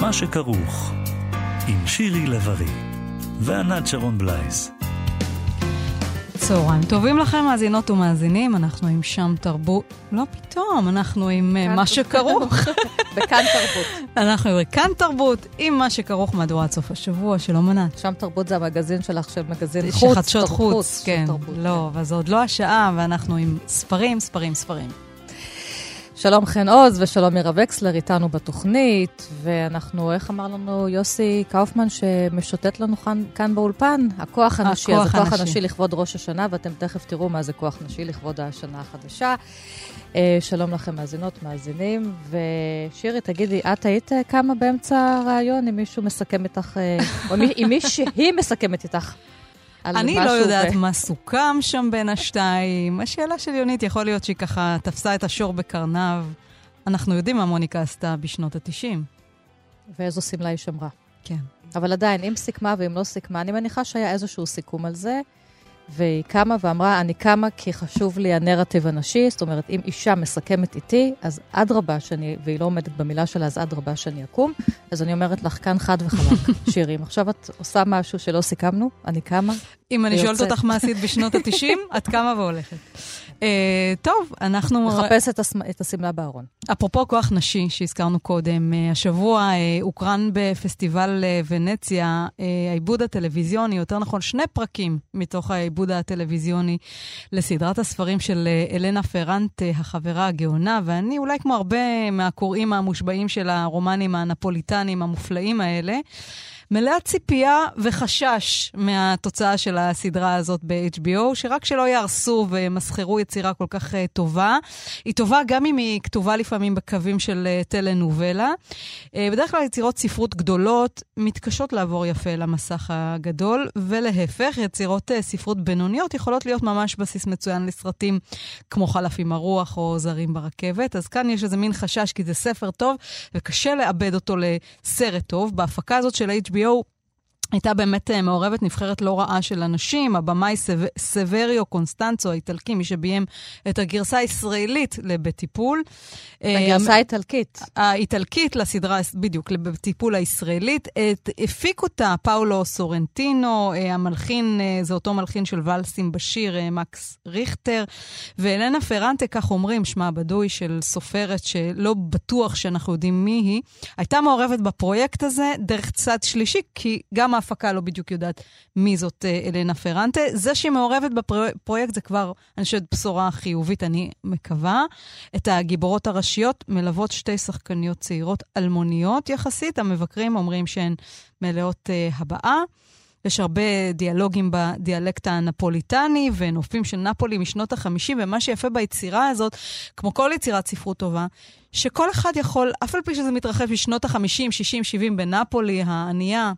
מה 0.00 0.12
שכרוך, 0.12 0.92
עם 1.68 1.86
שירי 1.86 2.26
לב-ארי 2.26 2.72
וענת 3.40 3.86
שרון 3.86 4.18
בלייס. 4.18 4.70
צהריים 6.36 6.82
טובים 6.82 7.18
לכם, 7.18 7.44
מאזינות 7.44 7.90
ומאזינים, 7.90 8.56
אנחנו 8.56 8.88
עם 8.88 9.02
שם 9.02 9.34
תרבות. 9.40 9.94
לא 10.12 10.22
פתאום, 10.30 10.88
אנחנו 10.88 11.28
עם 11.28 11.56
uh, 11.56 11.76
מה 11.76 11.86
שכרוך. 11.86 12.54
בכאן 13.16 13.44
תרבות. 13.52 14.10
אנחנו 14.16 14.50
עם 14.50 14.64
כאן 14.64 14.90
תרבות, 14.96 15.46
עם 15.58 15.74
מה 15.74 15.90
שכרוך 15.90 16.34
מהדורת 16.34 16.72
סוף 16.72 16.90
השבוע, 16.90 17.38
שלום 17.38 17.68
ענת. 17.70 17.98
שם 17.98 18.12
תרבות 18.18 18.48
זה 18.48 18.56
המגזין 18.56 19.02
שלך, 19.02 19.30
של 19.30 19.42
מגזין 19.48 19.90
חוץ. 19.90 20.16
חדשות 20.16 20.48
חוץ, 20.48 21.02
כן. 21.04 21.24
תרבות, 21.26 21.56
לא, 21.58 21.68
כן. 21.68 21.98
אבל 21.98 22.04
זו 22.04 22.14
עוד 22.14 22.28
לא 22.28 22.42
השעה, 22.42 22.92
ואנחנו 22.96 23.36
עם 23.36 23.58
ספרים, 23.68 24.20
ספרים, 24.20 24.54
ספרים. 24.54 25.07
שלום 26.20 26.46
חן 26.46 26.68
עוז 26.68 27.02
ושלום 27.02 27.34
מירה 27.34 27.52
וקסלר 27.54 27.94
איתנו 27.94 28.28
בתוכנית, 28.28 29.28
ואנחנו, 29.42 30.12
איך 30.12 30.30
אמר 30.30 30.48
לנו 30.48 30.88
יוסי 30.88 31.44
קאופמן 31.48 31.88
שמשוטט 31.88 32.80
לנו 32.80 32.96
כאן, 32.96 33.22
כאן 33.34 33.54
באולפן? 33.54 34.08
הכוח 34.18 34.60
הנשי. 34.60 34.92
הכוח 34.92 35.06
אז 35.06 35.14
הכוח 35.14 35.32
הנשי. 35.32 35.42
הנשי 35.42 35.60
לכבוד 35.60 35.94
ראש 35.94 36.14
השנה, 36.14 36.46
ואתם 36.50 36.70
תכף 36.78 37.04
תראו 37.04 37.28
מה 37.28 37.42
זה 37.42 37.52
כוח 37.52 37.78
נשי 37.86 38.04
לכבוד 38.04 38.40
השנה 38.40 38.80
החדשה. 38.80 39.34
אה, 40.16 40.38
שלום 40.40 40.70
לכם 40.70 40.94
מאזינות, 40.94 41.42
מאזינים. 41.42 42.14
ושירי, 42.30 43.20
תגידי, 43.20 43.60
את 43.60 43.86
היית 43.86 44.10
כמה 44.28 44.54
באמצע 44.54 45.20
הרעיון, 45.22 45.68
אם 45.68 45.76
מישהו 45.76 46.02
מסכם 46.02 46.44
איתך, 46.44 46.76
אה, 46.76 46.98
או 47.30 47.34
אם 47.34 47.66
מישהי 47.68 48.32
מסכמת 48.32 48.84
איתך? 48.84 49.14
אני 49.84 50.14
לא 50.14 50.30
יודעת 50.30 50.74
מה 50.74 50.92
סוכם 50.92 51.56
שם 51.60 51.88
בין 51.92 52.08
השתיים. 52.08 53.00
השאלה 53.00 53.38
של 53.38 53.54
יונית, 53.54 53.82
יכול 53.82 54.04
להיות 54.04 54.24
שהיא 54.24 54.36
ככה 54.36 54.76
תפסה 54.82 55.14
את 55.14 55.24
השור 55.24 55.52
בקרניו. 55.52 56.26
אנחנו 56.86 57.14
יודעים 57.14 57.36
מה 57.36 57.44
מוניקה 57.44 57.80
עשתה 57.80 58.16
בשנות 58.16 58.56
ה-90. 58.56 58.98
ואיזו 59.98 60.22
שמלה 60.22 60.48
היא 60.48 60.56
שמרה. 60.56 60.88
כן. 61.24 61.38
אבל 61.74 61.92
עדיין, 61.92 62.24
אם 62.24 62.36
סיכמה 62.36 62.74
ואם 62.78 62.94
לא 62.94 63.04
סיכמה, 63.04 63.40
אני 63.40 63.52
מניחה 63.52 63.84
שהיה 63.84 64.12
איזשהו 64.12 64.46
סיכום 64.46 64.84
על 64.84 64.94
זה. 64.94 65.20
והיא 65.88 66.24
קמה 66.28 66.56
ואמרה, 66.60 67.00
אני 67.00 67.14
קמה 67.14 67.48
כי 67.56 67.72
חשוב 67.72 68.18
לי 68.18 68.34
הנרטיב 68.34 68.86
הנשי, 68.86 69.30
זאת 69.30 69.40
אומרת, 69.40 69.70
אם 69.70 69.80
אישה 69.84 70.14
מסכמת 70.14 70.74
איתי, 70.76 71.14
אז 71.22 71.40
אדרבה 71.52 72.00
שאני, 72.00 72.36
והיא 72.44 72.60
לא 72.60 72.64
עומדת 72.64 72.88
במילה 72.96 73.26
שלה, 73.26 73.46
אז 73.46 73.58
אדרבה 73.58 73.96
שאני 73.96 74.24
אקום. 74.24 74.52
אז 74.90 75.02
אני 75.02 75.12
אומרת 75.12 75.42
לך 75.42 75.64
כאן 75.64 75.78
חד 75.78 75.98
וחלק, 76.02 76.56
שירים. 76.72 77.02
עכשיו 77.02 77.30
את 77.30 77.50
עושה 77.58 77.82
משהו 77.86 78.18
שלא 78.18 78.40
סיכמנו, 78.40 78.90
אני 79.06 79.20
קמה. 79.20 79.52
אם 79.90 80.06
אני 80.06 80.18
שואלת 80.18 80.40
אותך 80.40 80.64
מה 80.64 80.76
עשית 80.76 80.96
בשנות 80.96 81.34
ה-90, 81.34 81.66
את 81.96 82.08
קמה 82.08 82.34
והולכת. 82.36 82.76
Uh, 83.38 83.42
טוב, 84.02 84.32
אנחנו... 84.40 84.88
לחפש 84.88 85.28
את, 85.70 85.80
השמלה 85.80 86.12
בארון. 86.12 86.44
אפרופו 86.72 87.08
כוח 87.08 87.32
נשי 87.32 87.66
שהזכרנו 87.68 88.20
קודם, 88.20 88.72
uh, 88.72 88.92
השבוע 88.92 89.50
uh, 89.50 89.82
הוקרן 89.82 90.30
בפסטיבל 90.32 91.24
ונציה 91.46 92.26
העיבוד 92.70 93.02
הטלוויזיוני, 93.02 93.76
יותר 93.76 93.98
נכון, 93.98 94.20
שני 94.20 94.42
פרקים 94.52 94.98
מתוך 95.14 95.50
העיבוד 95.50 95.90
הטלוויזיוני 95.90 96.78
לסדרת 97.32 97.78
הספרים 97.78 98.20
של 98.20 98.48
אלנה 98.72 99.02
פרנט, 99.02 99.62
החברה 99.74 100.26
הגאונה, 100.26 100.80
ואני, 100.84 101.18
אולי 101.18 101.38
כמו 101.38 101.54
הרבה 101.54 102.10
מהקוראים 102.10 102.72
המושבעים 102.72 103.28
של 103.28 103.48
הרומנים 103.48 104.14
הנפוליטנים 104.14 105.02
המופלאים 105.02 105.60
האלה, 105.60 105.98
מלאה 106.70 107.00
ציפייה 107.04 107.66
וחשש 107.76 108.72
מהתוצאה 108.74 109.58
של 109.58 109.78
הסדרה 109.78 110.34
הזאת 110.34 110.60
ב-HBO, 110.62 111.34
שרק 111.34 111.64
שלא 111.64 111.88
יהרסו 111.88 112.46
ומסחרו 112.50 113.20
יצירה 113.20 113.54
כל 113.54 113.64
כך 113.70 113.94
uh, 113.94 113.96
טובה. 114.12 114.58
היא 115.04 115.14
טובה 115.14 115.40
גם 115.46 115.66
אם 115.66 115.76
היא 115.76 116.00
כתובה 116.00 116.36
לפעמים 116.36 116.74
בקווים 116.74 117.18
של 117.18 117.48
uh, 117.62 117.64
טלנובלה. 117.68 118.50
Uh, 119.06 119.10
בדרך 119.32 119.50
כלל 119.50 119.62
יצירות 119.62 119.98
ספרות 119.98 120.36
גדולות 120.36 121.02
מתקשות 121.16 121.72
לעבור 121.72 122.06
יפה 122.06 122.36
למסך 122.36 122.86
הגדול, 122.88 123.68
ולהפך, 123.76 124.58
יצירות 124.58 125.10
uh, 125.10 125.22
ספרות 125.22 125.64
בינוניות 125.64 126.14
יכולות 126.14 126.46
להיות 126.46 126.62
ממש 126.62 126.96
בסיס 126.96 127.26
מצוין 127.26 127.66
לסרטים 127.66 128.18
כמו 128.70 128.86
חלף 128.86 129.14
עם 129.18 129.32
הרוח 129.32 129.76
או 129.76 129.98
זרים 129.98 130.34
ברכבת. 130.34 130.96
אז 130.96 131.08
כאן 131.08 131.30
יש 131.30 131.44
איזה 131.44 131.56
מין 131.56 131.72
חשש, 131.72 132.12
כי 132.12 132.24
זה 132.24 132.34
ספר 132.34 132.70
טוב 132.70 132.96
וקשה 133.34 133.74
לאבד 133.74 134.14
אותו 134.14 134.36
לסרט 134.36 135.22
טוב. 135.26 135.56
בהפקה 135.56 135.96
הזאת 135.96 136.14
של 136.14 136.30
HBO 136.30 136.57
HBO 136.58 136.97
הייתה 137.52 137.74
באמת 137.74 138.10
אה, 138.10 138.22
מעורבת 138.22 138.62
נבחרת 138.62 139.02
לא 139.02 139.20
רעה 139.20 139.42
של 139.42 139.62
אנשים, 139.62 140.16
הבמאי 140.16 140.56
סב... 140.56 140.80
סבריו 140.98 141.66
קונסטנצו 141.66 142.30
האיטלקי, 142.30 142.74
מי 142.74 142.84
שביים 142.84 143.26
את 143.68 143.78
הגרסה 143.78 144.18
הישראלית 144.18 144.98
לבטיפול. 145.02 145.82
הגרסה 146.40 146.94
האיטלקית. 146.94 147.60
האיטלקית 147.76 148.56
לסדרה, 148.56 148.98
בדיוק, 149.14 149.50
לבטיפול 149.50 150.14
הישראלית. 150.14 150.88
את, 150.88 151.28
הפיק 151.40 151.82
אותה 151.82 152.14
פאולו 152.22 152.64
סורנטינו, 152.64 153.72
אה, 153.72 153.94
המלחין, 153.94 154.60
אה, 154.60 154.84
זה 154.84 154.94
אותו 154.94 155.14
מלחין 155.14 155.44
של 155.44 155.60
ואלסים 155.64 156.12
בשיר, 156.12 156.70
מקס 156.70 157.18
ריכטר. 157.26 157.84
ואלנה 158.38 158.80
פרנטה, 158.80 159.26
כך 159.26 159.50
אומרים, 159.50 159.84
שמה 159.84 160.08
הבדוי 160.08 160.48
של 160.48 160.78
סופרת 160.82 161.44
שלא 161.44 161.94
בטוח 161.94 162.54
שאנחנו 162.54 162.92
יודעים 162.92 163.24
מי 163.24 163.40
היא, 163.40 163.62
הייתה 163.96 164.20
מעורבת 164.20 164.60
בפרויקט 164.60 165.22
הזה 165.22 165.54
דרך 165.58 165.90
צד 165.90 166.22
שלישי, 166.22 166.60
כי 166.74 167.00
גם 167.14 167.34
ההפקה 167.38 167.72
לא 167.72 167.80
בדיוק 167.80 168.10
יודעת 168.10 168.42
מי 168.76 168.96
זאת 168.96 169.24
אה, 169.24 169.40
אלנה 169.48 169.74
פרנטה. 169.74 170.20
זה 170.32 170.54
שהיא 170.54 170.72
מעורבת 170.72 171.10
בפרויקט 171.10 171.94
זה 171.94 172.00
כבר, 172.00 172.32
אני 172.58 172.64
חושבת, 172.64 172.82
בשורה 172.94 173.30
חיובית, 173.30 173.82
אני 173.82 174.10
מקווה. 174.24 174.84
את 175.36 175.48
הגיבורות 175.48 176.06
הראשיות 176.06 176.64
מלוות 176.68 177.12
שתי 177.12 177.38
שחקניות 177.38 177.98
צעירות 177.98 178.42
אלמוניות 178.56 179.28
יחסית. 179.28 179.78
המבקרים 179.78 180.36
אומרים 180.36 180.66
שהן 180.66 180.94
מלאות 181.42 181.90
uh, 181.90 182.14
הבאה. 182.18 182.62
יש 183.24 183.40
הרבה 183.40 183.92
דיאלוגים 183.94 184.50
בדיאלקט 184.52 185.26
הנפוליטני 185.26 186.30
ונופים 186.36 186.84
של 186.84 186.96
נפולי 186.96 187.38
משנות 187.38 187.72
ה-50, 187.72 188.14
ומה 188.22 188.40
שיפה 188.40 188.70
ביצירה 188.70 189.28
הזאת, 189.28 189.56
כמו 189.96 190.14
כל 190.14 190.30
יצירת 190.34 190.66
ספרות 190.68 190.96
טובה, 190.96 191.26
שכל 191.72 192.10
אחד 192.10 192.32
יכול, 192.36 192.72
אף 192.84 192.94
על 192.94 193.02
פי 193.02 193.14
שזה 193.14 193.30
מתרחב 193.30 193.64
בשנות 193.64 194.04
ה-50, 194.04 194.50
60, 194.50 194.84
70 194.84 195.16
בנפולי 195.16 195.82
הענייה, 195.86 196.52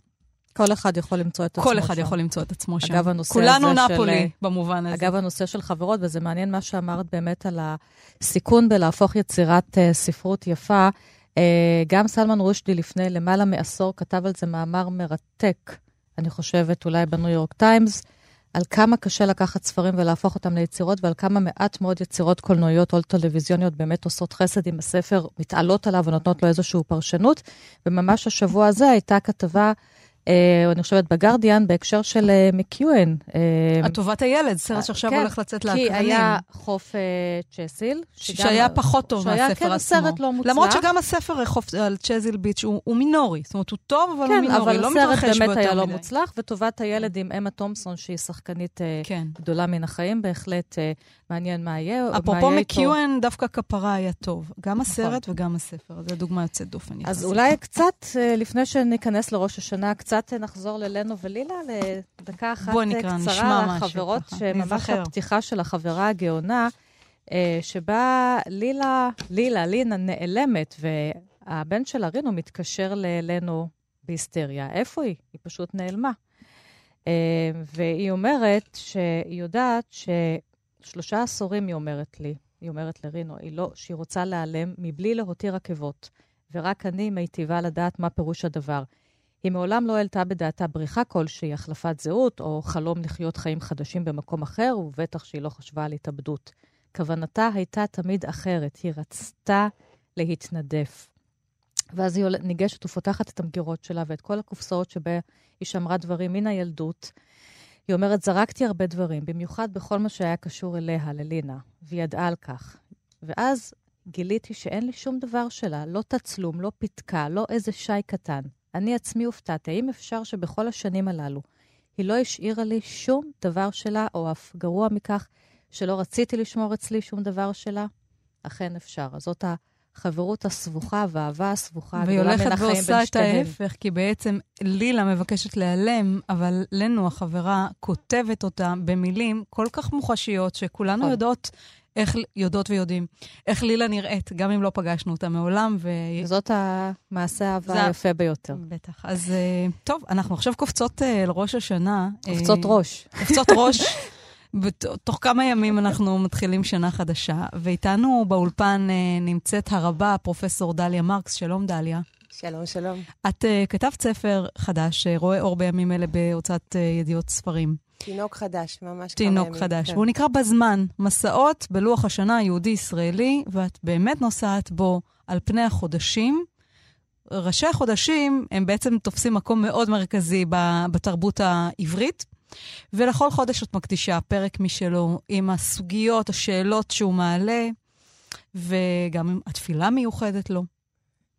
כל 0.52 0.72
אחד 0.72 0.96
יכול 0.96 1.18
למצוא 1.18 1.44
את 1.46 1.58
עצמו 1.58 1.64
שם. 1.64 1.70
כל 1.70 1.78
אחד 1.78 1.98
יכול 1.98 2.18
למצוא 2.18 2.42
את 2.42 2.52
עצמו 2.52 2.80
שם. 2.80 2.94
אגב, 2.94 3.08
הנושא 3.08 3.32
כולנו 3.34 3.70
הזה 3.70 3.80
נפולי 3.94 4.20
של... 4.20 4.26
במובן 4.42 4.86
הזה. 4.86 4.94
אגב, 4.94 5.14
הנושא 5.14 5.46
של 5.46 5.62
חברות, 5.62 6.00
וזה 6.02 6.20
מעניין 6.20 6.50
מה 6.50 6.60
שאמרת 6.60 7.06
באמת 7.12 7.46
על 7.46 7.58
הסיכון 8.20 8.68
בלהפוך 8.68 9.16
יצירת 9.16 9.78
uh, 9.78 9.92
ספרות 9.92 10.46
יפה. 10.46 10.88
Uh, 10.88 11.40
גם 11.86 12.08
סלמן 12.08 12.40
רושדי 12.40 12.74
לפני 12.74 13.10
למעלה 13.10 13.44
מעשור 13.44 13.92
כתב 13.96 14.22
על 14.26 14.32
זה 14.36 14.46
מאמר 14.46 14.88
מרתק, 14.88 15.76
אני 16.18 16.30
חושבת, 16.30 16.84
אולי 16.84 17.06
בניו 17.06 17.28
יורק 17.28 17.52
טיימס, 17.52 18.02
על 18.54 18.62
כמה 18.70 18.96
קשה 18.96 19.26
לקחת 19.26 19.64
ספרים 19.64 19.94
ולהפוך 19.96 20.34
אותם 20.34 20.54
ליצירות, 20.54 20.98
ועל 21.02 21.14
כמה 21.16 21.40
מעט 21.40 21.80
מאוד 21.80 22.00
יצירות 22.00 22.40
קולנועיות 22.40 22.92
או 22.92 23.02
טלוויזיוניות 23.02 23.76
באמת 23.76 24.04
עושות 24.04 24.32
חסד 24.32 24.66
עם 24.66 24.78
הספר, 24.78 25.26
מתעלות 25.38 25.86
עליו 25.86 26.04
ונותנות 26.04 26.42
לו 26.42 26.48
איזושהי 26.48 26.80
פרשנות. 26.86 27.42
וממש 27.86 28.26
השבוע 28.26 28.66
הזה 28.66 28.90
הייתה 28.90 29.20
כתבה 29.20 29.66
אה, 29.66 29.72
אני 30.72 30.82
חושבת 30.82 31.04
בגרדיאן, 31.10 31.66
בהקשר 31.66 32.03
של 32.03 32.31
אה, 32.31 32.50
מקיואן. 32.53 33.16
אה, 33.34 33.41
הטובת 33.84 34.22
הילד, 34.22 34.56
סרט 34.56 34.84
שעכשיו 34.84 35.10
כן, 35.10 35.16
הולך 35.16 35.38
לצאת 35.38 35.64
לאקרנים. 35.64 35.88
כי 35.88 35.94
היה 35.94 36.38
חוף 36.53 36.94
צ'סיל. 37.50 38.03
שהיה 38.16 38.69
פחות 38.69 39.09
טוב 39.09 39.26
מהספר 39.26 39.42
עצמו. 39.44 39.56
שהיה 39.56 39.70
כן 39.70 39.78
סרט 39.78 40.20
לא 40.20 40.32
מוצלח. 40.32 40.50
למרות 40.50 40.72
שגם 40.72 40.97
הספר 40.97 41.34
על 41.80 41.97
צ'זיל 41.97 42.36
ביץ' 42.36 42.64
הוא 42.64 42.97
מינורי. 42.97 43.42
זאת 43.44 43.54
אומרת, 43.54 43.70
הוא 43.70 43.78
טוב, 43.86 44.20
אבל 44.20 44.32
הוא 44.32 44.41
מינורי, 44.41 44.78
לא 44.78 44.91
מתרחש 44.91 45.22
יותר 45.22 45.30
מדי. 45.30 45.30
כן, 45.30 45.30
אבל 45.30 45.34
הסרט 45.34 45.48
באמת 45.48 45.56
היה 45.56 45.75
לא 45.75 45.86
מוצלח, 45.86 46.32
וטובת 46.36 46.80
הילד 46.80 47.16
עם 47.16 47.32
אמה 47.38 47.50
תומפסון, 47.50 47.97
שהיא 47.97 48.16
שחקנית 48.16 48.80
כן. 49.04 49.26
גדולה 49.41 49.66
מן 49.66 49.84
החיים, 49.84 50.22
בהחלט 50.22 50.78
מעניין 51.30 51.65
מה 51.65 51.80
יהיה. 51.80 52.18
אפרופו 52.18 52.50
מקיואן, 52.50 53.18
דווקא 53.22 53.47
כפרה 53.47 53.94
היה 53.94 54.12
טוב. 54.12 54.53
גם 54.60 54.80
נכון. 54.80 54.92
הסרט 54.92 55.28
וגם 55.28 55.56
הספר. 55.56 55.94
זו 56.09 56.16
דוגמה 56.16 56.42
יוצאת 56.42 56.68
דופן. 56.68 56.94
אז 57.04 57.24
אולי 57.24 57.56
קצת, 57.56 58.06
לפני 58.36 58.66
שניכנס 58.66 59.32
לראש 59.32 59.59
השנה, 59.59 59.94
קצת 59.94 60.32
נחזור 60.32 60.78
ללנו 60.78 61.18
ולילה 61.18 61.54
לדקה 62.21 62.53
אחת 62.53 62.74
נקרא, 62.86 63.18
קצרה 63.18 63.77
לחברות, 63.77 64.22
שממש 64.38 64.91
הפתיחה 64.91 65.42
של 65.42 65.60
החברה 65.60 66.09
הגאונה, 66.09 66.68
אה, 67.32 67.59
שבה 67.62 68.38
לילה, 68.47 69.10
לילה, 69.30 69.66
לינה 69.66 69.97
נעלמת, 69.97 70.74
והבן 70.80 71.84
של 71.84 72.04
ארינו 72.04 72.32
מתקשר 72.32 72.92
ללנו 72.97 73.68
בהיסטריה. 74.04 74.72
איפה 74.72 75.03
היא? 75.03 75.15
היא 75.32 75.38
פשוט 75.42 75.74
נעלמה. 75.74 76.10
אה, 77.06 77.12
והיא 77.74 78.10
אומרת 78.10 78.68
שהיא 78.74 79.41
יודעת 79.41 79.86
ששלושה 80.82 81.22
עשורים, 81.22 81.66
היא 81.66 81.74
אומרת 81.74 82.21
לי, 82.21 82.34
היא 82.60 82.71
אומרת 82.71 83.04
לרינו, 83.04 83.36
היא 83.36 83.53
לא, 83.53 83.72
שהיא 83.74 83.94
רוצה 83.94 84.24
להיעלם 84.24 84.74
מבלי 84.78 85.15
להותיר 85.15 85.56
עקבות, 85.56 86.10
ורק 86.54 86.86
אני 86.86 87.10
מיטיבה 87.10 87.60
לדעת 87.60 87.98
מה 87.98 88.10
פירוש 88.10 88.44
הדבר. 88.44 88.82
היא 89.42 89.53
מעולם 89.53 89.86
לא 89.86 89.97
העלתה 89.97 90.24
בדעתה 90.24 90.66
בריחה 90.66 91.04
כלשהי, 91.04 91.53
החלפת 91.53 92.00
זהות, 92.00 92.41
או 92.41 92.62
חלום 92.62 92.98
לחיות 92.98 93.36
חיים 93.36 93.60
חדשים 93.60 94.04
במקום 94.04 94.42
אחר, 94.42 94.74
ובטח 94.78 95.24
שהיא 95.24 95.42
לא 95.42 95.48
חשבה 95.48 95.84
על 95.84 95.92
התאבדות. 95.92 96.53
כוונתה 96.97 97.48
הייתה 97.54 97.86
תמיד 97.86 98.24
אחרת, 98.24 98.77
היא 98.82 98.92
רצתה 98.97 99.68
להתנדף. 100.16 101.09
ואז 101.92 102.16
היא 102.16 102.24
ניגשת 102.42 102.84
ופותחת 102.84 103.28
את 103.28 103.41
המגירות 103.41 103.84
שלה 103.84 104.03
ואת 104.06 104.21
כל 104.21 104.38
הקופסאות 104.38 104.91
שבה 104.91 105.18
היא 105.60 105.66
שמרה 105.66 105.97
דברים 105.97 106.32
מן 106.32 106.47
הילדות. 106.47 107.12
היא 107.91 107.95
אומרת, 107.95 108.22
זרקתי 108.22 108.65
הרבה 108.65 108.87
דברים, 108.87 109.25
במיוחד 109.25 109.72
בכל 109.72 109.98
מה 109.98 110.09
שהיה 110.09 110.37
קשור 110.37 110.78
אליה, 110.78 111.13
ללינה, 111.13 111.59
והיא 111.83 112.03
ידעה 112.03 112.27
על 112.27 112.37
כך. 112.37 112.77
ואז 113.22 113.75
גיליתי 114.09 114.54
שאין 114.54 114.87
לי 114.87 114.92
שום 114.92 115.19
דבר 115.19 115.48
שלה, 115.48 115.87
לא 115.87 116.03
תצלום, 116.09 116.60
לא 116.60 116.72
פתקה, 116.78 117.28
לא 117.28 117.47
איזה 117.48 117.72
שי 117.72 118.03
קטן. 118.07 118.41
אני 118.75 118.95
עצמי 118.95 119.25
הופתעתי, 119.25 119.71
האם 119.71 119.89
אפשר 119.89 120.22
שבכל 120.22 120.69
השנים 120.69 121.09
הללו 121.09 121.42
היא 121.98 122.07
לא 122.07 122.15
השאירה 122.15 122.65
לי 122.65 122.81
שום 122.81 123.31
דבר 123.42 123.71
שלה, 123.71 124.07
או 124.15 124.31
אף 124.31 124.57
גרוע 124.57 124.89
מכך, 124.91 125.28
שלא 125.71 126.01
רציתי 126.01 126.37
לשמור 126.37 126.75
אצלי 126.75 127.01
שום 127.01 127.22
דבר 127.22 127.53
שלה? 127.53 127.87
אכן 128.42 128.77
אפשר. 128.77 129.09
אז 129.13 129.22
זאת 129.22 129.45
החברות 129.97 130.45
הסבוכה 130.45 131.07
והאהבה 131.09 131.53
הסבוכה 131.53 132.03
הגדולה 132.03 132.37
בין 132.37 132.53
החיים 132.53 132.72
בין 132.72 132.83
שתיהן. 132.83 132.95
והיא 132.95 132.97
הולכת 132.97 132.97
ועושה 132.97 133.03
את 133.03 133.16
ההפך, 133.16 133.75
כי 133.81 133.91
בעצם 133.91 134.39
לילה 134.63 135.04
מבקשת 135.04 135.57
להיעלם, 135.57 136.21
אבל 136.28 136.65
לנו, 136.72 137.07
החברה, 137.07 137.69
כותבת 137.81 138.45
אותה 138.45 138.75
במילים 138.84 139.45
כל 139.51 139.66
כך 139.72 139.92
מוחשיות, 139.92 140.54
שכולנו 140.54 140.98
נכון. 140.98 141.10
יודעות 141.10 141.51
איך, 141.97 142.16
יודעות 142.37 142.71
ויודעים, 142.71 143.07
איך 143.47 143.63
לילה 143.63 143.89
נראית, 143.89 144.33
גם 144.33 144.51
אם 144.51 144.63
לא 144.63 144.71
פגשנו 144.75 145.13
אותה 145.13 145.28
מעולם. 145.28 145.77
ו... 145.78 145.91
זאת 146.25 146.51
המעשה 146.54 147.45
האהבה 147.48 147.87
היפה 147.87 148.13
ביותר. 148.13 148.57
בטח. 148.69 149.04
אז 149.04 149.31
אה, 149.31 149.66
טוב, 149.84 150.03
אנחנו 150.10 150.34
עכשיו 150.34 150.53
קופצות 150.57 151.03
אה, 151.03 151.22
אל 151.22 151.31
ראש 151.31 151.54
השנה. 151.54 152.09
קופצות 152.25 152.65
אה, 152.65 152.71
ראש. 152.71 153.09
קופצות 153.19 153.47
ראש. 153.57 153.81
תוך 155.04 155.18
כמה 155.20 155.44
ימים 155.44 155.78
אנחנו 155.78 156.18
מתחילים 156.18 156.64
שנה 156.64 156.91
חדשה, 156.91 157.47
ואיתנו 157.52 158.24
באולפן 158.28 158.88
נמצאת 159.20 159.68
הרבה 159.72 160.16
פרופסור 160.22 160.74
דליה 160.74 161.02
מרקס. 161.02 161.34
שלום, 161.34 161.66
דליה. 161.66 162.00
שלום, 162.30 162.66
שלום. 162.66 163.00
את 163.28 163.44
uh, 163.44 163.66
כתבת 163.68 164.02
ספר 164.02 164.47
חדש, 164.58 165.06
רואה 165.16 165.41
אור 165.41 165.56
בימים 165.56 165.92
אלה 165.92 166.06
בהוצאת 166.06 166.76
uh, 166.76 166.78
ידיעות 167.00 167.30
ספרים. 167.30 167.76
תינוק 167.98 168.34
חדש, 168.36 168.78
ממש 168.82 169.14
כמה 169.14 169.26
ימים. 169.26 169.42
תינוק 169.42 169.56
חדש. 169.56 169.88
כן. 169.88 169.94
והוא 169.94 170.06
נקרא 170.06 170.28
בזמן, 170.28 170.86
מסעות 170.98 171.66
בלוח 171.70 172.04
השנה 172.04 172.36
היהודי-ישראלי, 172.36 173.44
ואת 173.53 173.78
באמת 173.82 174.20
נוסעת 174.20 174.70
בו 174.70 175.00
על 175.26 175.38
פני 175.44 175.62
החודשים. 175.62 176.44
ראשי 177.32 177.66
החודשים 177.66 178.46
הם 178.50 178.66
בעצם 178.66 178.98
תופסים 178.98 179.34
מקום 179.34 179.62
מאוד 179.62 179.91
מרכזי 179.91 180.44
בתרבות 180.91 181.41
העברית, 181.41 182.24
ולכל 182.92 183.30
חודש 183.30 183.62
את 183.62 183.74
מקדישה 183.74 184.18
פרק 184.20 184.60
משלו 184.60 185.18
עם 185.28 185.50
הסוגיות, 185.50 186.28
השאלות 186.28 186.91
שהוא 186.91 187.14
מעלה, 187.14 187.68
וגם 188.54 189.28
עם 189.30 189.41
התפילה 189.47 189.91
מיוחדת 189.91 190.50
לו. 190.50 190.62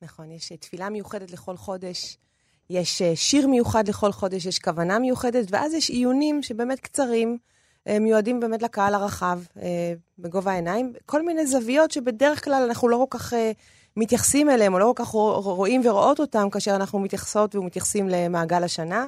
נכון, 0.02 0.32
יש 0.32 0.52
תפילה 0.60 0.90
מיוחדת 0.90 1.32
לכל 1.32 1.58
חודש. 1.58 2.18
יש 2.70 3.02
אה, 3.02 3.16
שיר 3.16 3.48
מיוחד 3.48 3.88
לכל 3.88 4.12
חודש, 4.12 4.46
יש 4.46 4.60
כוונה 4.60 5.00
מיוחדת, 5.00 5.46
ואז 5.50 5.74
יש 5.74 5.90
עיונים 5.90 6.44
שבאמת 6.44 6.80
קצרים, 6.80 7.38
אה, 7.88 8.00
מיועדים 8.00 8.40
באמת 8.40 8.62
לקהל 8.62 8.94
הרחב, 8.94 9.40
אה, 9.62 9.94
בגובה 10.20 10.52
העיניים, 10.52 10.94
כל 11.06 11.26
מיני 11.26 11.48
זוויות 11.48 11.92
שבדרך 11.92 12.44
כלל 12.44 12.64
אנחנו 12.64 12.90
לא 12.90 13.06
כל 13.10 13.18
כך 13.18 13.34
מתייחסים 13.98 14.50
אליהם, 14.50 14.74
או 14.74 14.80
לא 14.80 14.94
כל 14.96 15.04
כך 15.04 15.10
רואים 15.44 15.82
ורואות 15.86 16.20
אותם 16.20 16.50
כאשר 16.50 16.76
אנחנו 16.76 17.00
מתייחסות 17.00 17.56
ומתייחסים 17.56 18.10
למעגל 18.10 18.64
השנה. 18.64 19.06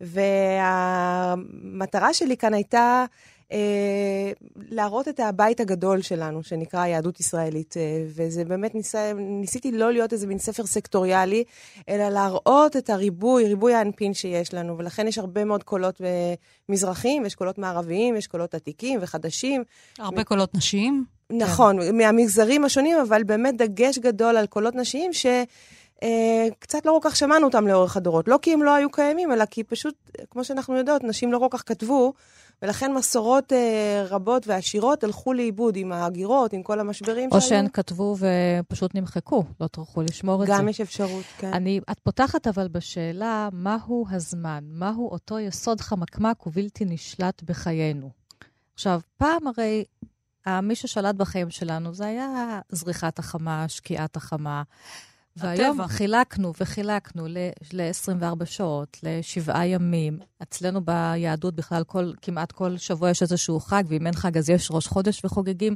והמטרה 0.00 1.84
שלי 2.14 2.36
כאן 2.36 2.54
הייתה 2.54 3.04
אה, 3.52 4.32
להראות 4.56 5.08
את 5.08 5.20
הבית 5.20 5.60
הגדול 5.60 6.02
שלנו, 6.02 6.42
שנקרא 6.42 6.86
יהדות 6.86 7.20
ישראלית. 7.20 7.76
אה, 7.76 8.04
וזה 8.06 8.44
באמת, 8.44 8.74
ניס... 8.74 8.94
ניסיתי 9.16 9.72
לא 9.72 9.92
להיות 9.92 10.12
איזה 10.12 10.26
מין 10.26 10.38
ספר 10.38 10.66
סקטוריאלי, 10.66 11.44
אלא 11.88 12.08
להראות 12.08 12.76
את 12.76 12.90
הריבוי, 12.90 13.44
ריבוי 13.48 13.74
האנפין 13.74 14.14
שיש 14.14 14.54
לנו. 14.54 14.78
ולכן 14.78 15.08
יש 15.08 15.18
הרבה 15.18 15.44
מאוד 15.44 15.64
קולות 15.64 16.00
אה, 16.00 16.34
מזרחיים, 16.68 17.26
יש 17.26 17.34
קולות 17.34 17.58
מערביים, 17.58 18.16
יש 18.16 18.26
קולות 18.26 18.54
עתיקים 18.54 18.98
וחדשים. 19.02 19.64
הרבה. 19.98 20.24
קולות 20.24 20.54
נשיים? 20.54 21.04
נכון, 21.30 21.82
כן. 21.82 21.96
מהמגזרים 21.96 22.64
השונים, 22.64 22.96
אבל 23.08 23.24
באמת 23.24 23.56
דגש 23.56 23.98
גדול 23.98 24.36
על 24.36 24.46
קולות 24.46 24.74
נשיים, 24.74 25.12
ש... 25.12 25.26
אה, 26.02 26.48
קצת 26.58 26.86
לא 26.86 26.98
כל 27.02 27.08
כך 27.10 27.16
שמענו 27.16 27.46
אותם 27.46 27.66
לאורך 27.66 27.96
הדורות. 27.96 28.28
לא 28.28 28.38
כי 28.42 28.52
הם 28.52 28.62
לא 28.62 28.74
היו 28.74 28.90
קיימים, 28.90 29.32
אלא 29.32 29.44
כי 29.44 29.64
פשוט, 29.64 29.94
כמו 30.30 30.44
שאנחנו 30.44 30.76
יודעות, 30.76 31.04
נשים 31.04 31.32
לא 31.32 31.38
כל 31.38 31.48
כך 31.50 31.62
כתבו, 31.66 32.12
ולכן 32.62 32.94
מסורות 32.94 33.52
אה, 33.52 34.04
רבות 34.08 34.46
ועשירות 34.46 35.04
הלכו 35.04 35.32
לאיבוד 35.32 35.76
עם 35.76 35.92
ההגירות, 35.92 36.52
עם 36.52 36.62
כל 36.62 36.80
המשברים 36.80 37.28
או 37.32 37.40
שהיו. 37.40 37.44
או 37.44 37.48
שהן 37.48 37.68
כתבו 37.68 38.16
ופשוט 38.18 38.94
נמחקו, 38.94 39.44
לא 39.60 39.66
טרחו 39.66 40.02
לשמור 40.02 40.42
את 40.42 40.46
זה. 40.46 40.52
גם 40.52 40.68
יש 40.68 40.80
אפשרות, 40.80 41.24
כן. 41.38 41.52
אני, 41.52 41.80
את 41.90 41.98
פותחת 42.00 42.46
אבל 42.46 42.68
בשאלה, 42.68 43.48
מהו 43.52 44.06
הזמן? 44.10 44.64
מהו 44.68 45.08
אותו 45.08 45.38
יסוד 45.38 45.80
חמקמק 45.80 46.46
ובלתי 46.46 46.84
נשלט 46.84 47.42
בחיינו? 47.42 48.10
עכשיו, 48.74 49.00
פעם 49.16 49.46
הרי 49.46 49.84
מי 50.62 50.74
ששלט 50.74 51.14
בחיים 51.14 51.50
שלנו 51.50 51.94
זה 51.94 52.06
היה 52.06 52.60
זריחת 52.68 53.18
החמה, 53.18 53.68
שקיעת 53.68 54.16
החמה. 54.16 54.62
והיום 55.36 55.80
הטבע. 55.80 55.86
חילקנו 55.86 56.52
וחילקנו 56.60 57.26
ל-24 57.72 58.44
שעות, 58.44 58.96
לשבעה 59.02 59.66
ימים. 59.66 60.18
אצלנו 60.42 60.80
ביהדות 60.84 61.54
בכלל 61.54 61.84
כל, 61.84 62.12
כמעט 62.22 62.52
כל 62.52 62.76
שבוע 62.76 63.10
יש 63.10 63.22
איזשהו 63.22 63.60
חג, 63.60 63.84
ואם 63.88 64.06
אין 64.06 64.14
חג 64.14 64.38
אז 64.38 64.50
יש 64.50 64.68
ראש 64.70 64.86
חודש 64.86 65.24
וחוגגים. 65.24 65.74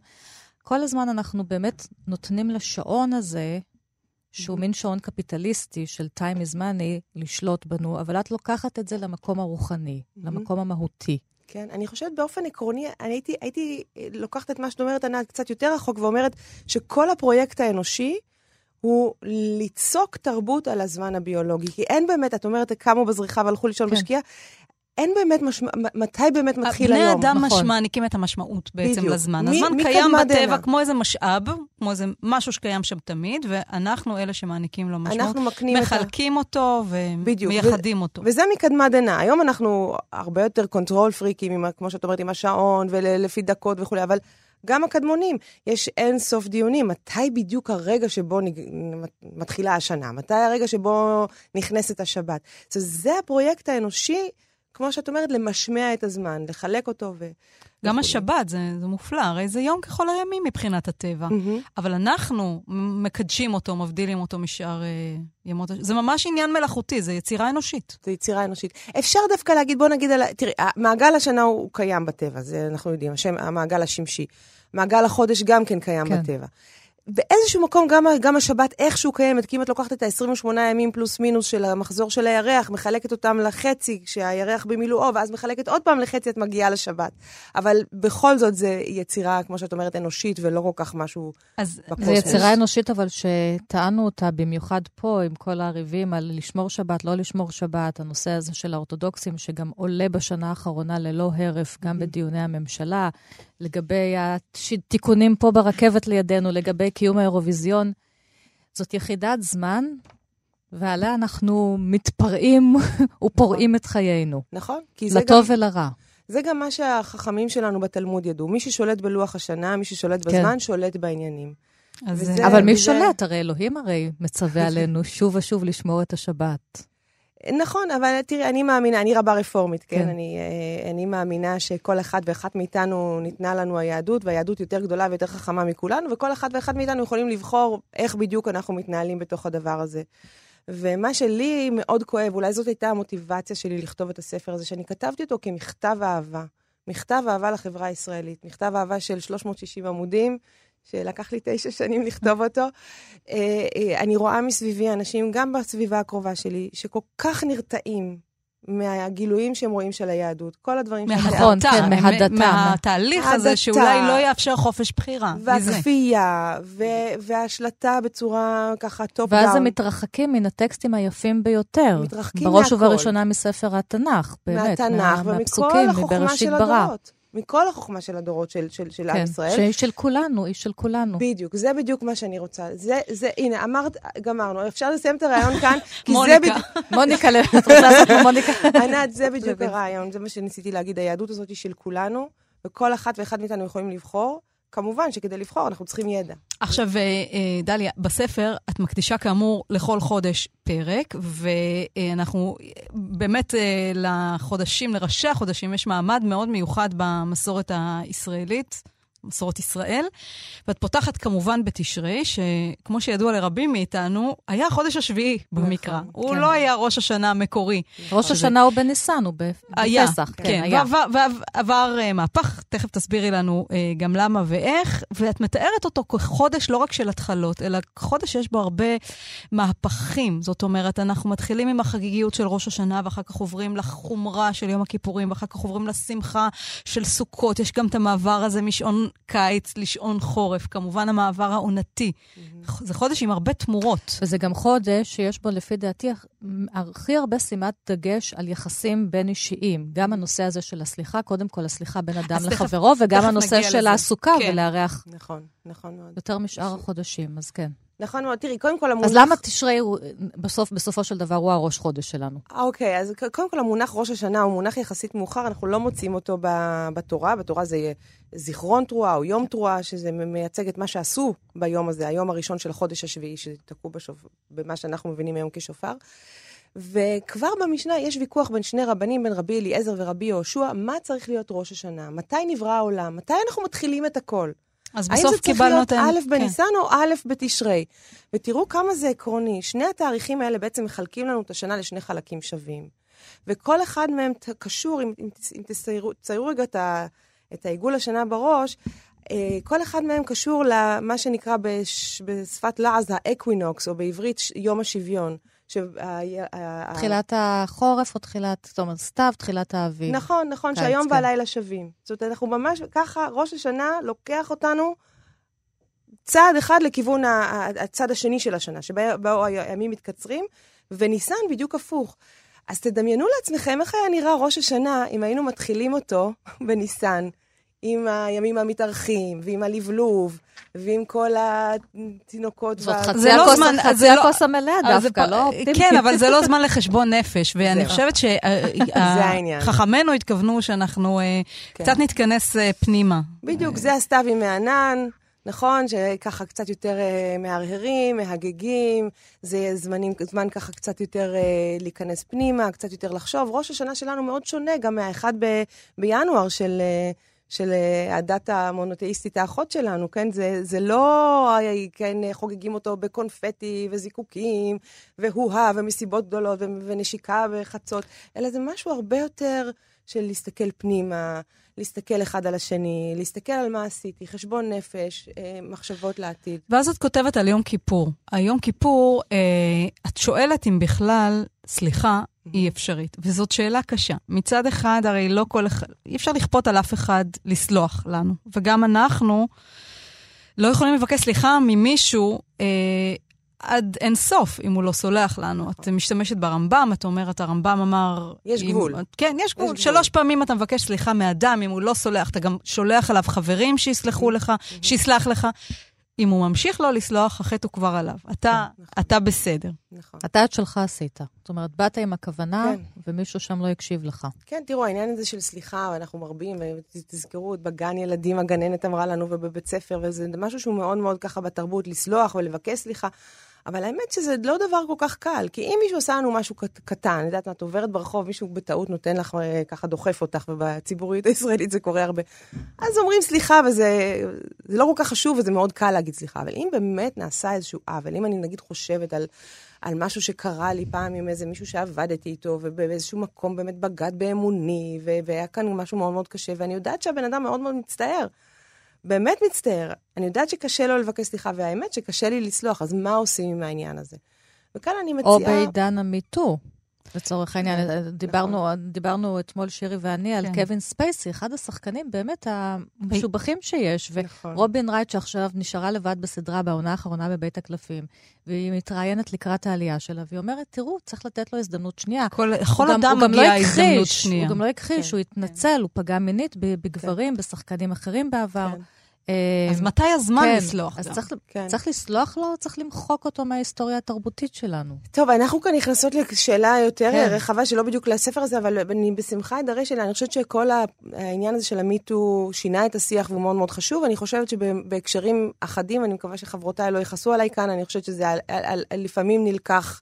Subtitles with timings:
[0.63, 3.59] כל הזמן אנחנו באמת נותנים לשעון הזה,
[4.33, 8.97] שהוא מין שעון קפיטליסטי של time is money, לשלוט בנו, אבל את לוקחת את זה
[8.97, 11.19] למקום הרוחני, למקום המהותי.
[11.47, 15.51] כן, אני חושבת באופן עקרוני, אני הייתי, הייתי לוקחת את מה שאת אומרת, ענת, קצת
[15.51, 16.37] יותר רחוק, ואומרת
[16.67, 18.19] שכל הפרויקט האנושי
[18.81, 21.73] הוא ליצוק תרבות על הזמן הביולוגי.
[21.73, 23.95] כי אין באמת, את אומרת, קמו בזריחה והלכו לישון כן.
[23.97, 24.21] בשקיעה,
[24.99, 27.21] אין באמת, משמע, מתי באמת מתחיל היום.
[27.21, 27.67] בני אדם נכון.
[27.67, 29.15] מעניקים את המשמעות בעצם בדיוק.
[29.15, 29.49] לזמן.
[29.49, 31.43] מי, הזמן מי קיים בטבע כמו איזה משאב,
[31.79, 35.21] כמו איזה משהו שקיים שם תמיד, ואנחנו אלה שמעניקים לו משמעות.
[35.21, 35.85] אנחנו מקנים את ה...
[35.85, 38.23] מחלקים אותו ומייחדים ו- אותו.
[38.25, 39.11] וזה מקדמת דנא.
[39.11, 44.19] היום אנחנו הרבה יותר control פריקים, כמו שאת אומרת, עם השעון ולפי דקות וכולי, אבל
[44.67, 45.39] גם הקדמונים.
[45.67, 48.61] יש אין סוף דיונים, מתי בדיוק הרגע שבו נג...
[49.23, 50.13] מתחילה השנה?
[50.13, 52.41] מתי הרגע שבו נכנסת השבת?
[52.71, 54.29] זה, זה הפרויקט האנושי,
[54.75, 57.31] כמו שאת אומרת, למשמע את הזמן, לחלק אותו ו...
[57.85, 58.01] גם וכולי.
[58.01, 61.29] השבת, זה, זה מופלא, הרי זה יום ככל הימים מבחינת הטבע.
[61.29, 61.71] Mm-hmm.
[61.79, 62.63] אבל אנחנו
[63.03, 64.89] מקדשים אותו, מבדילים אותו משאר אה,
[65.47, 65.71] ימות...
[65.81, 67.99] זה ממש עניין מלאכותי, זה יצירה אנושית.
[68.05, 68.73] זה יצירה אנושית.
[68.99, 70.23] אפשר דווקא להגיד, בוא נגיד על...
[70.37, 74.27] תראי, מעגל השנה הוא, הוא קיים בטבע, זה אנחנו יודעים, השם, המעגל השמשי.
[74.73, 76.23] מעגל החודש גם כן קיים כן.
[76.23, 76.47] בטבע.
[77.15, 81.21] באיזשהו מקום גם, גם השבת איכשהו קיימת, כי אם את לוקחת את ה-28 ימים פלוס
[81.21, 86.31] מינוס של המחזור של הירח, מחלקת אותם לחצי כשהירח במילואו, ואז מחלקת עוד פעם לחצי,
[86.31, 87.13] את מגיעה לשבת.
[87.57, 92.07] אבל בכל זאת זה יצירה, כמו שאת אומרת, אנושית, ולא כל כך משהו אז בקוסמוס.
[92.07, 97.15] זו יצירה אנושית, אבל שטענו אותה במיוחד פה, עם כל הריבים על לשמור שבת, לא
[97.15, 102.01] לשמור שבת, הנושא הזה של האורתודוקסים, שגם עולה בשנה האחרונה ללא הרף, גם mm-hmm.
[102.01, 103.09] בדיוני הממשלה,
[103.61, 107.93] לגבי התיקונים פה ברכבת לידינו, לגבי קיום האירוויזיון.
[108.75, 109.85] זאת יחידת זמן,
[110.73, 112.77] ועליה אנחנו מתפרעים
[113.25, 114.43] ופורעים את חיינו.
[114.53, 114.81] נכון.
[115.03, 115.55] לטוב גם...
[115.55, 115.89] ולרע.
[116.29, 118.49] זה גם מה שהחכמים שלנו בתלמוד ידעו.
[118.49, 120.31] מי ששולט בלוח השנה, מי ששולט כן.
[120.31, 120.59] בזמן, כן.
[120.59, 121.55] שולט בעניינים.
[122.09, 122.83] וזה, אבל מי וזה...
[122.83, 123.23] שולט?
[123.23, 126.87] הרי אלוהים הרי מצווה עלינו שוב ושוב לשמור את השבת.
[127.59, 129.99] נכון, אבל תראי, אני מאמינה, אני רבה רפורמית, כן?
[129.99, 130.09] כן.
[130.09, 135.27] אני, אה, אני מאמינה שכל אחד ואחת מאיתנו ניתנה לנו היהדות, והיהדות יותר גדולה ויותר
[135.27, 140.03] חכמה מכולנו, וכל אחד ואחת מאיתנו יכולים לבחור איך בדיוק אנחנו מתנהלים בתוך הדבר הזה.
[140.69, 145.23] ומה שלי מאוד כואב, אולי זאת הייתה המוטיבציה שלי לכתוב את הספר הזה, שאני כתבתי
[145.23, 146.45] אותו כמכתב אהבה.
[146.89, 148.45] מכתב אהבה לחברה הישראלית.
[148.45, 150.39] מכתב אהבה של 360 עמודים,
[150.85, 152.67] שלקח לי תשע שנים לכתוב אותו.
[153.31, 158.31] אה, אה, אני רואה מסביבי אנשים, גם בסביבה הקרובה שלי, שכל כך נרתעים
[158.69, 160.57] מהגילויים שהם רואים של היהדות.
[160.63, 161.13] כל הדברים ש...
[161.13, 162.29] נכון, כן, מהדתה.
[162.35, 165.35] מהתהליך הזה שאולי לא יאפשר חופש בחירה.
[165.45, 166.59] והכפייה,
[167.21, 169.45] וההשלטה בצורה ככה top down.
[169.45, 172.01] ואז הם מתרחקים מן הטקסטים היפים ביותר.
[172.03, 172.59] מתרחקים מהכל.
[172.59, 174.81] בראש ובראשונה מספר התנ"ך, באמת.
[174.81, 177.20] מהתנ"ך, ומכל החוכמה של הדורות.
[177.35, 179.51] מכל החוכמה של הדורות של, של, של כן, עם ישראל.
[179.51, 181.19] שהיא של כולנו, היא של כולנו.
[181.19, 182.69] בדיוק, זה בדיוק מה שאני רוצה.
[182.75, 186.57] זה, זה, הנה, אמרת, גמרנו, אפשר לסיים את הרעיון כאן, כי זה בדיוק...
[186.97, 188.53] מוניקה, את רוצה לעשות מוניקה?
[188.75, 192.29] ענת, זה בדיוק הרעיון, זה מה שניסיתי להגיד, היהדות הזאת היא של כולנו,
[192.65, 194.41] וכל אחת ואחד מאיתנו יכולים לבחור.
[194.73, 196.35] כמובן שכדי לבחור אנחנו צריכים ידע.
[196.61, 202.57] עכשיו, אה, אה, דליה, בספר את מקדישה כאמור לכל חודש פרק, ואנחנו
[202.93, 208.83] באמת אה, לחודשים, לראשי החודשים, יש מעמד מאוד מיוחד במסורת הישראלית.
[209.25, 210.05] מסורת ישראל.
[210.69, 216.01] ואת פותחת כמובן בתשרי, שכמו שידוע לרבים מאיתנו, היה החודש השביעי נכון, במקרא.
[216.13, 216.39] הוא כן.
[216.39, 217.83] לא היה ראש השנה המקורי.
[218.13, 218.31] ראש.
[218.31, 219.61] השנה הוא בניסן, הוא בפסח.
[219.77, 220.85] היה, כן, כן.
[221.55, 226.77] ועבר uh, מהפך, תכף תסבירי לנו uh, גם למה ואיך, ואת מתארת אותו כחודש לא
[226.77, 228.85] רק של התחלות, אלא חודש שיש בו הרבה
[229.53, 230.43] מהפכים.
[230.43, 234.83] זאת אומרת, אנחנו מתחילים עם החגיגיות של ראש השנה, ואחר כך עוברים לחומרה של יום
[234.83, 236.49] הכיפורים, ואחר כך עוברים לשמחה
[236.85, 237.59] של סוכות.
[237.59, 242.13] יש גם את המעבר הזה משעון קיץ לשעון חורף, כמובן המעבר העונתי.
[242.13, 242.85] Mm-hmm.
[242.85, 244.19] זה חודש עם הרבה תמורות.
[244.23, 246.09] וזה גם חודש שיש בו, לפי דעתי,
[246.75, 249.91] הכי הרבה שימת דגש על יחסים בין אישיים.
[249.93, 254.35] גם הנושא הזה של הסליחה, קודם כל הסליחה בין אדם לחברו, וגם הנושא של הסוכה
[254.39, 254.53] כן.
[254.53, 255.05] ולארח.
[255.07, 256.13] נכון, נכון מאוד.
[256.17, 257.71] יותר משאר החודשים, אז כן.
[258.01, 258.39] נכון מאוד.
[258.39, 259.11] תראי, קודם כל המונח...
[259.11, 259.81] אז למה תשרי
[260.37, 262.39] בסוף, בסופו של דבר, הוא הראש חודש שלנו?
[262.55, 266.39] אוקיי, אז קודם כל המונח ראש השנה הוא מונח יחסית מאוחר, אנחנו לא מוצאים אותו
[266.95, 267.37] בתורה.
[267.37, 267.93] בתורה זה
[268.35, 272.71] זיכרון תרועה או יום תרועה, שזה מייצג את מה שעשו ביום הזה, היום הראשון של
[272.71, 274.25] החודש השביעי, שתקעו בשופ...
[274.51, 275.93] במה שאנחנו מבינים היום כשופר.
[276.77, 281.47] וכבר במשנה יש ויכוח בין שני רבנים, בין רבי אליעזר ורבי יהושע, מה צריך להיות
[281.51, 282.11] ראש השנה?
[282.11, 283.17] מתי נברא העולם?
[283.17, 284.51] מתי אנחנו מתחילים את הכל?
[284.95, 285.93] אז בסוף קיבלנו את...
[285.93, 286.77] האם זה צריך להיות א' בניסן כן.
[286.77, 287.85] או א' בתשרי?
[288.33, 289.63] ותראו כמה זה עקרוני.
[289.63, 292.89] שני התאריכים האלה בעצם מחלקים לנו את השנה לשני חלקים שווים.
[293.47, 297.07] וכל אחד מהם קשור, אם, אם, אם תציירו רגע את, ה,
[297.55, 298.77] את העיגול השנה בראש,
[299.31, 304.81] אה, כל אחד מהם קשור למה שנקרא בש, בשפת לעז ה equinox, או בעברית יום
[304.81, 305.37] השוויון.
[306.95, 310.15] תחילת החורף או תחילת, זאת אומרת, סתיו, תחילת האביב.
[310.15, 311.15] נכון, נכון, שהיום כן.
[311.15, 311.91] והלילה שווים.
[312.05, 314.95] זאת אומרת, אנחנו ממש, ככה, ראש השנה לוקח אותנו
[316.25, 317.23] צעד אחד לכיוון
[317.81, 320.45] הצד השני של השנה, שבו הימים מתקצרים,
[320.91, 322.17] וניסן בדיוק הפוך.
[322.69, 327.29] אז תדמיינו לעצמכם איך היה נראה ראש השנה אם היינו מתחילים אותו בניסן.
[327.83, 330.39] עם הימים המתארחים, ועם הלבלוב,
[330.75, 332.79] ועם כל התינוקות.
[332.79, 335.75] זאת חצי הכוס לא לא- הכוס המלאה דווקא, לא אופטימי.
[335.75, 338.15] כן, אבל זה לא זמן לחשבון נפש, ואני חושבת
[339.61, 341.41] שחכמינו התכוונו שאנחנו אה,
[341.75, 341.85] כן.
[341.85, 343.21] קצת נתכנס אה, פנימה.
[343.45, 345.07] בדיוק, זה הסתיו עם הענן.
[345.47, 346.97] נכון, שככה קצת יותר
[347.39, 349.09] מהרהרים, מהגגים,
[349.43, 351.35] זה זמנים, זמן ככה קצת יותר
[351.81, 353.51] להיכנס פנימה, קצת יותר לחשוב.
[353.53, 355.63] ראש השנה שלנו מאוד שונה גם מהאחד ב-
[355.99, 356.83] בינואר של,
[357.51, 360.33] של אה, הדת המונותאיסטית האחות שלנו, כן?
[360.33, 361.57] זה, זה לא,
[361.93, 364.79] כן, חוגגים אותו בקונפטי וזיקוקים,
[365.19, 368.05] והוא-הא ומסיבות גדולות ונשיקה בחצות,
[368.37, 369.71] אלא זה משהו הרבה יותר
[370.07, 371.41] של להסתכל פנימה,
[371.79, 376.61] להסתכל אחד על השני, להסתכל על מה עשיתי, חשבון נפש, אה, מחשבות לעתיד.
[376.71, 378.11] ואז את כותבת על יום כיפור.
[378.33, 379.39] היום כיפור, אה,
[380.07, 382.23] את שואלת אם בכלל, סליחה,
[382.53, 383.17] היא אפשרית.
[383.19, 384.15] וזאת שאלה קשה.
[384.29, 388.35] מצד אחד, הרי לא כל אחד, אי אפשר לכפות על אף אחד לסלוח לנו.
[388.57, 389.49] וגם אנחנו
[390.59, 392.67] לא יכולים לבקש סליחה ממישהו אה,
[393.63, 395.71] עד אין סוף, אם הוא לא סולח לנו.
[395.71, 398.33] את משתמשת ברמב"ם, את אומרת, הרמב"ם אמר...
[398.47, 398.95] יש אם, גבול.
[399.17, 399.75] כן, יש גבול.
[399.75, 400.23] יש שלוש גבול.
[400.23, 404.31] פעמים אתה מבקש סליחה מאדם, אם הוא לא סולח, אתה גם שולח עליו חברים שיסלחו
[404.31, 405.47] לך, שיסלח לך.
[406.21, 408.15] אם הוא ממשיך לא לסלוח, החטא הוא כבר עליו.
[408.33, 408.95] אתה, כן, נכון.
[409.01, 409.71] אתה בסדר.
[409.93, 410.21] נכון.
[410.25, 411.19] אתה את שלך עשית.
[411.39, 413.01] זאת אומרת, באת עם הכוונה, כן.
[413.07, 414.27] ומישהו שם לא הקשיב לך.
[414.47, 419.69] כן, תראו, העניין הזה של סליחה, אנחנו מרבים, ותזכרו, בגן ילדים הגננת אמרה לנו, ובבית
[419.69, 423.09] ספר, וזה משהו שהוא מאוד מאוד ככה בתרבות, לסלוח ולבקש סליחה.
[423.67, 427.19] אבל האמת שזה לא דבר כל כך קל, כי אם מישהו עשה לנו משהו קטן,
[427.21, 431.27] את יודעת מה, את עוברת ברחוב, מישהו בטעות נותן לך, אה, ככה דוחף אותך, ובציבוריות
[431.27, 432.23] הישראלית זה קורה הרבה,
[432.79, 434.23] אז אומרים סליחה, וזה
[434.69, 436.41] לא כל כך חשוב, וזה מאוד קל להגיד סליחה.
[436.41, 439.27] אבל אם באמת נעשה איזשהו עוול, אם אני נגיד חושבת על...
[439.83, 445.01] על משהו שקרה לי פעם עם איזה מישהו שעבדתי איתו, ובאיזשהו מקום באמת בגד באמוני,
[445.25, 448.27] והיה כאן משהו מאוד מאוד קשה, ואני יודעת שהבן אדם מאוד מאוד מצטער.
[449.05, 449.93] באמת מצטער.
[450.17, 453.99] אני יודעת שקשה לו לבקש סליחה, והאמת שקשה לי לסלוח, אז מה עושים עם העניין
[453.99, 454.17] הזה?
[454.75, 455.35] וכאן אני מציעה...
[455.35, 456.59] או בעידן המיטו.
[457.15, 458.93] לצורך העניין, כן, דיברנו, נכון.
[458.93, 460.55] דיברנו אתמול, שירי ואני, על כן.
[460.55, 462.47] קווין ספייסי, אחד השחקנים באמת
[463.01, 464.13] המשובחים שיש.
[464.13, 464.53] נכון.
[464.53, 468.05] ורובין רייט, שעכשיו נשארה לבד בסדרה בעונה האחרונה בבית הקלפים,
[468.47, 472.29] והיא מתראיינת לקראת העלייה שלה, והיא אומרת, תראו, צריך לתת לו הזדמנות שנייה.
[472.29, 474.43] כל, כל אדם לא מגיע לא הזדמנות שנייה.
[474.43, 475.81] הוא גם לא הכחיש, כן, הוא התנצל, כן.
[475.81, 477.39] הוא פגע מינית בגברים, כן.
[477.39, 478.69] בשחקנים אחרים בעבר.
[479.71, 481.67] אז אמ, מתי הזמן כן, לסלוח אז צריך, כן.
[481.69, 484.95] צריך לסלוח לו, צריך למחוק אותו מההיסטוריה התרבותית שלנו?
[485.11, 487.29] טוב, אנחנו כאן נכנסות לשאלה יותר כן.
[487.31, 490.05] רחבה, שלא בדיוק לספר הזה, אבל אני בשמחה אדרש אליה.
[490.05, 490.67] אני חושבת שכל
[491.13, 494.05] העניין הזה של המיטו שינה את השיח והוא מאוד מאוד חשוב.
[494.05, 498.39] אני חושבת שבהקשרים אחדים, אני מקווה שחברותיי לא יכעסו עליי כאן, אני חושבת שזה על,
[498.49, 500.01] על, על, לפעמים נלקח...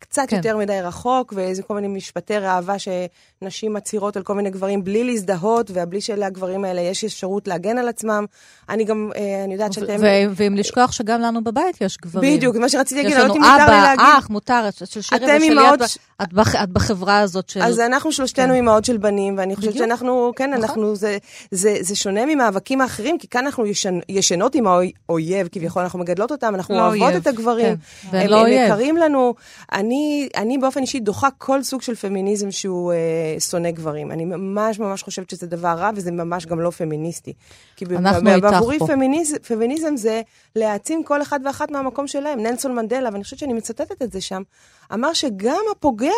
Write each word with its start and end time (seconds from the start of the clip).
קצת 0.00 0.22
כן. 0.28 0.36
יותר 0.36 0.56
מדי 0.56 0.80
רחוק, 0.82 1.32
ואיזה 1.36 1.62
כל 1.62 1.74
מיני 1.74 1.88
משפטי 1.88 2.38
ראווה 2.38 2.74
שנשים 2.78 3.72
מצהירות 3.72 4.16
על 4.16 4.22
כל 4.22 4.34
מיני 4.34 4.50
גברים 4.50 4.84
בלי 4.84 5.04
להזדהות, 5.04 5.70
ובלי 5.74 6.00
שלגברים 6.00 6.64
האלה 6.64 6.80
יש 6.80 7.04
אפשרות 7.04 7.48
להגן 7.48 7.78
על 7.78 7.88
עצמם. 7.88 8.24
אני 8.68 8.84
גם, 8.84 9.10
אה, 9.16 9.44
אני 9.44 9.52
יודעת 9.52 9.72
שאתם... 9.72 9.96
ואם 10.34 10.54
לשכוח 10.56 10.92
שגם 10.92 11.20
לנו 11.20 11.44
בבית 11.44 11.80
יש 11.80 11.96
גברים. 12.02 12.36
בדיוק, 12.36 12.56
מה 12.56 12.68
שרציתי 12.68 13.02
להגיד, 13.02 13.16
לא 13.16 13.22
יודעת 13.22 13.36
אם 13.36 13.42
מותר 13.42 13.56
לי 13.56 13.80
להגיד. 13.80 13.92
יש 13.92 13.98
לנו 13.98 14.08
אבא, 14.08 14.18
אח, 14.18 14.30
מותר, 14.30 14.68
של 14.84 15.00
שירי 15.00 15.36
ושלי, 15.36 15.74
את, 15.74 15.82
את, 16.22 16.32
בח, 16.32 16.54
את 16.54 16.68
בחברה 16.68 17.18
הזאת 17.18 17.48
של... 17.48 17.62
אז 17.62 17.80
אנחנו 17.80 18.12
שלושתנו 18.12 18.46
כן. 18.46 18.54
אימהות 18.54 18.84
של 18.84 18.96
בנים, 18.96 19.38
ואני 19.38 19.56
חושבת 19.56 19.70
בדיוק. 19.70 19.86
שאנחנו, 19.86 20.32
כן, 20.36 20.50
נכון. 20.50 20.62
אנחנו, 20.64 20.96
זה, 20.96 21.18
זה, 21.50 21.76
זה 21.80 21.96
שונה 21.96 22.26
ממאבקים 22.26 22.80
האחרים, 22.80 23.18
כי 23.18 23.28
כאן 23.28 23.44
אנחנו 23.44 23.66
ישן, 23.66 23.98
ישנות 24.08 24.54
עם 24.54 24.64
האויב, 24.66 25.48
כביכול 25.52 25.82
אנחנו 25.82 25.98
מגדלות 25.98 26.32
אותם, 26.32 26.54
אנחנו 26.54 26.74
לא 26.74 26.80
אוהבות 26.80 27.02
אויב. 27.02 27.16
את 27.16 27.26
הגברים. 27.26 27.76
כן. 28.10 28.18
הם 28.32 28.46
יקרים 28.46 28.96
לנו. 28.96 29.34
אני, 29.90 30.28
אני 30.36 30.58
באופן 30.58 30.80
אישי 30.80 31.00
דוחה 31.00 31.28
כל 31.38 31.62
סוג 31.62 31.82
של 31.82 31.94
פמיניזם 31.94 32.50
שהוא 32.50 32.92
אה, 32.92 33.40
שונא 33.40 33.70
גברים. 33.70 34.10
אני 34.10 34.24
ממש 34.24 34.78
ממש 34.78 35.02
חושבת 35.02 35.30
שזה 35.30 35.46
דבר 35.46 35.68
רע, 35.68 35.90
וזה 35.94 36.10
ממש 36.12 36.46
גם 36.46 36.60
לא 36.60 36.70
פמיניסטי. 36.70 37.32
כי 37.76 37.84
בעבורי 38.40 38.78
פמיניז, 38.78 39.34
פמיניזם 39.48 39.96
זה 39.96 40.22
להעצים 40.56 41.04
כל 41.04 41.22
אחד 41.22 41.40
ואחת 41.44 41.70
מהמקום 41.70 42.06
שלהם. 42.06 42.40
נלסון 42.40 42.74
מנדלה, 42.74 43.08
ואני 43.12 43.24
חושבת 43.24 43.38
שאני 43.38 43.52
מצטטת 43.52 44.02
את 44.02 44.12
זה 44.12 44.20
שם, 44.20 44.42
אמר 44.94 45.12
שגם 45.12 45.62
הפוגע 45.72 46.10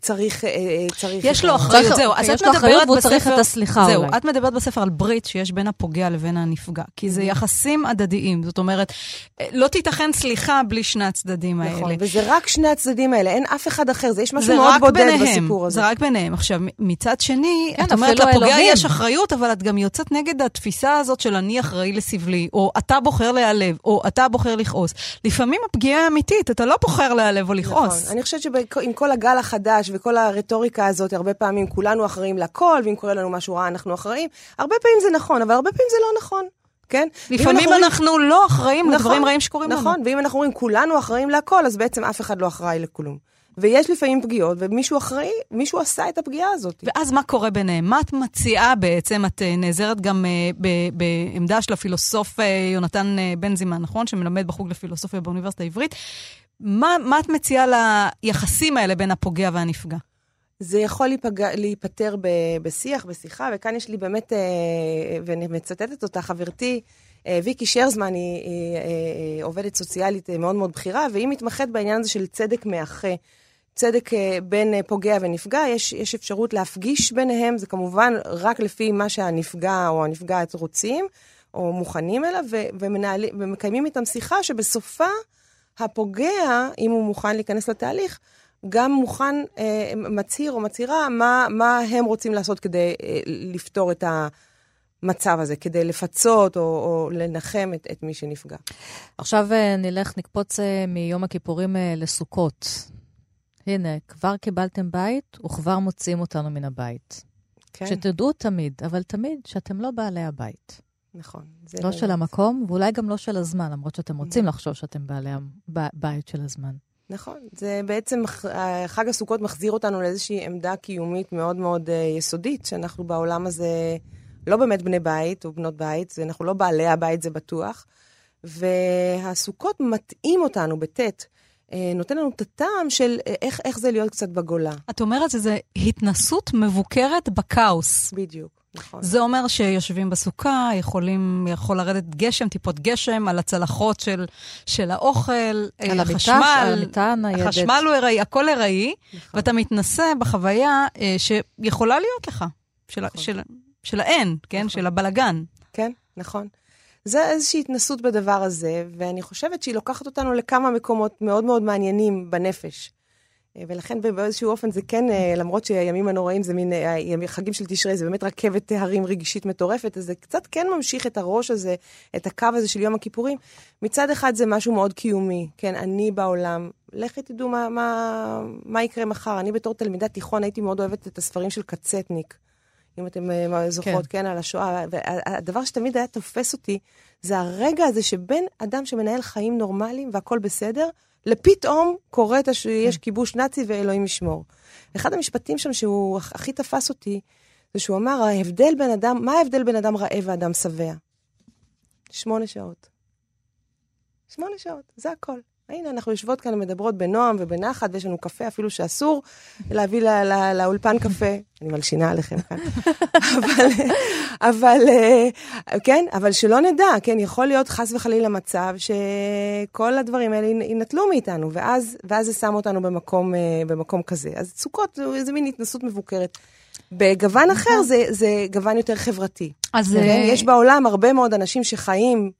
צריך, 0.00 0.44
אה, 0.44 0.50
צריך... 0.96 1.24
יש 1.24 1.44
לו 1.44 1.56
אחריות, 1.56 1.96
זהו. 1.96 2.12
אז 2.16 2.30
את 2.30 2.42
מדברת 2.42 2.88
בספר... 2.88 3.00
צריך 3.00 3.28
את 3.28 3.38
הסליחה 3.38 3.84
זהו, 3.84 4.04
את 4.16 4.24
מדברת 4.24 4.52
בספר 4.52 4.82
על 4.82 4.88
ברית 4.88 5.24
שיש 5.24 5.52
בין 5.52 5.66
הפוגע 5.66 6.10
לבין 6.10 6.36
הנפגע. 6.36 6.82
כי 6.96 7.10
זה 7.10 7.22
יחסים 7.22 7.86
הדדיים. 7.86 8.42
זאת 8.42 8.58
אומרת, 8.58 8.92
לא 9.52 9.68
תיתכן 9.68 10.10
סליחה 10.12 10.60
בלי 10.68 10.82
שני 10.82 11.04
הצדדים 11.04 11.60
האלה. 11.60 11.76
נכון, 11.76 11.92
וזה 11.98 12.22
רק 12.26 12.46
שני 12.46 12.68
הצדדים 12.68 13.14
האלה, 13.14 13.30
אין 13.30 13.44
אף 13.54 13.68
אחד 13.68 13.90
אחר. 13.90 14.12
זה 14.12 14.22
יש 14.22 14.34
משהו 14.34 14.56
מאוד 14.56 14.74
בודד 14.80 14.94
ביניהם, 14.94 15.20
בסיפור 15.20 15.66
הזה. 15.66 15.74
זה 15.74 15.86
רק 15.86 15.98
ביניהם. 15.98 16.34
עכשיו, 16.34 16.60
מצד 16.78 17.20
שני, 17.20 17.74
כן, 17.76 17.84
את 17.84 17.92
אומרת, 17.92 18.18
לפוגע 18.18 18.56
יש 18.60 18.84
אחריות, 18.84 19.32
אבל 19.32 19.52
את 19.52 19.62
גם 19.62 19.78
יוצאת 19.78 20.12
נגד 20.12 20.42
התפיסה 20.42 20.98
הזאת 20.98 21.20
של 21.20 21.34
אני 21.34 21.60
אחראי 21.60 21.92
לסבלי, 21.92 22.48
או 22.52 22.72
אתה 22.78 23.00
בוחר 23.00 23.32
להיעלב, 23.32 23.76
או 23.84 24.02
אתה 24.06 24.28
בוחר 24.28 24.56
לכעוס. 24.56 24.94
לפעמים 25.24 25.60
הפגיעה 25.70 26.04
האמיתית, 26.04 26.50
אתה 26.50 26.64
לא 26.64 26.76
בוחר 26.82 27.14
להיעלב 27.14 27.48
או 27.48 27.54
לכעוס. 27.54 28.02
נכון. 28.02 28.12
אני 28.12 28.22
חושבת 28.22 28.42
שעם 28.42 28.92
כל 28.94 29.10
הגל 29.10 29.38
החדש 29.40 29.90
וכל 29.94 30.16
הרטוריקה 30.16 30.86
הזאת, 30.86 31.12
הרבה 31.12 31.34
פעמים 31.34 31.66
כולנו 31.66 32.06
אחראים 32.06 32.38
לכל, 32.38 32.80
ואם 32.84 32.96
קורה 32.96 33.14
לנו 33.14 33.30
משהו 33.30 33.54
רע 33.54 33.68
אנחנו 33.68 33.94
אחראים. 33.94 34.28
הרבה 34.58 34.74
פעמים 34.82 34.98
זה 35.02 35.08
נכון, 35.16 35.42
אבל 35.42 35.54
הרבה 35.54 35.70
פעמים 35.72 35.88
זה 35.90 35.96
לא 36.00 36.18
נכון. 36.18 36.44
כן? 36.88 37.08
לפעמים 37.30 37.68
אנחנו, 37.68 37.84
אנחנו 37.84 38.18
לא 38.18 38.46
אחראים 38.46 38.86
נכון, 38.86 38.94
לדברים 38.94 39.24
רעים 39.24 39.40
שקורים 39.40 39.70
נכון, 39.70 39.84
לנו. 39.84 39.90
נכון, 39.90 40.06
ואם 40.06 40.18
אנחנו 40.18 40.36
אומרים 40.36 40.52
כולנו 40.52 40.98
אחראים 40.98 41.30
להכל, 41.30 41.66
אז 41.66 41.76
בעצם 41.76 42.04
אף 42.04 42.20
אחד 42.20 42.40
לא 42.40 42.46
אחראי 42.46 42.78
לכלום. 42.78 43.30
ויש 43.58 43.90
לפעמים 43.90 44.22
פגיעות, 44.22 44.56
ומישהו 44.60 44.98
אחראי, 44.98 45.30
מישהו 45.50 45.78
עשה 45.78 46.08
את 46.08 46.18
הפגיעה 46.18 46.50
הזאת. 46.50 46.84
ואז 46.86 47.12
מה 47.12 47.22
קורה 47.22 47.50
ביניהם? 47.50 47.84
מה 47.84 48.00
את 48.00 48.12
מציעה 48.12 48.74
בעצם? 48.74 49.24
את 49.26 49.42
uh, 49.42 49.58
נעזרת 49.58 50.00
גם 50.00 50.24
uh, 50.24 50.66
בעמדה 50.92 51.62
של 51.62 51.72
הפילוסוף 51.72 52.40
uh, 52.40 52.42
יונתן 52.72 53.16
uh, 53.18 53.38
בן 53.38 53.56
זימן, 53.56 53.82
נכון? 53.82 54.06
שמלמד 54.06 54.46
בחוג 54.46 54.70
לפילוסופיה 54.70 55.20
באוניברסיטה 55.20 55.62
העברית. 55.62 55.94
מה, 56.60 56.96
מה 57.04 57.20
את 57.20 57.28
מציעה 57.28 57.66
ליחסים 58.22 58.76
האלה 58.76 58.94
בין 58.94 59.10
הפוגע 59.10 59.50
והנפגע? 59.52 59.96
זה 60.58 60.78
יכול 60.78 61.08
להיפגע, 61.08 61.56
להיפטר 61.56 62.16
ב, 62.20 62.28
בשיח, 62.62 63.04
בשיחה, 63.04 63.50
וכאן 63.54 63.76
יש 63.76 63.88
לי 63.88 63.96
באמת, 63.96 64.32
אה, 64.32 64.38
ואני 65.24 65.46
מצטטת 65.46 66.02
אותה, 66.02 66.22
חברתי, 66.22 66.80
אה, 67.26 67.40
ויקי 67.44 67.66
שרזמן, 67.66 68.14
היא, 68.14 68.34
היא, 68.34 68.78
היא 68.78 69.34
היא 69.34 69.44
עובדת 69.44 69.76
סוציאלית 69.76 70.30
מאוד 70.30 70.56
מאוד 70.56 70.72
בכירה, 70.72 71.06
והיא 71.12 71.28
מתמחת 71.28 71.68
בעניין 71.68 72.00
הזה 72.00 72.10
של 72.10 72.26
צדק 72.26 72.66
מאחה. 72.66 73.14
צדק 73.74 74.10
בין 74.42 74.74
פוגע 74.86 75.18
ונפגע, 75.20 75.64
יש, 75.68 75.92
יש 75.92 76.14
אפשרות 76.14 76.52
להפגיש 76.52 77.12
ביניהם, 77.12 77.58
זה 77.58 77.66
כמובן 77.66 78.14
רק 78.24 78.60
לפי 78.60 78.92
מה 78.92 79.08
שהנפגע 79.08 79.88
או 79.88 80.04
הנפגעת 80.04 80.54
רוצים, 80.54 81.06
או 81.54 81.72
מוכנים 81.72 82.24
אליו, 82.24 82.44
ומקיימים 83.38 83.86
איתם 83.86 84.04
שיחה 84.04 84.42
שבסופה 84.42 85.08
הפוגע, 85.82 86.68
אם 86.78 86.90
הוא 86.90 87.04
מוכן 87.04 87.34
להיכנס 87.34 87.68
לתהליך, 87.68 88.18
גם 88.68 88.92
מוכן, 88.92 89.34
אה, 89.58 89.92
מצהיר 89.96 90.52
או 90.52 90.60
מצהירה, 90.60 91.08
מה, 91.08 91.46
מה 91.50 91.78
הם 91.78 92.04
רוצים 92.04 92.34
לעשות 92.34 92.60
כדי 92.60 92.94
אה, 93.02 93.20
לפתור 93.26 93.92
את 93.92 94.04
המצב 95.02 95.38
הזה, 95.40 95.56
כדי 95.56 95.84
לפצות 95.84 96.56
או, 96.56 96.62
או 96.62 97.10
לנחם 97.12 97.70
את, 97.74 97.86
את 97.92 98.02
מי 98.02 98.14
שנפגע. 98.14 98.56
עכשיו 99.18 99.48
אה, 99.52 99.76
נלך, 99.76 100.18
נקפוץ 100.18 100.60
אה, 100.60 100.84
מיום 100.88 101.24
הכיפורים 101.24 101.76
אה, 101.76 101.94
לסוכות. 101.96 102.90
הנה, 103.66 103.98
כבר 104.08 104.36
קיבלתם 104.36 104.90
בית 104.90 105.38
וכבר 105.44 105.78
מוציאים 105.78 106.20
אותנו 106.20 106.50
מן 106.50 106.64
הבית. 106.64 107.24
כן. 107.72 107.86
שתדעו 107.86 108.32
תמיד, 108.32 108.72
אבל 108.84 109.02
תמיד 109.02 109.40
שאתם 109.46 109.80
לא 109.80 109.90
בעלי 109.90 110.22
הבית. 110.22 110.80
נכון. 111.14 111.44
לא 111.74 111.80
באמת. 111.82 111.94
של 111.94 112.10
המקום, 112.10 112.64
ואולי 112.68 112.92
גם 112.92 113.08
לא 113.08 113.16
של 113.16 113.36
הזמן, 113.36 113.72
למרות 113.72 113.94
שאתם 113.94 114.16
רוצים 114.16 114.44
נכון. 114.44 114.48
לחשוב 114.54 114.72
שאתם 114.72 115.06
בעלי 115.06 115.30
הבית 115.76 116.28
של 116.28 116.40
הזמן. 116.40 116.74
נכון. 117.10 117.38
זה 117.52 117.80
בעצם, 117.86 118.22
חג 118.86 119.08
הסוכות 119.08 119.40
מחזיר 119.40 119.72
אותנו 119.72 120.02
לאיזושהי 120.02 120.46
עמדה 120.46 120.76
קיומית 120.76 121.32
מאוד 121.32 121.56
מאוד 121.56 121.88
uh, 121.88 122.18
יסודית, 122.18 122.66
שאנחנו 122.66 123.04
בעולם 123.04 123.46
הזה 123.46 123.96
לא 124.46 124.56
באמת 124.56 124.82
בני 124.82 125.00
בית 125.00 125.44
או 125.44 125.52
בנות 125.52 125.76
בית, 125.76 126.14
אנחנו 126.22 126.44
לא 126.44 126.52
בעלי 126.52 126.86
הבית, 126.86 127.22
זה 127.22 127.30
בטוח. 127.30 127.86
והסוכות 128.44 129.76
מטעים 129.80 130.42
אותנו, 130.42 130.78
בטית. 130.78 131.26
אה, 131.72 131.92
נותן 131.94 132.16
לנו 132.16 132.30
את 132.36 132.40
הטעם 132.40 132.90
של 132.90 133.18
אה, 133.26 133.34
איך, 133.42 133.60
איך 133.64 133.78
זה 133.78 133.90
להיות 133.90 134.10
קצת 134.10 134.28
בגולה. 134.28 134.74
את 134.90 135.00
אומרת 135.00 135.30
שזה 135.30 135.58
התנסות 135.76 136.50
מבוקרת 136.54 137.28
בכאוס. 137.28 138.12
בדיוק. 138.12 138.59
נכון. 138.74 139.02
זה 139.02 139.20
אומר 139.20 139.48
שיושבים 139.48 140.10
בסוכה, 140.10 140.70
יכולים, 140.74 141.46
יכול 141.50 141.76
לרדת 141.76 142.04
גשם, 142.04 142.48
טיפות 142.48 142.80
גשם 142.80 143.28
על 143.28 143.38
הצלחות 143.38 144.00
של, 144.00 144.26
של 144.66 144.90
האוכל, 144.90 145.32
אה, 145.32 145.90
על 145.90 146.00
המיטה 146.00 147.12
הניידת. 147.12 147.46
החשמל 147.46 147.84
הוא 147.86 147.94
ארעי, 147.94 148.20
הכל 148.20 148.48
ארעי, 148.48 148.94
נכון. 149.14 149.30
ואתה 149.34 149.52
מתנסה 149.52 150.12
בחוויה 150.18 150.86
אה, 151.00 151.16
שיכולה 151.18 152.00
להיות 152.00 152.28
לך, 152.28 152.44
של, 152.88 153.04
נכון. 153.04 153.22
של, 153.22 153.40
של 153.82 154.00
האין, 154.00 154.36
כן? 154.48 154.58
נכון. 154.58 154.68
של 154.68 154.86
הבלגן. 154.86 155.42
כן, 155.72 155.92
נכון. 156.16 156.48
זה 157.04 157.30
איזושהי 157.30 157.60
התנסות 157.60 158.00
בדבר 158.00 158.42
הזה, 158.42 158.84
ואני 158.98 159.22
חושבת 159.22 159.62
שהיא 159.62 159.74
לוקחת 159.74 160.06
אותנו 160.06 160.32
לכמה 160.32 160.70
מקומות 160.70 161.16
מאוד 161.20 161.44
מאוד 161.44 161.62
מעניינים 161.62 162.30
בנפש. 162.30 162.92
אה, 163.56 163.62
ולכן 163.68 164.00
באיזשהו 164.00 164.50
אופן 164.50 164.70
זה 164.70 164.80
כן, 164.88 165.10
אה, 165.10 165.34
למרות 165.36 165.64
שהימים 165.64 166.08
הנוראים 166.08 166.42
זה 166.42 166.54
מין, 166.54 166.72
אה, 166.72 167.26
חגים 167.26 167.52
של 167.52 167.64
תשרי, 167.66 167.96
זה 167.96 168.04
באמת 168.04 168.24
רכבת 168.24 168.72
הרים 168.72 169.06
רגשית 169.06 169.46
מטורפת, 169.46 169.96
אז 169.96 170.04
זה 170.04 170.14
קצת 170.14 170.46
כן 170.50 170.66
ממשיך 170.76 171.06
את 171.06 171.16
הראש 171.16 171.50
הזה, 171.50 171.74
את 172.16 172.26
הקו 172.26 172.46
הזה 172.54 172.68
של 172.68 172.80
יום 172.80 172.94
הכיפורים. 172.94 173.38
מצד 173.82 174.10
אחד 174.10 174.34
זה 174.34 174.46
משהו 174.46 174.74
מאוד 174.74 174.92
קיומי, 174.92 175.48
כן, 175.56 175.74
אני 175.74 176.10
בעולם, 176.10 176.70
לכי 176.92 177.22
תדעו 177.22 177.48
מה, 177.48 177.68
מה, 177.68 178.42
מה 178.64 178.82
יקרה 178.82 179.04
מחר. 179.04 179.40
אני 179.40 179.52
בתור 179.52 179.74
תלמידת 179.74 180.14
תיכון 180.14 180.42
הייתי 180.42 180.60
מאוד 180.60 180.80
אוהבת 180.80 181.06
את 181.06 181.18
הספרים 181.18 181.50
של 181.50 181.62
קצטניק. 181.62 182.34
אם 183.00 183.06
אתם 183.06 183.28
זוכרות, 183.68 184.06
כן. 184.06 184.22
כן, 184.22 184.26
על 184.26 184.38
השואה. 184.38 184.84
והדבר 184.90 185.64
שתמיד 185.64 185.96
היה 185.96 186.06
תופס 186.06 186.52
אותי, 186.52 186.78
זה 187.22 187.38
הרגע 187.38 187.84
הזה 187.84 188.02
שבין 188.02 188.46
אדם 188.58 188.86
שמנהל 188.86 189.22
חיים 189.22 189.58
נורמליים 189.58 190.10
והכול 190.12 190.38
בסדר, 190.38 190.88
לפתאום 191.26 191.96
קורה 192.10 192.40
שיש 192.52 192.96
כן. 192.96 193.02
כיבוש 193.02 193.36
נאצי 193.36 193.64
ואלוהים 193.66 194.04
ישמור. 194.04 194.44
אחד 194.96 195.12
המשפטים 195.12 195.58
שם 195.58 195.72
שהוא 195.72 196.16
הכי 196.16 196.52
תפס 196.52 196.88
אותי, 196.88 197.20
זה 197.74 197.80
שהוא 197.80 197.96
אמר, 197.96 198.22
ההבדל 198.22 198.74
בין 198.78 198.90
אדם, 198.90 199.24
מה 199.24 199.32
ההבדל 199.32 199.62
בין 199.62 199.76
אדם 199.76 199.96
רעב 199.96 200.22
ואדם 200.24 200.54
שבע? 200.54 200.92
שמונה 202.10 202.46
שעות. 202.46 202.88
שמונה 204.28 204.58
שעות, 204.58 204.92
זה 204.96 205.10
הכל. 205.10 205.40
הנה, 205.70 205.90
אנחנו 205.90 206.12
יושבות 206.12 206.40
כאן 206.40 206.54
ומדברות 206.54 206.98
בנועם 206.98 207.36
ובנחת, 207.38 207.90
ויש 207.92 208.06
לנו 208.06 208.18
קפה 208.18 208.48
אפילו 208.48 208.70
שאסור 208.70 209.22
להביא 209.70 210.02
לא, 210.02 210.22
לא, 210.22 210.52
לאולפן 210.52 210.98
קפה. 210.98 211.36
אני 211.62 211.72
מלשינה 211.72 212.10
עליכם 212.10 212.36
כאן. 212.40 212.58
אבל, 213.38 213.68
אבל, 214.40 214.80
אה, 214.88 215.28
כן, 215.84 216.04
אבל 216.12 216.32
שלא 216.32 216.60
נדע, 216.60 216.86
כן, 217.02 217.18
יכול 217.18 217.46
להיות 217.46 217.68
חס 217.68 217.92
וחלילה 217.92 218.28
מצב 218.28 218.74
שכל 218.76 219.98
הדברים 219.98 220.32
האלה 220.32 220.46
יינטלו 220.46 221.08
מאיתנו, 221.08 221.52
ואז, 221.52 221.96
ואז 222.04 222.26
זה 222.26 222.32
שם 222.32 222.54
אותנו 222.54 222.82
במקום, 222.82 223.34
אה, 223.34 223.40
במקום 223.66 224.02
כזה. 224.02 224.30
אז 224.36 224.52
סוכות 224.56 224.90
זה 224.94 225.04
איזה 225.14 225.32
מין 225.32 225.46
התנסות 225.46 225.84
מבוקרת. 225.84 226.38
בגוון 226.92 227.50
אחר 227.50 227.82
זה, 227.82 228.04
זה 228.08 228.46
גוון 228.52 228.76
יותר 228.76 228.96
חברתי. 228.96 229.52
אז... 229.72 229.92
כן? 229.92 230.22
יש 230.24 230.44
בעולם 230.44 230.86
הרבה 230.86 231.12
מאוד 231.12 231.34
אנשים 231.34 231.64
שחיים 231.64 232.30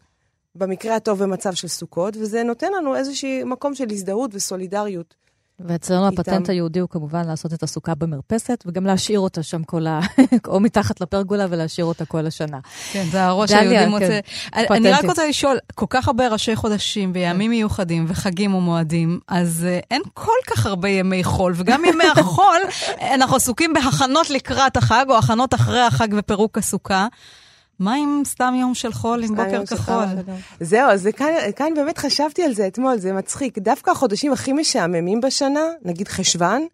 במקרה 0.54 0.96
הטוב 0.96 1.22
במצב 1.22 1.54
של 1.54 1.68
סוכות, 1.68 2.16
וזה 2.16 2.42
נותן 2.42 2.72
לנו 2.72 2.96
איזשהו 2.96 3.46
מקום 3.46 3.74
של 3.74 3.86
הזדהות 3.90 4.30
וסולידריות. 4.34 5.14
ואצלנו 5.64 6.08
הפטנט 6.08 6.48
היהודי 6.48 6.78
הוא 6.78 6.88
כמובן 6.88 7.26
לעשות 7.26 7.52
את 7.52 7.62
הסוכה 7.62 7.94
במרפסת, 7.94 8.64
וגם 8.66 8.86
להשאיר 8.86 9.20
אותה 9.20 9.42
שם 9.42 9.62
כל 9.64 9.86
ה... 9.86 10.00
או 10.48 10.60
מתחת 10.60 11.00
לפרגולה 11.00 11.46
ולהשאיר 11.50 11.86
אותה 11.86 12.04
כל 12.04 12.26
השנה. 12.26 12.58
כן, 12.92 13.04
זה 13.10 13.24
הראש 13.24 13.50
היהודי 13.50 13.78
כן, 13.78 13.88
מוצא. 13.88 14.20
אני 14.54 14.90
רק 14.90 15.04
רוצה 15.04 15.28
לשאול, 15.28 15.58
כל 15.74 15.86
כך 15.90 16.06
הרבה 16.06 16.28
ראשי 16.28 16.56
חודשים 16.56 17.10
וימים 17.14 17.50
מיוחדים 17.50 18.04
וחגים 18.08 18.54
ומועדים, 18.54 19.20
אז 19.28 19.66
uh, 19.68 19.86
אין 19.90 20.02
כל 20.14 20.32
כך 20.46 20.66
הרבה 20.66 20.88
ימי 20.88 21.24
חול, 21.24 21.52
וגם 21.56 21.84
ימי 21.84 22.04
החול, 22.16 22.60
אנחנו 23.00 23.36
עסוקים 23.36 23.72
בהכנות 23.72 24.30
לקראת 24.30 24.76
החג, 24.76 25.04
או 25.08 25.18
הכנות 25.18 25.54
אחרי 25.54 25.80
החג 25.80 26.08
ופירוק 26.18 26.58
הסוכה. 26.58 27.06
מה 27.80 27.94
עם 27.94 28.22
סתם 28.24 28.54
יום 28.60 28.74
של 28.74 28.92
חול 28.92 29.24
עם 29.24 29.36
בוקר 29.36 29.66
כחול? 29.66 30.04
זהו, 30.60 30.90
אז 30.90 31.08
כאן, 31.16 31.32
כאן 31.56 31.74
באמת 31.74 31.98
חשבתי 31.98 32.42
על 32.42 32.54
זה 32.54 32.66
אתמול, 32.66 32.98
זה 32.98 33.12
מצחיק. 33.12 33.58
דווקא 33.58 33.90
החודשים 33.90 34.32
הכי 34.32 34.52
משעממים 34.52 35.20
בשנה, 35.20 35.60
נגיד 35.84 36.08
חשוון, 36.08 36.66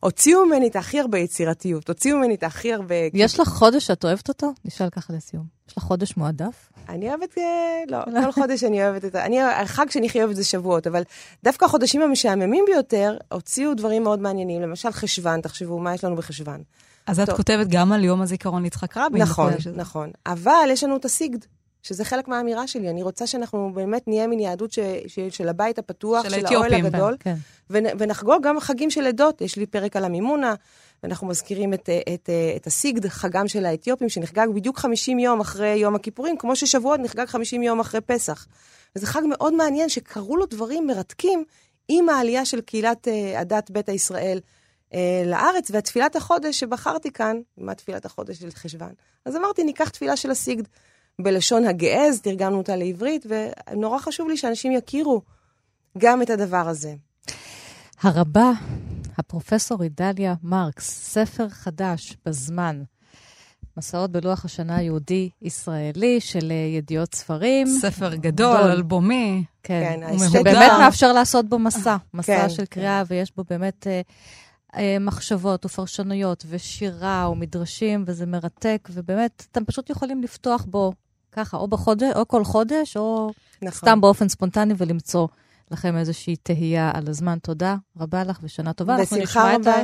הוציאו 0.00 0.46
ממני 0.46 0.68
את 0.68 0.76
הכי 0.76 1.00
הרבה 1.00 1.18
יצירתיות, 1.18 1.88
הוציאו 1.88 2.18
ממני 2.18 2.34
את 2.34 2.42
הכי 2.42 2.72
הרבה... 2.72 2.94
יש 3.14 3.40
לך 3.40 3.48
חודש 3.48 3.86
שאת 3.86 4.04
אוהבת 4.04 4.28
אותו? 4.28 4.52
נשאל 4.64 4.90
ככה 4.90 5.12
לסיום. 5.12 5.44
יש 5.68 5.78
לך 5.78 5.84
חודש 5.84 6.16
מועדף? 6.16 6.70
אני 6.88 7.08
אוהבת, 7.08 7.38
אה, 7.38 7.44
לא, 7.88 7.98
לא, 8.06 8.20
כל 8.24 8.32
חודש 8.32 8.64
אני 8.64 8.84
אוהבת 8.84 9.04
את 9.04 9.14
ה... 9.14 9.26
אני, 9.26 9.42
החג 9.42 9.90
שאני 9.90 10.06
הכי 10.06 10.22
אוהבת 10.22 10.36
זה 10.36 10.44
שבועות, 10.44 10.86
אבל 10.86 11.02
דווקא 11.44 11.64
החודשים 11.64 12.02
המשעממים 12.02 12.64
ביותר, 12.66 13.16
הוציאו 13.32 13.74
דברים 13.74 14.02
מאוד 14.02 14.20
מעניינים. 14.20 14.62
למשל 14.62 14.90
חשוון, 14.90 15.40
תחשבו, 15.40 15.78
מה 15.78 15.94
יש 15.94 16.04
לנו 16.04 16.16
בחשוון? 16.16 16.62
אז 17.06 17.20
את 17.20 17.30
כותבת 17.30 17.66
גם 17.68 17.92
על 17.92 18.04
יום 18.04 18.22
הזיכרון 18.22 18.62
ליצחק 18.62 18.96
רבין. 18.96 19.22
נכון, 19.22 19.52
נכון. 19.74 20.10
אבל 20.26 20.68
יש 20.70 20.84
לנו 20.84 20.96
את 20.96 21.04
הסיגד, 21.04 21.38
שזה 21.82 22.04
חלק 22.04 22.28
מהאמירה 22.28 22.66
שלי. 22.66 22.90
אני 22.90 23.02
רוצה 23.02 23.26
שאנחנו 23.26 23.72
באמת 23.74 24.08
נהיה 24.08 24.26
מין 24.26 24.40
יהדות 24.40 24.72
ש, 24.72 24.78
ש, 25.06 25.18
של 25.30 25.48
הבית 25.48 25.78
הפתוח, 25.78 26.22
של, 26.22 26.30
של 26.30 26.46
האוהל 26.46 26.74
הגדול, 26.74 27.16
כן, 27.20 27.34
כן. 27.68 27.96
ונחגוג 27.98 28.42
גם 28.42 28.60
חגים 28.60 28.90
של 28.90 29.06
עדות. 29.06 29.40
יש 29.40 29.56
לי 29.56 29.66
פרק 29.66 29.96
על 29.96 30.04
המימונה, 30.04 30.54
ואנחנו 31.02 31.26
מזכירים 31.26 31.74
את, 31.74 31.88
את, 31.88 32.08
את, 32.14 32.30
את 32.56 32.66
הסיגד, 32.66 33.06
חגם 33.06 33.48
של 33.48 33.66
האתיופים, 33.66 34.08
שנחגג 34.08 34.46
בדיוק 34.54 34.78
50 34.78 35.18
יום 35.18 35.40
אחרי 35.40 35.74
יום 35.74 35.94
הכיפורים, 35.94 36.36
כמו 36.36 36.56
ששבועות 36.56 37.00
נחגג 37.00 37.26
50 37.26 37.62
יום 37.62 37.80
אחרי 37.80 38.00
פסח. 38.00 38.46
וזה 38.96 39.06
חג 39.06 39.22
מאוד 39.28 39.54
מעניין, 39.54 39.88
שקרו 39.88 40.36
לו 40.36 40.46
דברים 40.46 40.86
מרתקים 40.86 41.44
עם 41.88 42.08
העלייה 42.08 42.44
של 42.44 42.60
קהילת 42.60 43.08
uh, 43.08 43.38
הדת 43.38 43.70
ביתא 43.70 43.90
ישראל 43.90 44.36
אה, 44.36 44.61
לארץ, 45.26 45.70
והתפילת 45.70 46.16
החודש 46.16 46.60
שבחרתי 46.60 47.10
כאן, 47.10 47.36
מה 47.58 47.74
תפילת 47.74 48.04
החודש 48.04 48.38
של 48.38 48.50
חשוון? 48.50 48.92
אז 49.24 49.36
אמרתי, 49.36 49.64
ניקח 49.64 49.88
תפילה 49.88 50.16
של 50.16 50.30
הסיגד 50.30 50.64
בלשון 51.18 51.64
הגעז, 51.64 52.20
תרגמנו 52.20 52.58
אותה 52.58 52.76
לעברית, 52.76 53.26
ונורא 53.28 53.98
חשוב 53.98 54.28
לי 54.28 54.36
שאנשים 54.36 54.72
יכירו 54.72 55.22
גם 55.98 56.22
את 56.22 56.30
הדבר 56.30 56.68
הזה. 56.68 56.94
הרבה, 58.02 58.50
הפרופסור 59.18 59.82
אידליה 59.82 60.34
מרקס, 60.42 60.90
ספר 60.90 61.48
חדש 61.48 62.16
בזמן. 62.26 62.82
מסעות 63.76 64.12
בלוח 64.12 64.44
השנה 64.44 64.76
היהודי-ישראלי 64.76 66.20
של 66.20 66.50
אה, 66.50 66.76
ידיעות 66.76 67.14
ספרים. 67.14 67.66
ספר 67.66 68.14
גדול, 68.14 68.56
אלבומי. 68.56 69.44
כן, 69.62 70.00
כן 70.00 70.18
שבאמת 70.18 70.72
מאפשר 70.80 71.12
לעשות 71.12 71.48
בו 71.48 71.58
מסע, 71.58 71.96
מסע 72.14 72.42
כן, 72.42 72.48
של 72.48 72.64
קריאה, 72.64 73.02
כן. 73.08 73.14
ויש 73.14 73.32
בו 73.36 73.44
באמת 73.50 73.86
uh, 73.86 73.86
אה, 73.86 74.00
מחשבות 75.00 75.64
ופרשנויות 75.64 76.44
ושירה 76.48 77.28
ומדרשים, 77.32 78.04
וזה 78.06 78.26
מרתק, 78.26 78.88
ובאמת, 78.92 79.46
אתם 79.52 79.64
פשוט 79.64 79.90
יכולים 79.90 80.22
לפתוח 80.22 80.64
בו 80.64 80.92
ככה, 81.32 81.56
או 81.56 81.68
בחודש, 81.68 82.12
או 82.16 82.28
כל 82.28 82.44
חודש, 82.44 82.96
או 82.96 83.30
נכון. 83.62 83.78
סתם 83.78 84.00
באופן 84.00 84.28
ספונטני, 84.28 84.74
ולמצוא 84.76 85.26
לכם 85.70 85.96
איזושהי 85.96 86.36
תהייה 86.36 86.90
על 86.94 87.04
הזמן. 87.08 87.38
תודה 87.38 87.76
רבה 88.00 88.24
לך 88.24 88.38
ושנה 88.42 88.72
טובה. 88.72 88.96
בשמחה 89.02 89.54
רבה. 89.54 89.82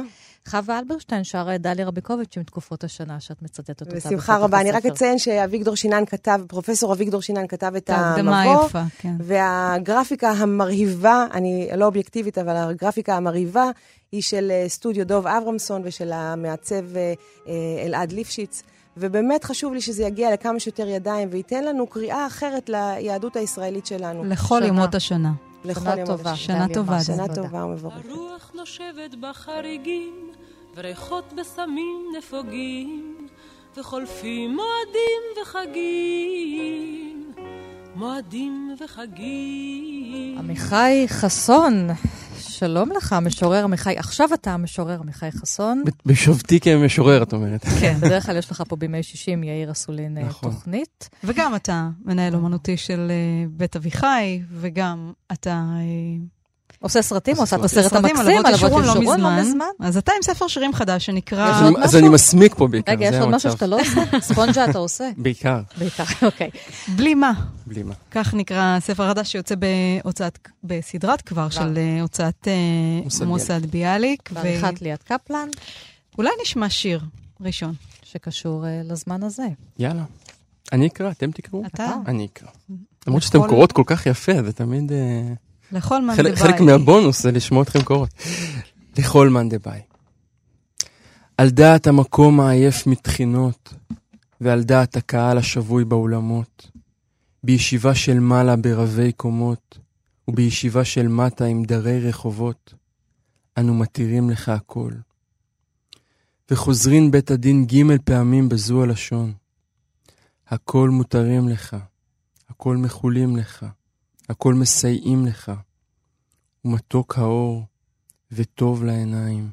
חווה 0.49 0.79
אלברשטיין 0.79 1.25
שרה 1.25 1.55
את 1.55 1.61
דליה 1.63 1.87
רביקוביץ' 1.87 2.37
עם 2.37 2.43
תקופות 2.43 2.85
השנה 2.85 3.21
שאת 3.21 3.43
מצטטת 3.43 3.81
אותה. 3.81 3.97
בשמחה 3.97 4.37
רבה. 4.37 4.61
אני 4.61 4.71
רק 4.71 4.87
אציין 4.87 5.19
שאביגדור 5.19 5.77
שינן 5.77 6.05
כתב, 6.07 6.41
פרופסור 6.49 6.93
אביגדור 6.93 7.23
שינן 7.23 7.47
כתב 7.47 7.73
את 7.77 7.91
המבוא. 7.91 8.67
יפה, 8.67 8.83
כן. 8.99 9.15
והגרפיקה 9.21 10.31
המרהיבה, 10.31 11.27
אני 11.33 11.69
לא 11.77 11.87
אובייקטיבית, 11.87 12.39
אבל 12.39 12.57
הגרפיקה 12.57 13.17
המרהיבה 13.17 13.71
היא 14.13 14.23
של 14.23 14.51
אה, 14.51 14.69
סטודיו 14.69 15.07
דוב 15.07 15.27
אברמסון 15.27 15.83
ושל 15.85 16.13
המעצב 16.13 16.97
אה, 16.97 17.13
אה, 17.49 17.53
אלעד 17.87 18.13
ליפשיץ. 18.13 18.63
ובאמת 18.97 19.45
חשוב 19.45 19.75
לי 19.75 19.81
שזה 19.81 20.03
יגיע 20.03 20.33
לכמה 20.33 20.61
שיותר 20.61 20.89
ידיים 20.89 21.29
וייתן 21.33 21.65
לנו 21.65 21.87
קריאה 21.87 22.27
אחרת 22.27 22.69
ליהדות 22.69 23.37
הישראלית 23.37 23.87
שלנו. 23.87 24.25
לכל 24.25 24.63
ימות 24.65 24.95
השנה. 24.95 25.33
שנה 25.65 26.07
טובה. 26.07 26.37
שנה 26.37 26.67
טובה. 26.75 27.01
שנה 27.03 27.35
טובה 27.35 27.65
ומבורכת. 27.65 28.11
הרוח 28.11 28.51
נושבת 28.55 29.15
בחריגים, 29.21 30.31
וריחות 30.77 31.33
בסמים 31.33 32.03
נפוגים, 32.19 33.27
וחולפים 33.77 34.57
מועדים 34.57 35.23
וחגים, 35.43 37.33
מועדים 37.95 38.75
וחגים. 38.81 40.39
עמיחי 40.39 41.05
חסון, 41.09 41.89
שלום 42.39 42.91
לך, 42.97 43.13
המשורר 43.13 43.65
עמיחי. 43.65 43.95
עכשיו 43.97 44.29
אתה 44.35 44.51
המשורר 44.55 45.01
עמיחי 45.01 45.31
חסון. 45.31 45.83
בשובתי 46.07 46.61
כמשורר, 46.61 47.23
את 47.23 47.33
אומרת. 47.33 47.65
כן, 47.81 47.97
בדרך 48.01 48.27
כלל 48.27 48.37
יש 48.37 48.51
לך 48.51 48.63
פה 48.69 48.77
בימי 48.77 49.03
שישי 49.03 49.31
עם 49.31 49.45
יאיר 49.45 49.71
אסולין 49.71 50.19
אה, 50.19 50.23
נכון. 50.23 50.51
תוכנית. 50.51 51.09
וגם 51.25 51.55
אתה 51.55 51.89
מנהל 52.05 52.35
אומנותי 52.35 52.77
של 52.77 53.11
אה, 53.11 53.47
בית 53.51 53.77
אביחי, 53.77 54.43
וגם 54.51 55.13
אתה... 55.33 55.65
עושה 56.81 57.03
סרטים, 57.03 57.37
עושה 57.37 57.57
את 57.57 57.65
הסרט 57.65 57.93
המקסים, 57.93 58.47
על 58.47 58.55
אבות 58.55 58.85
של 58.85 58.93
שרון 58.93 59.21
לא 59.21 59.41
מזמן. 59.41 59.65
אז 59.81 59.97
אתה 59.97 60.13
עם 60.17 60.23
ספר 60.23 60.49
שירים 60.49 60.73
חדש 60.73 61.07
שנקרא... 61.07 61.71
אז 61.83 61.97
אני 61.97 62.09
מסמיק 62.09 62.55
פה 62.55 62.67
בעיקר, 62.67 62.93
רגע, 62.93 63.07
יש 63.07 63.15
עוד 63.15 63.29
משהו 63.29 63.51
שאתה 63.51 63.67
לא 63.67 63.81
עושה? 63.81 64.21
ספונג'ה 64.21 64.65
אתה 64.65 64.79
עושה? 64.79 65.11
בעיקר. 65.17 65.61
בעיקר, 65.79 66.05
אוקיי. 66.27 66.51
בלי 66.97 67.15
מה. 67.15 67.33
בלי 67.67 67.83
מה. 67.83 67.95
כך 68.11 68.35
נקרא 68.35 68.81
ספר 68.81 69.09
חדש 69.09 69.33
שיוצא 69.33 69.55
בהוצאת, 69.55 70.39
בסדרת 70.65 71.23
כבר 71.23 71.51
של 71.51 71.79
אה, 71.79 72.03
הוצאת 72.03 72.49
אה, 72.49 73.27
מוסד 73.27 73.67
ביאליק. 73.67 74.31
בעריכת 74.33 74.83
ליאת 74.83 75.03
קפלן. 75.03 75.49
אולי 76.19 76.31
נשמע 76.43 76.69
שיר 76.69 77.01
ראשון. 77.41 77.75
שקשור 78.03 78.67
אה, 78.67 78.81
לזמן 78.85 79.23
הזה. 79.23 79.47
יאללה. 79.79 80.05
אני 80.73 80.87
אקרא, 80.87 81.11
אתם 81.11 81.31
תקראו? 81.31 81.63
אתה. 81.67 81.95
אני 82.07 82.27
אקרא. 82.33 82.49
למרות 83.07 83.23
שאתם 83.23 83.39
קוראות 83.49 83.73
כל 83.73 83.83
כך 83.87 84.07
יפה, 84.07 84.43
זה 84.43 84.53
תמיד... 84.53 84.93
לכל 85.73 86.03
מאן 86.03 86.17
דבאי. 86.17 86.37
חלק 86.37 86.61
מהבונוס 86.61 87.23
זה 87.23 87.33
לשמוע 87.33 87.63
אתכם 87.63 87.83
קורות. 87.83 88.11
לכל 88.99 89.29
מאן 89.29 89.49
דבאי. 89.49 89.81
על 91.37 91.51
דעת 91.51 91.87
המקום 91.87 92.41
העייף 92.41 92.87
מתחינות, 92.87 93.75
ועל 94.41 94.63
דעת 94.63 94.97
הקהל 94.97 95.39
השבוי 95.39 95.85
באולמות, 95.85 96.71
בישיבה 97.45 97.95
של 97.95 98.19
מעלה 98.19 98.57
ברבי 98.57 99.13
קומות, 99.13 99.79
ובישיבה 100.29 100.85
של 100.85 101.09
מטה 101.09 101.45
עם 101.45 101.65
דרי 101.65 102.09
רחובות, 102.09 102.75
אנו 103.59 103.75
מתירים 103.75 104.31
לך 104.31 104.49
הכל. 104.49 104.93
וחוזרין 106.51 107.11
בית 107.11 107.31
הדין 107.31 107.67
ג' 107.67 107.97
פעמים 108.05 108.49
בזו 108.49 108.83
הלשון. 108.83 109.33
הכל 110.49 110.91
מותרים 110.91 111.49
לך, 111.49 111.77
הכל 112.51 112.77
מחולים 112.77 113.37
לך, 113.37 113.67
הכל 114.29 114.55
מסייעים 114.55 115.27
לך, 115.27 115.53
ומתוק 116.65 117.19
האור, 117.19 117.63
וטוב 118.33 118.85
לעיניים, 118.85 119.51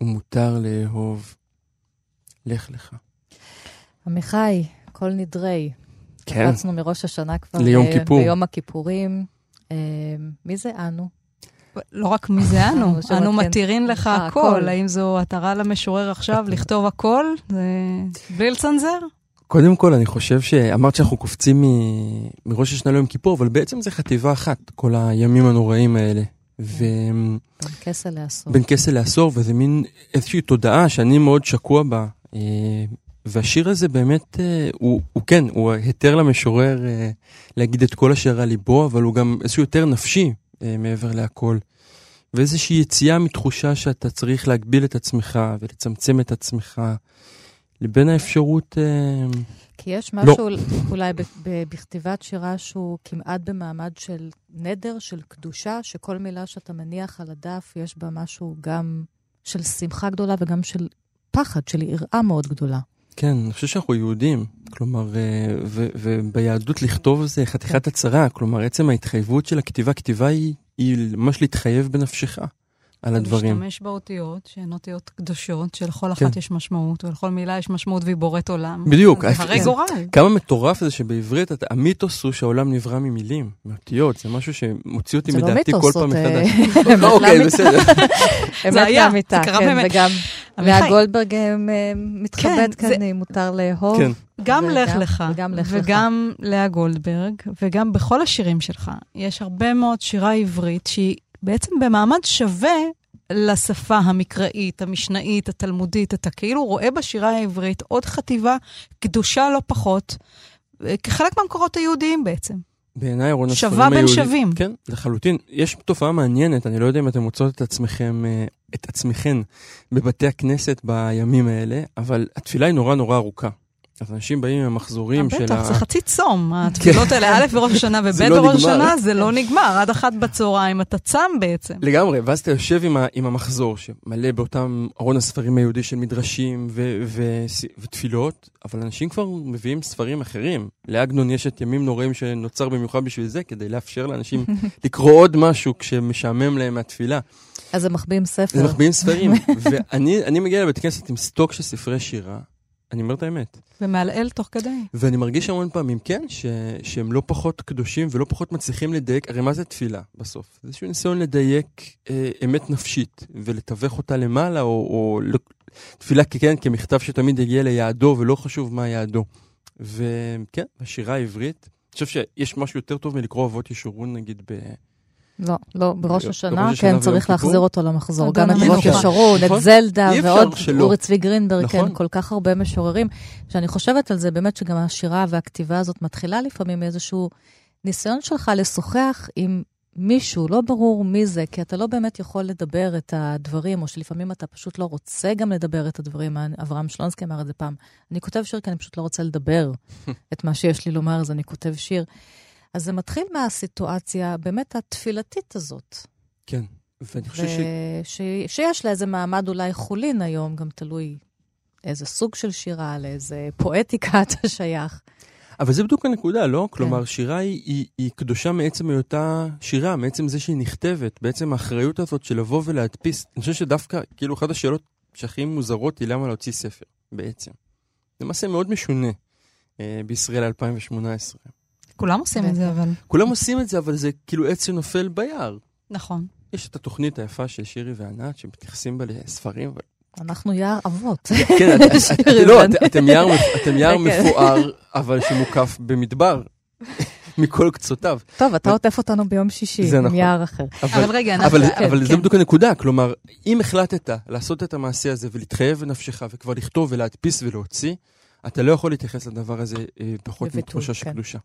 ומותר 0.00 0.58
לאהוב. 0.62 1.34
לך 2.46 2.70
לך. 2.70 2.96
עמיחי, 4.06 4.64
כל 4.92 5.10
נדרי. 5.10 5.72
כן. 6.26 6.52
קפצנו 6.52 6.72
מראש 6.72 7.04
השנה 7.04 7.38
כבר. 7.38 7.60
ליום 7.60 7.86
ב- 7.86 7.92
כיפור. 7.92 8.18
ביום 8.20 8.42
הכיפורים. 8.42 9.24
אה, 9.72 9.76
מי 10.46 10.56
זה 10.56 10.70
אנו? 10.78 11.08
לא 11.92 12.08
רק 12.08 12.30
מי 12.30 12.44
זה 12.44 12.68
אנו, 12.68 12.94
אנו. 13.18 13.32
מתירים 13.32 13.86
לך 13.86 14.00
לך 14.00 14.06
הכל. 14.06 14.68
האם 14.68 14.88
זו 14.88 15.18
עטרה 15.18 15.54
למשורר 15.54 16.10
עכשיו 16.10 16.44
לכתוב 16.48 16.86
הכל? 16.86 17.26
זה 17.48 17.62
בלי 18.36 18.50
לצנזר? 18.50 18.98
קודם 19.48 19.76
כל, 19.76 19.94
אני 19.94 20.06
חושב 20.06 20.40
שאמרת 20.40 20.94
שאנחנו 20.94 21.16
קופצים 21.16 21.62
מ- 21.62 22.28
מראש 22.46 22.72
השנה 22.72 22.92
ליום 22.92 23.06
כיפור, 23.06 23.36
אבל 23.36 23.48
בעצם 23.48 23.80
זה 23.80 23.90
חטיבה 23.90 24.32
אחת, 24.32 24.58
כל 24.74 24.94
הימים 24.94 25.46
הנוראים 25.46 25.96
האלה. 25.96 26.22
ובין 26.58 27.38
בין 27.62 27.72
כסה 27.80 28.10
לעשור. 28.10 28.52
כסה 28.62 28.90
לעשור, 28.90 29.32
וזה 29.34 29.54
מין 29.54 29.84
איזושהי 30.14 30.40
תודעה 30.40 30.88
שאני 30.88 31.18
מאוד 31.18 31.44
שקוע 31.44 31.82
בה. 31.82 32.06
אה, 32.34 32.40
והשיר 33.26 33.68
הזה 33.68 33.88
באמת, 33.88 34.40
אה, 34.40 34.70
הוא, 34.74 35.00
הוא 35.12 35.22
כן, 35.26 35.44
הוא 35.50 35.72
היתר 35.72 36.16
למשורר 36.16 36.86
אה, 36.86 37.10
להגיד 37.56 37.82
את 37.82 37.94
כל 37.94 38.12
אשר 38.12 38.40
על 38.40 38.48
ליבו, 38.48 38.86
אבל 38.86 39.02
הוא 39.02 39.14
גם 39.14 39.38
איזשהו 39.42 39.62
יותר 39.62 39.84
נפשי 39.84 40.32
מעבר 40.78 41.12
להכל. 41.12 41.58
ואיזושהי 42.34 42.80
יציאה 42.80 43.18
מתחושה 43.18 43.74
שאתה 43.74 44.10
צריך 44.10 44.48
להגביל 44.48 44.84
את 44.84 44.94
עצמך 44.94 45.38
ולצמצם 45.60 46.20
את 46.20 46.32
עצמך, 46.32 46.82
לבין 47.80 48.08
האפשרות... 48.08 48.78
אה, 48.78 49.38
כי 49.78 49.90
יש 49.90 50.14
לא. 50.14 50.22
משהו 50.22 50.48
אולי 50.90 51.12
ב- 51.12 51.22
ב- 51.22 51.62
בכתיבת 51.68 52.22
שירה 52.22 52.58
שהוא 52.58 52.98
כמעט 53.04 53.40
במעמד 53.44 53.92
של 53.98 54.28
נדר, 54.54 54.98
של 54.98 55.20
קדושה, 55.28 55.78
שכל 55.82 56.18
מילה 56.18 56.46
שאתה 56.46 56.72
מניח 56.72 57.20
על 57.20 57.30
הדף, 57.30 57.72
יש 57.76 57.98
בה 57.98 58.10
משהו 58.10 58.56
גם 58.60 59.02
של 59.44 59.62
שמחה 59.62 60.10
גדולה 60.10 60.34
וגם 60.38 60.62
של 60.62 60.88
פחד, 61.30 61.68
של 61.68 61.82
יראה 61.82 62.22
מאוד 62.22 62.46
גדולה. 62.46 62.78
כן, 63.16 63.36
אני 63.44 63.52
חושב 63.52 63.66
שאנחנו 63.66 63.94
יהודים. 63.94 64.44
כלומר, 64.70 65.16
אה, 65.16 65.56
ו- 65.64 65.88
וביהדות 65.94 66.82
לכתוב 66.82 67.26
זה 67.26 67.46
חתיכת 67.46 67.86
הצהרה. 67.86 68.28
כלומר, 68.28 68.60
עצם 68.60 68.90
ההתחייבות 68.90 69.46
של 69.46 69.58
הכתיבה, 69.58 69.92
כתיבה 69.94 70.26
היא, 70.26 70.54
היא 70.78 71.16
ממש 71.16 71.40
להתחייב 71.40 71.88
בנפשך 71.92 72.38
על 73.02 73.14
הדברים. 73.14 73.60
להשתמש 73.62 73.82
באותיות, 73.82 74.48
שהן 74.54 74.72
אותיות 74.72 75.10
קדושות, 75.14 75.74
שלכל 75.74 76.14
כן. 76.14 76.26
אחת 76.26 76.36
יש 76.36 76.50
משמעות, 76.50 77.04
ולכל 77.04 77.30
מילה 77.30 77.58
יש 77.58 77.70
משמעות 77.70 78.04
והיא 78.04 78.16
בוראת 78.16 78.48
עולם. 78.48 78.84
בדיוק. 78.90 79.22
זה 79.22 79.42
הרי 79.42 79.58
כן. 79.58 79.64
גורל. 79.64 79.84
כמה 80.12 80.28
מטורף 80.28 80.80
זה 80.80 80.90
שבעברית 80.90 81.52
אתה- 81.52 81.66
המיתוס 81.70 82.24
הוא 82.24 82.32
שהעולם 82.32 82.72
נברא 82.72 82.98
ממילים, 82.98 83.50
מאותיות. 83.64 84.16
זה 84.16 84.28
משהו 84.28 84.54
שמוציא 84.54 85.18
אותי 85.18 85.32
זה 85.32 85.38
לא 85.38 85.46
מדעתי 85.48 85.72
כל 85.80 85.90
פעם 85.94 86.12
אה, 86.12 86.42
מחדש. 86.42 86.50
אמת 86.94 87.02
אוקיי, 87.02 87.38
לאמיתה. 87.38 87.46
בסדר. 87.46 87.78
אמת 88.68 88.76
היה, 88.86 89.10
זה 89.10 89.20
קרה 89.28 89.58
כן, 89.58 89.66
באמת. 89.66 89.90
וגם 89.90 90.10
לאה 90.58 90.88
גולדברג 90.88 91.34
אה, 91.34 91.52
מתכבד 91.96 92.74
כן, 92.78 92.88
כאן, 92.88 93.02
אה, 93.02 93.12
מותר 93.12 93.50
לאהוב. 93.50 93.98
כן. 93.98 94.10
גם 94.42 94.64
וגם- 94.64 94.74
לך 94.74 94.90
לך, 94.96 95.24
וגם 95.34 95.54
לך 95.54 95.72
לך. 95.72 95.78
וגם 95.84 96.32
לאה 96.38 96.68
גולדברג, 96.68 97.34
וגם 97.62 97.92
בכל 97.92 98.22
השירים 98.22 98.60
שלך, 98.60 98.90
יש 99.14 99.42
הרבה 99.42 99.74
מאוד 99.74 100.00
שירה 100.00 100.32
עברית 100.34 100.86
שהיא 100.86 101.16
בעצם 101.42 101.72
במעמד 101.80 102.18
שווה 102.24 102.76
לשפה 103.32 103.96
המקראית, 103.96 104.82
המשנאית, 104.82 105.48
התלמודית. 105.48 106.14
אתה 106.14 106.30
כאילו 106.30 106.64
רואה 106.64 106.90
בשירה 106.90 107.30
העברית 107.30 107.82
עוד 107.88 108.04
חטיבה 108.04 108.56
קדושה 109.00 109.50
לא 109.54 109.60
פחות, 109.66 110.16
אה, 110.84 110.94
כחלק 111.02 111.38
מהמקורות 111.38 111.76
היהודיים 111.76 112.24
בעצם. 112.24 112.54
בעיניי 112.96 113.30
ארון 113.30 113.50
הספרים 113.50 113.72
שווה 113.72 113.90
בין 113.90 114.08
שווים. 114.08 114.52
כן, 114.52 114.72
לחלוטין. 114.88 115.36
יש 115.48 115.76
תופעה 115.84 116.12
מעניינת, 116.12 116.66
אני 116.66 116.78
לא 116.78 116.86
יודע 116.86 117.00
אם 117.00 117.08
אתם 117.08 117.20
מוצאות 117.20 117.54
את 117.54 117.60
עצמכם, 117.60 118.24
אה, 118.26 118.46
את 118.74 118.88
עצמכן 118.88 119.36
בבתי 119.92 120.26
הכנסת 120.26 120.80
בימים 120.84 121.48
האלה, 121.48 121.82
אבל 121.96 122.26
התפילה 122.36 122.66
היא 122.66 122.74
נורא 122.74 122.94
נורא 122.94 123.16
ארוכה. 123.16 123.48
אז 124.00 124.12
אנשים 124.12 124.40
באים 124.40 124.60
עם 124.60 124.66
המחזורים 124.66 125.30
של 125.30 125.36
אה, 125.36 125.42
בטח, 125.44 125.54
ה... 125.54 125.64
זה 125.64 125.74
חצי 125.74 126.00
צום. 126.00 126.52
התפילות 126.54 127.12
האלה, 127.12 127.38
א' 127.38 127.46
בראש 127.52 127.72
השנה 127.72 128.00
וב' 128.04 128.22
לא 128.22 128.42
בראש. 128.42 128.56
השנה, 128.56 128.96
זה 128.96 129.14
לא 129.14 129.32
נגמר. 129.32 129.76
עד 129.78 129.90
אחת 129.90 130.12
בצהריים 130.14 130.80
אתה 130.80 130.98
צם 130.98 131.30
בעצם. 131.40 131.74
לגמרי, 131.82 132.20
ואז 132.20 132.40
אתה 132.40 132.50
יושב 132.50 132.80
עם, 133.14 133.26
המחזור 133.26 133.76
שמלא 133.76 134.32
באותם 134.32 134.86
ארון 135.00 135.16
הספרים 135.16 135.56
היהודי 135.56 135.82
של 135.82 135.96
מדרשים 135.96 136.68
ותפילות, 137.78 138.48
אבל 138.64 138.82
אנשים 138.82 139.08
כבר 139.08 139.26
מביאים 139.44 139.82
ספרים 139.82 140.20
אחרים. 140.20 140.68
לעגנון 140.88 141.30
יש 141.30 141.46
את 141.46 141.60
ימים 141.60 141.84
נוראים 141.84 142.14
שנוצר 142.14 142.68
במיוחד 142.68 143.04
בשביל 143.04 143.26
זה, 143.26 143.44
כדי 143.44 143.68
לאפשר 143.68 144.06
לאנשים 144.06 144.44
לקרוא 144.84 145.12
עוד 145.12 145.36
משהו 145.36 145.78
כשמשעמם 145.78 146.58
להם 146.58 146.74
מהתפילה. 146.74 147.20
אז 147.72 147.84
הם 147.84 147.92
מחביאים 147.92 148.24
ספר. 148.24 148.58
זה 148.58 148.64
מחביאים 148.64 148.92
ספרים, 148.92 149.32
ואני 149.62 150.24
אני 150.24 150.40
מגיע 150.40 150.62
לבית 150.62 150.78
כנסת 150.78 151.10
עם 151.10 151.16
סטוק 151.16 151.52
של 151.52 151.62
ספרי 151.62 152.00
שירה, 152.00 152.38
אני 152.92 153.02
אומר 153.02 153.14
את 153.14 153.22
האמת. 153.22 153.58
ומעלעל 153.80 154.30
תוך 154.30 154.48
כדי. 154.52 154.84
ואני 154.94 155.16
מרגיש 155.16 155.50
המון 155.50 155.70
פעמים, 155.70 155.98
כן, 155.98 156.22
ש, 156.28 156.46
שהם 156.82 157.12
לא 157.12 157.22
פחות 157.26 157.62
קדושים 157.62 158.08
ולא 158.10 158.26
פחות 158.28 158.52
מצליחים 158.52 158.94
לדייק, 158.94 159.30
הרי 159.30 159.40
מה 159.40 159.52
זה 159.52 159.64
תפילה 159.64 160.02
בסוף? 160.14 160.58
זה 160.62 160.68
איזשהו 160.68 160.86
ניסיון 160.86 161.18
לדייק 161.18 161.96
אה, 162.10 162.30
אמת 162.44 162.70
נפשית 162.70 163.26
ולתווך 163.34 163.98
אותה 163.98 164.16
למעלה, 164.16 164.60
או, 164.60 164.66
או 164.90 165.20
לא, 165.22 165.38
תפילה 165.98 166.24
כן, 166.24 166.54
כמכתב 166.60 166.98
שתמיד 166.98 167.38
יגיע 167.38 167.62
ליעדו 167.62 168.16
ולא 168.18 168.36
חשוב 168.36 168.74
מה 168.74 168.88
יעדו. 168.88 169.24
וכן, 169.80 170.64
בשירה 170.80 171.14
העברית, 171.14 171.68
אני 171.88 172.06
חושב 172.06 172.06
שיש 172.36 172.56
משהו 172.56 172.78
יותר 172.78 172.98
טוב 172.98 173.16
מלקרוא 173.16 173.46
אבות 173.46 173.70
ישורון 173.70 174.12
נגיד 174.12 174.42
ב... 174.50 174.58
לא, 175.38 175.56
לא, 175.74 175.92
בראש 175.92 176.24
השנה, 176.24 176.50
בראש 176.66 176.78
השנה 176.78 176.92
כן, 176.92 177.00
צריך 177.00 177.24
כיפור. 177.24 177.34
להחזיר 177.34 177.60
אותו 177.60 177.82
למחזור. 177.82 178.34
גם 178.34 178.50
את. 178.50 178.56
אבות 178.56 178.84
ישרון, 178.84 179.40
נכון. 179.44 179.56
את 179.56 179.62
זלדה, 179.62 180.10
ועוד. 180.22 180.54
אורי 180.80 180.96
צבי 180.96 181.18
גרינברג, 181.18 181.64
נכון. 181.64 181.88
כן, 181.88 181.94
כל 181.94 182.06
כך 182.10 182.32
הרבה 182.32 182.54
משוררים. 182.54 183.08
כשאני 183.48 183.68
חושבת 183.68 184.10
על 184.10 184.16
זה, 184.16 184.30
באמת 184.30 184.56
שגם 184.56 184.76
השירה 184.76 185.24
והכתיבה 185.28 185.78
הזאת 185.78 186.02
מתחילה 186.02 186.42
לפעמים 186.42 186.80
מאיזשהו 186.80 187.30
ניסיון 187.84 188.20
שלך 188.20 188.50
לשוחח 188.56 189.28
עם 189.36 189.62
מישהו, 189.96 190.48
לא 190.48 190.60
ברור 190.60 191.04
מי 191.04 191.26
זה, 191.26 191.44
כי 191.50 191.62
אתה 191.62 191.76
לא 191.76 191.86
באמת 191.86 192.18
יכול 192.18 192.42
לדבר 192.42 192.96
את 192.98 193.14
הדברים, 193.16 193.82
או 193.82 193.88
שלפעמים 193.88 194.32
אתה 194.32 194.46
פשוט 194.46 194.78
לא 194.78 194.84
רוצה 194.84 195.34
גם 195.34 195.52
לדבר 195.52 195.88
את 195.88 195.98
הדברים. 195.98 196.36
אברהם 196.62 196.88
שלונסקי 196.88 197.24
אמר 197.24 197.40
את 197.40 197.46
זה 197.46 197.52
פעם. 197.52 197.74
אני 198.10 198.20
כותב 198.20 198.42
שיר 198.42 198.60
כי 198.60 198.70
אני 198.70 198.78
פשוט 198.78 198.96
לא 198.96 199.02
רוצה 199.02 199.22
לדבר 199.22 199.72
את 200.32 200.44
מה 200.44 200.54
שיש 200.54 200.86
לי 200.86 200.92
לומר, 200.92 201.20
אז 201.20 201.30
אני 201.30 201.44
כותב 201.44 201.74
שיר. 201.74 202.04
אז 202.74 202.84
זה 202.84 202.92
מתחיל 202.92 203.24
מהסיטואציה 203.32 204.36
באמת 204.36 204.76
התפילתית 204.76 205.56
הזאת. 205.56 205.96
כן, 206.46 206.64
ואני 207.00 207.28
חושב 207.28 207.46
ש... 207.46 207.58
וש... 208.02 208.20
שיש 208.46 208.84
לה 208.84 208.90
איזה 208.90 209.06
מעמד 209.06 209.48
אולי 209.48 209.72
חולין 209.72 210.22
היום, 210.22 210.56
גם 210.56 210.68
תלוי 210.74 211.18
איזה 211.84 212.06
סוג 212.06 212.34
של 212.34 212.50
שירה, 212.50 212.98
לאיזה 212.98 213.48
פואטיקה 213.56 214.22
אתה 214.22 214.48
שייך. 214.48 215.00
אבל 215.60 215.72
זה 215.72 215.84
בדיוק 215.84 216.06
הנקודה, 216.06 216.46
לא? 216.46 216.68
כן. 216.70 216.76
כלומר, 216.76 217.04
שירה 217.04 217.36
היא, 217.36 217.62
היא, 217.64 217.86
היא 217.98 218.10
קדושה 218.14 218.52
מעצם 218.52 218.90
היותה 218.90 219.46
שירה, 219.60 219.96
מעצם 219.96 220.28
זה 220.28 220.40
שהיא 220.40 220.56
נכתבת, 220.56 221.22
בעצם 221.22 221.52
האחריות 221.52 221.98
הזאת 221.98 222.24
של 222.24 222.36
לבוא 222.36 222.62
ולהדפיס. 222.64 223.26
אני 223.36 223.40
חושב 223.40 223.52
שדווקא, 223.52 224.00
כאילו, 224.16 224.34
אחת 224.34 224.50
השאלות 224.50 224.82
שהכי 225.14 225.44
מוזרות 225.44 225.98
היא 225.98 226.08
למה 226.08 226.26
להוציא 226.26 226.52
ספר, 226.52 226.84
בעצם. 227.12 227.50
זה 228.18 228.24
מעשה 228.26 228.48
מאוד 228.48 228.70
משונה 228.70 229.10
אה, 229.80 230.00
בישראל 230.06 230.42
2018. 230.42 231.40
כולם 231.98 232.20
עושים 232.20 232.46
את 232.46 232.54
זה, 232.54 232.70
אבל... 232.70 232.88
כולם 233.06 233.28
עושים 233.28 233.60
את 233.60 233.68
זה, 233.68 233.78
אבל 233.78 233.96
זה 233.96 234.10
כאילו 234.26 234.46
עץ 234.46 234.66
שנופל 234.66 235.08
ביער. 235.08 235.56
נכון. 235.90 236.26
יש 236.52 236.68
את 236.68 236.76
התוכנית 236.76 237.18
היפה 237.18 237.48
של 237.48 237.64
שירי 237.64 237.92
וענת, 237.96 238.38
שמתייחסים 238.38 238.98
בה 238.98 239.04
לספרים, 239.04 239.68
אבל... 239.68 239.80
אנחנו 240.20 240.52
יער 240.52 240.78
אבות. 240.86 241.32
כן, 241.58 241.78
לא, 242.48 242.64
אתם 242.86 243.08
יער 243.78 243.96
כן. 243.96 244.02
מפואר, 244.08 244.70
אבל 244.94 245.20
שמוקף 245.20 245.76
במדבר, 245.80 246.42
מכל 247.38 247.70
קצותיו. 247.72 248.18
טוב, 248.36 248.54
אתה 248.54 248.70
עוטף 248.70 248.98
אותנו 248.98 249.28
ביום 249.28 249.50
שישי, 249.50 249.86
זה 249.86 250.00
נכון. 250.00 250.16
יער 250.16 250.44
אחר. 250.44 250.64
אבל 250.82 251.10
רגע, 251.16 251.34
אנחנו... 251.34 251.58
אבל, 251.58 251.68
כן, 251.68 251.84
אבל 251.84 252.02
זה 252.02 252.08
כן. 252.08 252.18
בדיוק 252.18 252.34
הנקודה, 252.34 252.74
כלומר, 252.74 253.12
אם 253.46 253.60
החלטת 253.60 254.10
לעשות 254.28 254.62
את 254.62 254.74
המעשה 254.74 255.12
הזה 255.12 255.28
ולהתחייב 255.32 255.78
בנפשך 255.80 256.22
וכבר 256.30 256.52
לכתוב 256.56 256.92
ולהדפיס 256.92 257.42
ולהוציא, 257.42 257.94
אתה 258.46 258.62
לא 258.62 258.72
יכול 258.72 258.90
להתייחס 258.90 259.26
לדבר 259.26 259.60
הזה 259.60 259.84
אה, 260.00 260.14
פחות 260.22 260.54
מתחושה 260.54 260.94
של 260.94 261.04
כן. 261.04 261.12
קדושה. 261.12 261.38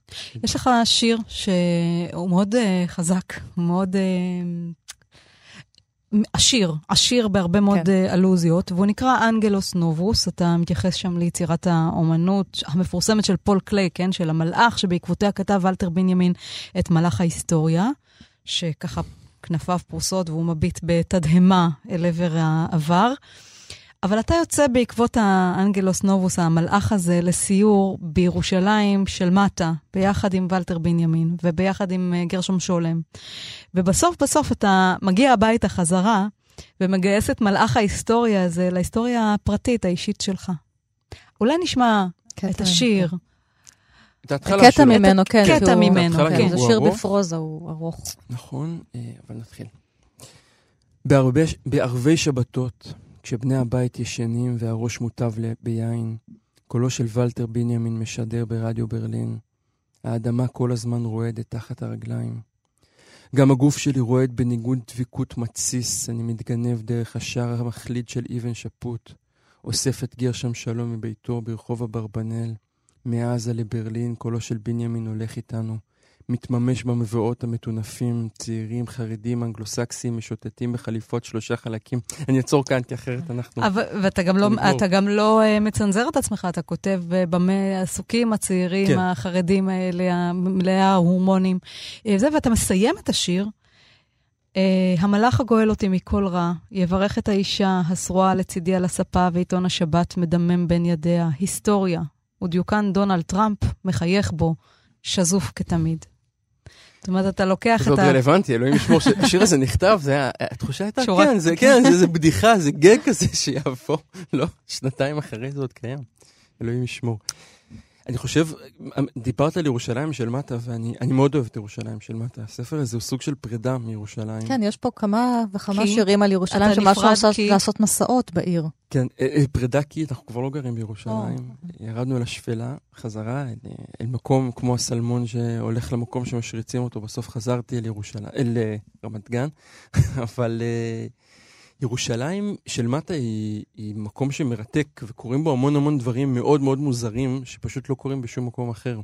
יש 0.44 0.56
לך 0.56 0.70
שיר 0.84 1.18
שהוא 1.28 2.30
מאוד 2.30 2.56
uh, 2.56 2.58
חזק, 2.88 3.34
מאוד... 3.58 3.96
Uh, 3.96 4.84
עשיר, 6.34 6.74
עשיר 6.88 7.28
בהרבה 7.28 7.60
מאוד 7.60 7.80
כן. 7.86 8.06
אלוזיות, 8.14 8.72
והוא 8.72 8.86
נקרא 8.86 9.30
אנגלוס 9.30 9.76
נובוס, 9.76 10.28
אתה 10.28 10.58
מתייחס 10.58 10.94
שם 10.96 11.18
ליצירת 11.18 11.68
האומנות 11.68 12.64
המפורסמת 12.68 13.26
של 13.26 13.38
פול 13.38 13.60
קליי, 13.60 13.90
כן? 13.94 14.12
של 14.12 14.30
המלאך, 14.30 14.80
שבעקבותיה 14.80 15.32
כתב 15.32 15.60
ולטר 15.64 15.90
בנימין 15.90 16.34
את 16.80 16.92
מלאך 16.92 17.22
ההיסטוריה, 17.22 17.90
שככה 18.46 19.02
כנפיו 19.44 19.80
פרוסות 19.88 20.30
והוא 20.30 20.46
מביט 20.46 20.80
בתדהמה 20.84 21.70
אל 21.90 22.06
עבר 22.06 22.32
העבר. 22.38 23.14
אבל 24.04 24.20
אתה 24.20 24.36
יוצא 24.36 24.68
בעקבות 24.68 25.18
האנגלוס 25.20 26.04
נובוס, 26.04 26.40
המלאך 26.40 26.92
הזה, 26.92 27.20
לסיור 27.22 27.98
בירושלים 28.02 29.08
של 29.08 29.30
מטה, 29.30 29.74
ביחד 29.94 30.34
עם 30.34 30.48
ולטר 30.52 30.78
בנימין 30.78 31.36
וביחד 31.44 31.92
עם 31.92 32.14
אה, 32.16 32.26
גרשום 32.26 32.60
שולם. 32.60 33.02
ובסוף 33.74 34.16
בסוף 34.24 34.52
אתה 34.52 34.96
מגיע 35.02 35.34
הביתה 35.34 35.70
חזרה 35.70 36.28
ומגייס 36.82 37.30
את 37.30 37.42
מלאך 37.42 37.78
ההיסטוריה 37.78 38.44
הזה 38.44 38.70
להיסטוריה 38.70 39.34
הפרטית, 39.34 39.86
האישית 39.86 40.22
שלך. 40.22 40.52
אולי 41.42 41.54
נשמע 41.64 42.06
את 42.50 42.62
השיר. 42.62 43.10
קטע 44.28 44.86
ממנו, 44.86 45.24
כן. 45.26 45.44
קטע 45.48 45.76
ממנו, 45.76 46.18
כן. 46.30 46.50
זה 46.50 46.58
שיר 46.58 46.80
בפרוזה, 46.80 47.36
הוא 47.36 47.70
ארוך. 47.70 48.16
נכון, 48.30 48.80
אה, 48.96 49.02
אבל 49.28 49.38
נתחיל. 49.38 49.68
בערבי 51.66 52.18
שבתות, 52.18 52.94
כשבני 53.24 53.56
הבית 53.56 54.00
ישנים 54.00 54.56
והראש 54.60 55.02
מוטב 55.02 55.34
ביין, 55.64 56.18
קולו 56.68 56.90
של 56.90 57.06
ולטר 57.14 57.46
בנימין 57.46 58.00
משדר 58.00 58.46
ברדיו 58.46 58.88
ברלין. 58.88 59.38
האדמה 60.04 60.48
כל 60.48 60.72
הזמן 60.72 61.06
רועדת 61.06 61.46
תחת 61.50 61.84
הרגליים. 61.84 62.42
גם 63.36 63.52
הגוף 63.52 63.78
שלי 63.78 64.00
רועד 64.00 64.36
בניגוד 64.36 64.80
דביקות 64.94 65.38
מתסיס, 65.38 66.10
אני 66.10 66.24
מתגנב 66.24 66.82
דרך 66.82 67.16
השער 67.16 67.62
המחליד 67.62 68.10
של 68.10 68.26
אבן 68.38 68.54
שפוט, 68.54 69.12
אוסף 69.64 70.04
את 70.04 70.16
גרשם 70.16 70.54
שלום 70.54 70.94
מביתו 70.94 71.42
ברחוב 71.42 71.84
אברבנאל. 71.84 72.54
מעזה 73.06 73.54
לברלין, 73.54 74.16
קולו 74.16 74.42
של 74.42 74.58
בנימין 74.58 75.08
הולך 75.08 75.38
איתנו. 75.38 75.78
מתממש 76.30 76.84
במבואות 76.84 77.44
המטונפים, 77.44 78.30
צעירים, 78.34 78.88
חרדים, 78.88 79.44
אנגלוסקסים, 79.44 80.18
משוטטים 80.18 80.74
בחליפות 80.74 81.24
שלושה 81.24 81.56
חלקים. 81.56 82.00
אני 82.30 82.38
אעצור 82.38 82.66
כאן, 82.66 82.84
כי 82.84 82.94
אחרת 82.94 83.32
אנחנו... 83.32 83.68
אבל, 83.68 83.84
ואתה 84.02 84.24
גם 84.24 84.38
לא, 84.38 84.50
אתה 84.76 84.88
גם 84.88 85.08
לא 85.08 85.42
uh, 85.42 85.60
מצנזר 85.60 86.10
את 86.10 86.18
עצמך, 86.18 86.48
אתה 86.50 86.62
כותב 86.62 87.04
uh, 87.10 87.14
במה 87.30 87.82
עסוקים 87.82 88.34
הצעירים, 88.34 88.88
כן. 88.88 89.00
החרדים 89.00 89.70
האלה, 89.70 90.34
מלאי 90.34 90.74
ההורמונים. 90.74 91.60
Uh, 91.98 92.10
זה, 92.18 92.28
ואתה 92.34 92.50
מסיים 92.50 92.96
את 93.04 93.10
השיר. 93.10 93.48
המלאך 94.98 95.40
הגואל 95.40 95.70
אותי 95.70 95.88
מכל 95.88 96.28
רע, 96.28 96.54
יברך 96.72 97.18
את 97.18 97.30
האישה 97.30 97.82
השרועה 97.90 98.36
לצידי 98.36 98.76
על 98.76 98.86
הספה 98.86 99.28
ועיתון 99.34 99.66
השבת 99.66 100.18
מדמם 100.18 100.68
בין 100.68 100.86
ידיה. 100.86 101.30
היסטוריה, 101.40 102.02
ודיוקן 102.42 102.94
דונלד 102.94 103.22
טראמפ 103.22 103.58
מחייך 103.86 104.32
בו, 104.32 104.56
שזוף 105.04 105.52
כתמיד. 105.56 106.06
זאת 107.04 107.08
אומרת, 107.08 107.36
אתה 107.36 107.46
לוקח 107.46 107.76
את 107.76 107.82
ה... 107.82 107.84
זה 107.84 107.90
עוד 107.90 108.00
רלוונטי, 108.00 108.56
אלוהים 108.56 108.76
ישמור, 108.76 109.00
השיר 109.18 109.42
הזה 109.42 109.58
נכתב, 109.58 110.00
זה 110.04 110.12
היה, 110.12 110.32
התחושה 110.40 110.84
הייתה, 110.84 111.02
כן, 111.06 111.40
זה 111.40 111.56
כן, 111.56 111.84
זה 111.92 112.08
בדיחה, 112.08 112.60
זה 112.60 112.72
גג 112.72 112.98
כזה 113.06 113.28
שיעבור, 113.44 113.98
לא, 114.34 114.46
שנתיים 114.68 115.18
אחרי 115.18 115.52
זה 115.52 115.60
עוד 115.60 115.74
קיים. 115.74 115.98
אלוהים 116.62 116.84
ישמור. 116.84 117.20
אני 118.10 118.18
חושב, 118.18 118.48
דיברת 119.18 119.58
על 119.58 119.66
ירושלים 119.66 120.14
של 120.14 120.30
מטה, 120.30 120.58
ואני 120.62 121.14
מאוד 121.14 121.36
אוהב 121.36 121.46
את 121.46 121.56
ירושלים 121.56 122.02
של 122.02 122.14
מטה. 122.14 122.42
הספר 122.42 122.80
הזה 122.80 122.98
הוא 122.98 123.02
סוג 123.02 123.22
של 123.22 123.36
פרידה 123.36 123.78
מירושלים. 123.78 124.48
כן, 124.48 124.64
יש 124.64 124.78
פה 124.78 124.90
כמה 124.96 125.44
וכמה 125.54 125.88
שירים 125.88 126.24
על 126.24 126.32
ירושלים, 126.32 126.76
שמשהו 126.76 127.04
לעשות, 127.04 127.36
כי... 127.36 127.50
לעשות 127.50 127.80
מסעות 127.80 128.34
בעיר. 128.34 128.68
כן, 128.90 129.08
אה, 129.22 129.28
אה, 129.36 129.44
פרידה 129.52 129.84
כי 129.84 130.06
אנחנו 130.10 130.26
כבר 130.26 130.42
לא 130.42 130.50
גרים 130.50 130.76
בירושלים. 130.76 131.38
Oh. 131.38 131.84
ירדנו 131.84 132.18
אל 132.18 132.22
השפלה, 132.22 132.76
חזרה 132.96 133.42
אל, 133.42 133.72
אל 134.02 134.06
מקום 134.06 134.52
כמו 134.56 134.76
הסלמון 134.76 135.28
שהולך 135.28 135.94
למקום 135.94 136.26
שמשריצים 136.26 136.84
אותו, 136.84 137.02
בסוף 137.02 137.30
חזרתי 137.30 137.78
אל 137.78 137.86
ירושלים, 137.86 138.26
אל 138.36 138.58
אה, 138.58 138.76
רמת 139.06 139.30
גן, 139.30 139.48
אבל... 140.24 140.62
ירושלים 141.84 142.56
של 142.66 142.88
מטה 142.88 143.14
היא, 143.14 143.64
היא 143.76 143.96
מקום 143.96 144.32
שמרתק, 144.32 145.02
וקורים 145.04 145.44
בו 145.44 145.52
המון 145.52 145.76
המון 145.76 145.98
דברים 145.98 146.34
מאוד 146.34 146.62
מאוד 146.62 146.80
מוזרים, 146.80 147.42
שפשוט 147.46 147.90
לא 147.90 147.96
קורים 147.96 148.22
בשום 148.22 148.48
מקום 148.48 148.70
אחר. 148.70 149.00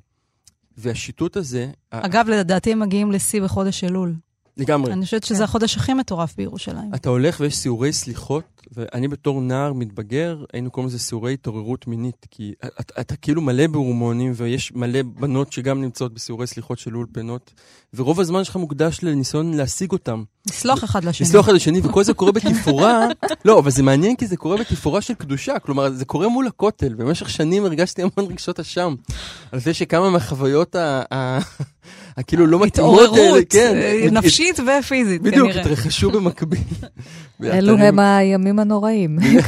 והשיטוט 0.77 1.37
הזה... 1.37 1.71
אגב, 1.89 2.29
לדעתי 2.29 2.71
הם 2.71 2.79
מגיעים 2.79 3.11
לשיא 3.11 3.41
בחודש 3.41 3.83
אלול. 3.83 4.15
לגמרי. 4.59 4.93
אני 4.93 5.05
חושבת 5.05 5.23
שזה 5.23 5.37
כן. 5.37 5.43
החודש 5.43 5.77
הכי 5.77 5.93
מטורף 5.93 6.35
בירושלים. 6.35 6.95
אתה 6.95 7.09
הולך 7.09 7.39
ויש 7.39 7.57
סיורי 7.57 7.93
סליחות, 7.93 8.43
ואני 8.71 9.07
בתור 9.07 9.41
נער 9.41 9.73
מתבגר, 9.73 10.43
היינו 10.53 10.71
קוראים 10.71 10.87
לזה 10.87 10.99
סיורי 10.99 11.33
התעוררות 11.33 11.87
מינית, 11.87 12.25
כי 12.31 12.53
אתה, 12.65 13.01
אתה 13.01 13.15
כאילו 13.15 13.41
מלא 13.41 13.67
בהורמונים, 13.67 14.31
ויש 14.35 14.71
מלא 14.75 14.99
בנות 15.03 15.53
שגם 15.53 15.81
נמצאות 15.81 16.13
בסיורי 16.13 16.47
סליחות 16.47 16.79
של 16.79 16.95
אולפנות, 16.95 17.53
ורוב 17.93 18.19
הזמן 18.19 18.43
שלך 18.43 18.55
מוקדש 18.55 18.99
לניסיון 19.03 19.53
להשיג 19.53 19.91
אותם. 19.91 20.23
לסלוח 20.49 20.83
אחד 20.83 21.03
לשני. 21.03 21.27
לסלוח 21.27 21.45
אחד 21.45 21.53
לשני, 21.53 21.79
וכל 21.83 22.03
זה 22.03 22.13
קורה 22.13 22.31
בתפאורה, 22.37 23.07
לא, 23.45 23.59
אבל 23.59 23.71
זה 23.71 23.83
מעניין 23.83 24.15
כי 24.15 24.27
זה 24.27 24.37
קורה 24.37 24.57
בתפאורה 24.57 25.01
של 25.01 25.13
קדושה, 25.13 25.59
כלומר, 25.59 25.91
זה 25.91 26.05
קורה 26.05 26.29
מול 26.29 26.47
הכותל, 26.47 26.93
במשך 26.93 27.29
שנים 27.29 27.65
הרגשתי 27.65 28.01
המון 28.01 28.31
רגשות 28.31 28.59
אשם, 28.59 28.95
על 29.51 29.59
זה 29.59 29.73
שכמה 29.73 30.09
מהחוויות 30.09 30.75
ה... 30.75 31.39
הכאילו 32.19 32.47
לא 32.47 32.59
מתאימות 32.59 33.17
האלה, 33.17 33.39
כן. 33.49 33.75
אה, 33.75 34.07
נפשית 34.21 34.59
ופיזית, 34.59 35.21
כנראה. 35.21 35.31
בדיוק, 35.31 35.55
התרחשו 35.55 36.11
במקביל. 36.11 36.59
אלו 37.43 37.77
הם 37.77 37.99
הימים 37.99 38.59
הנוראים, 38.59 39.19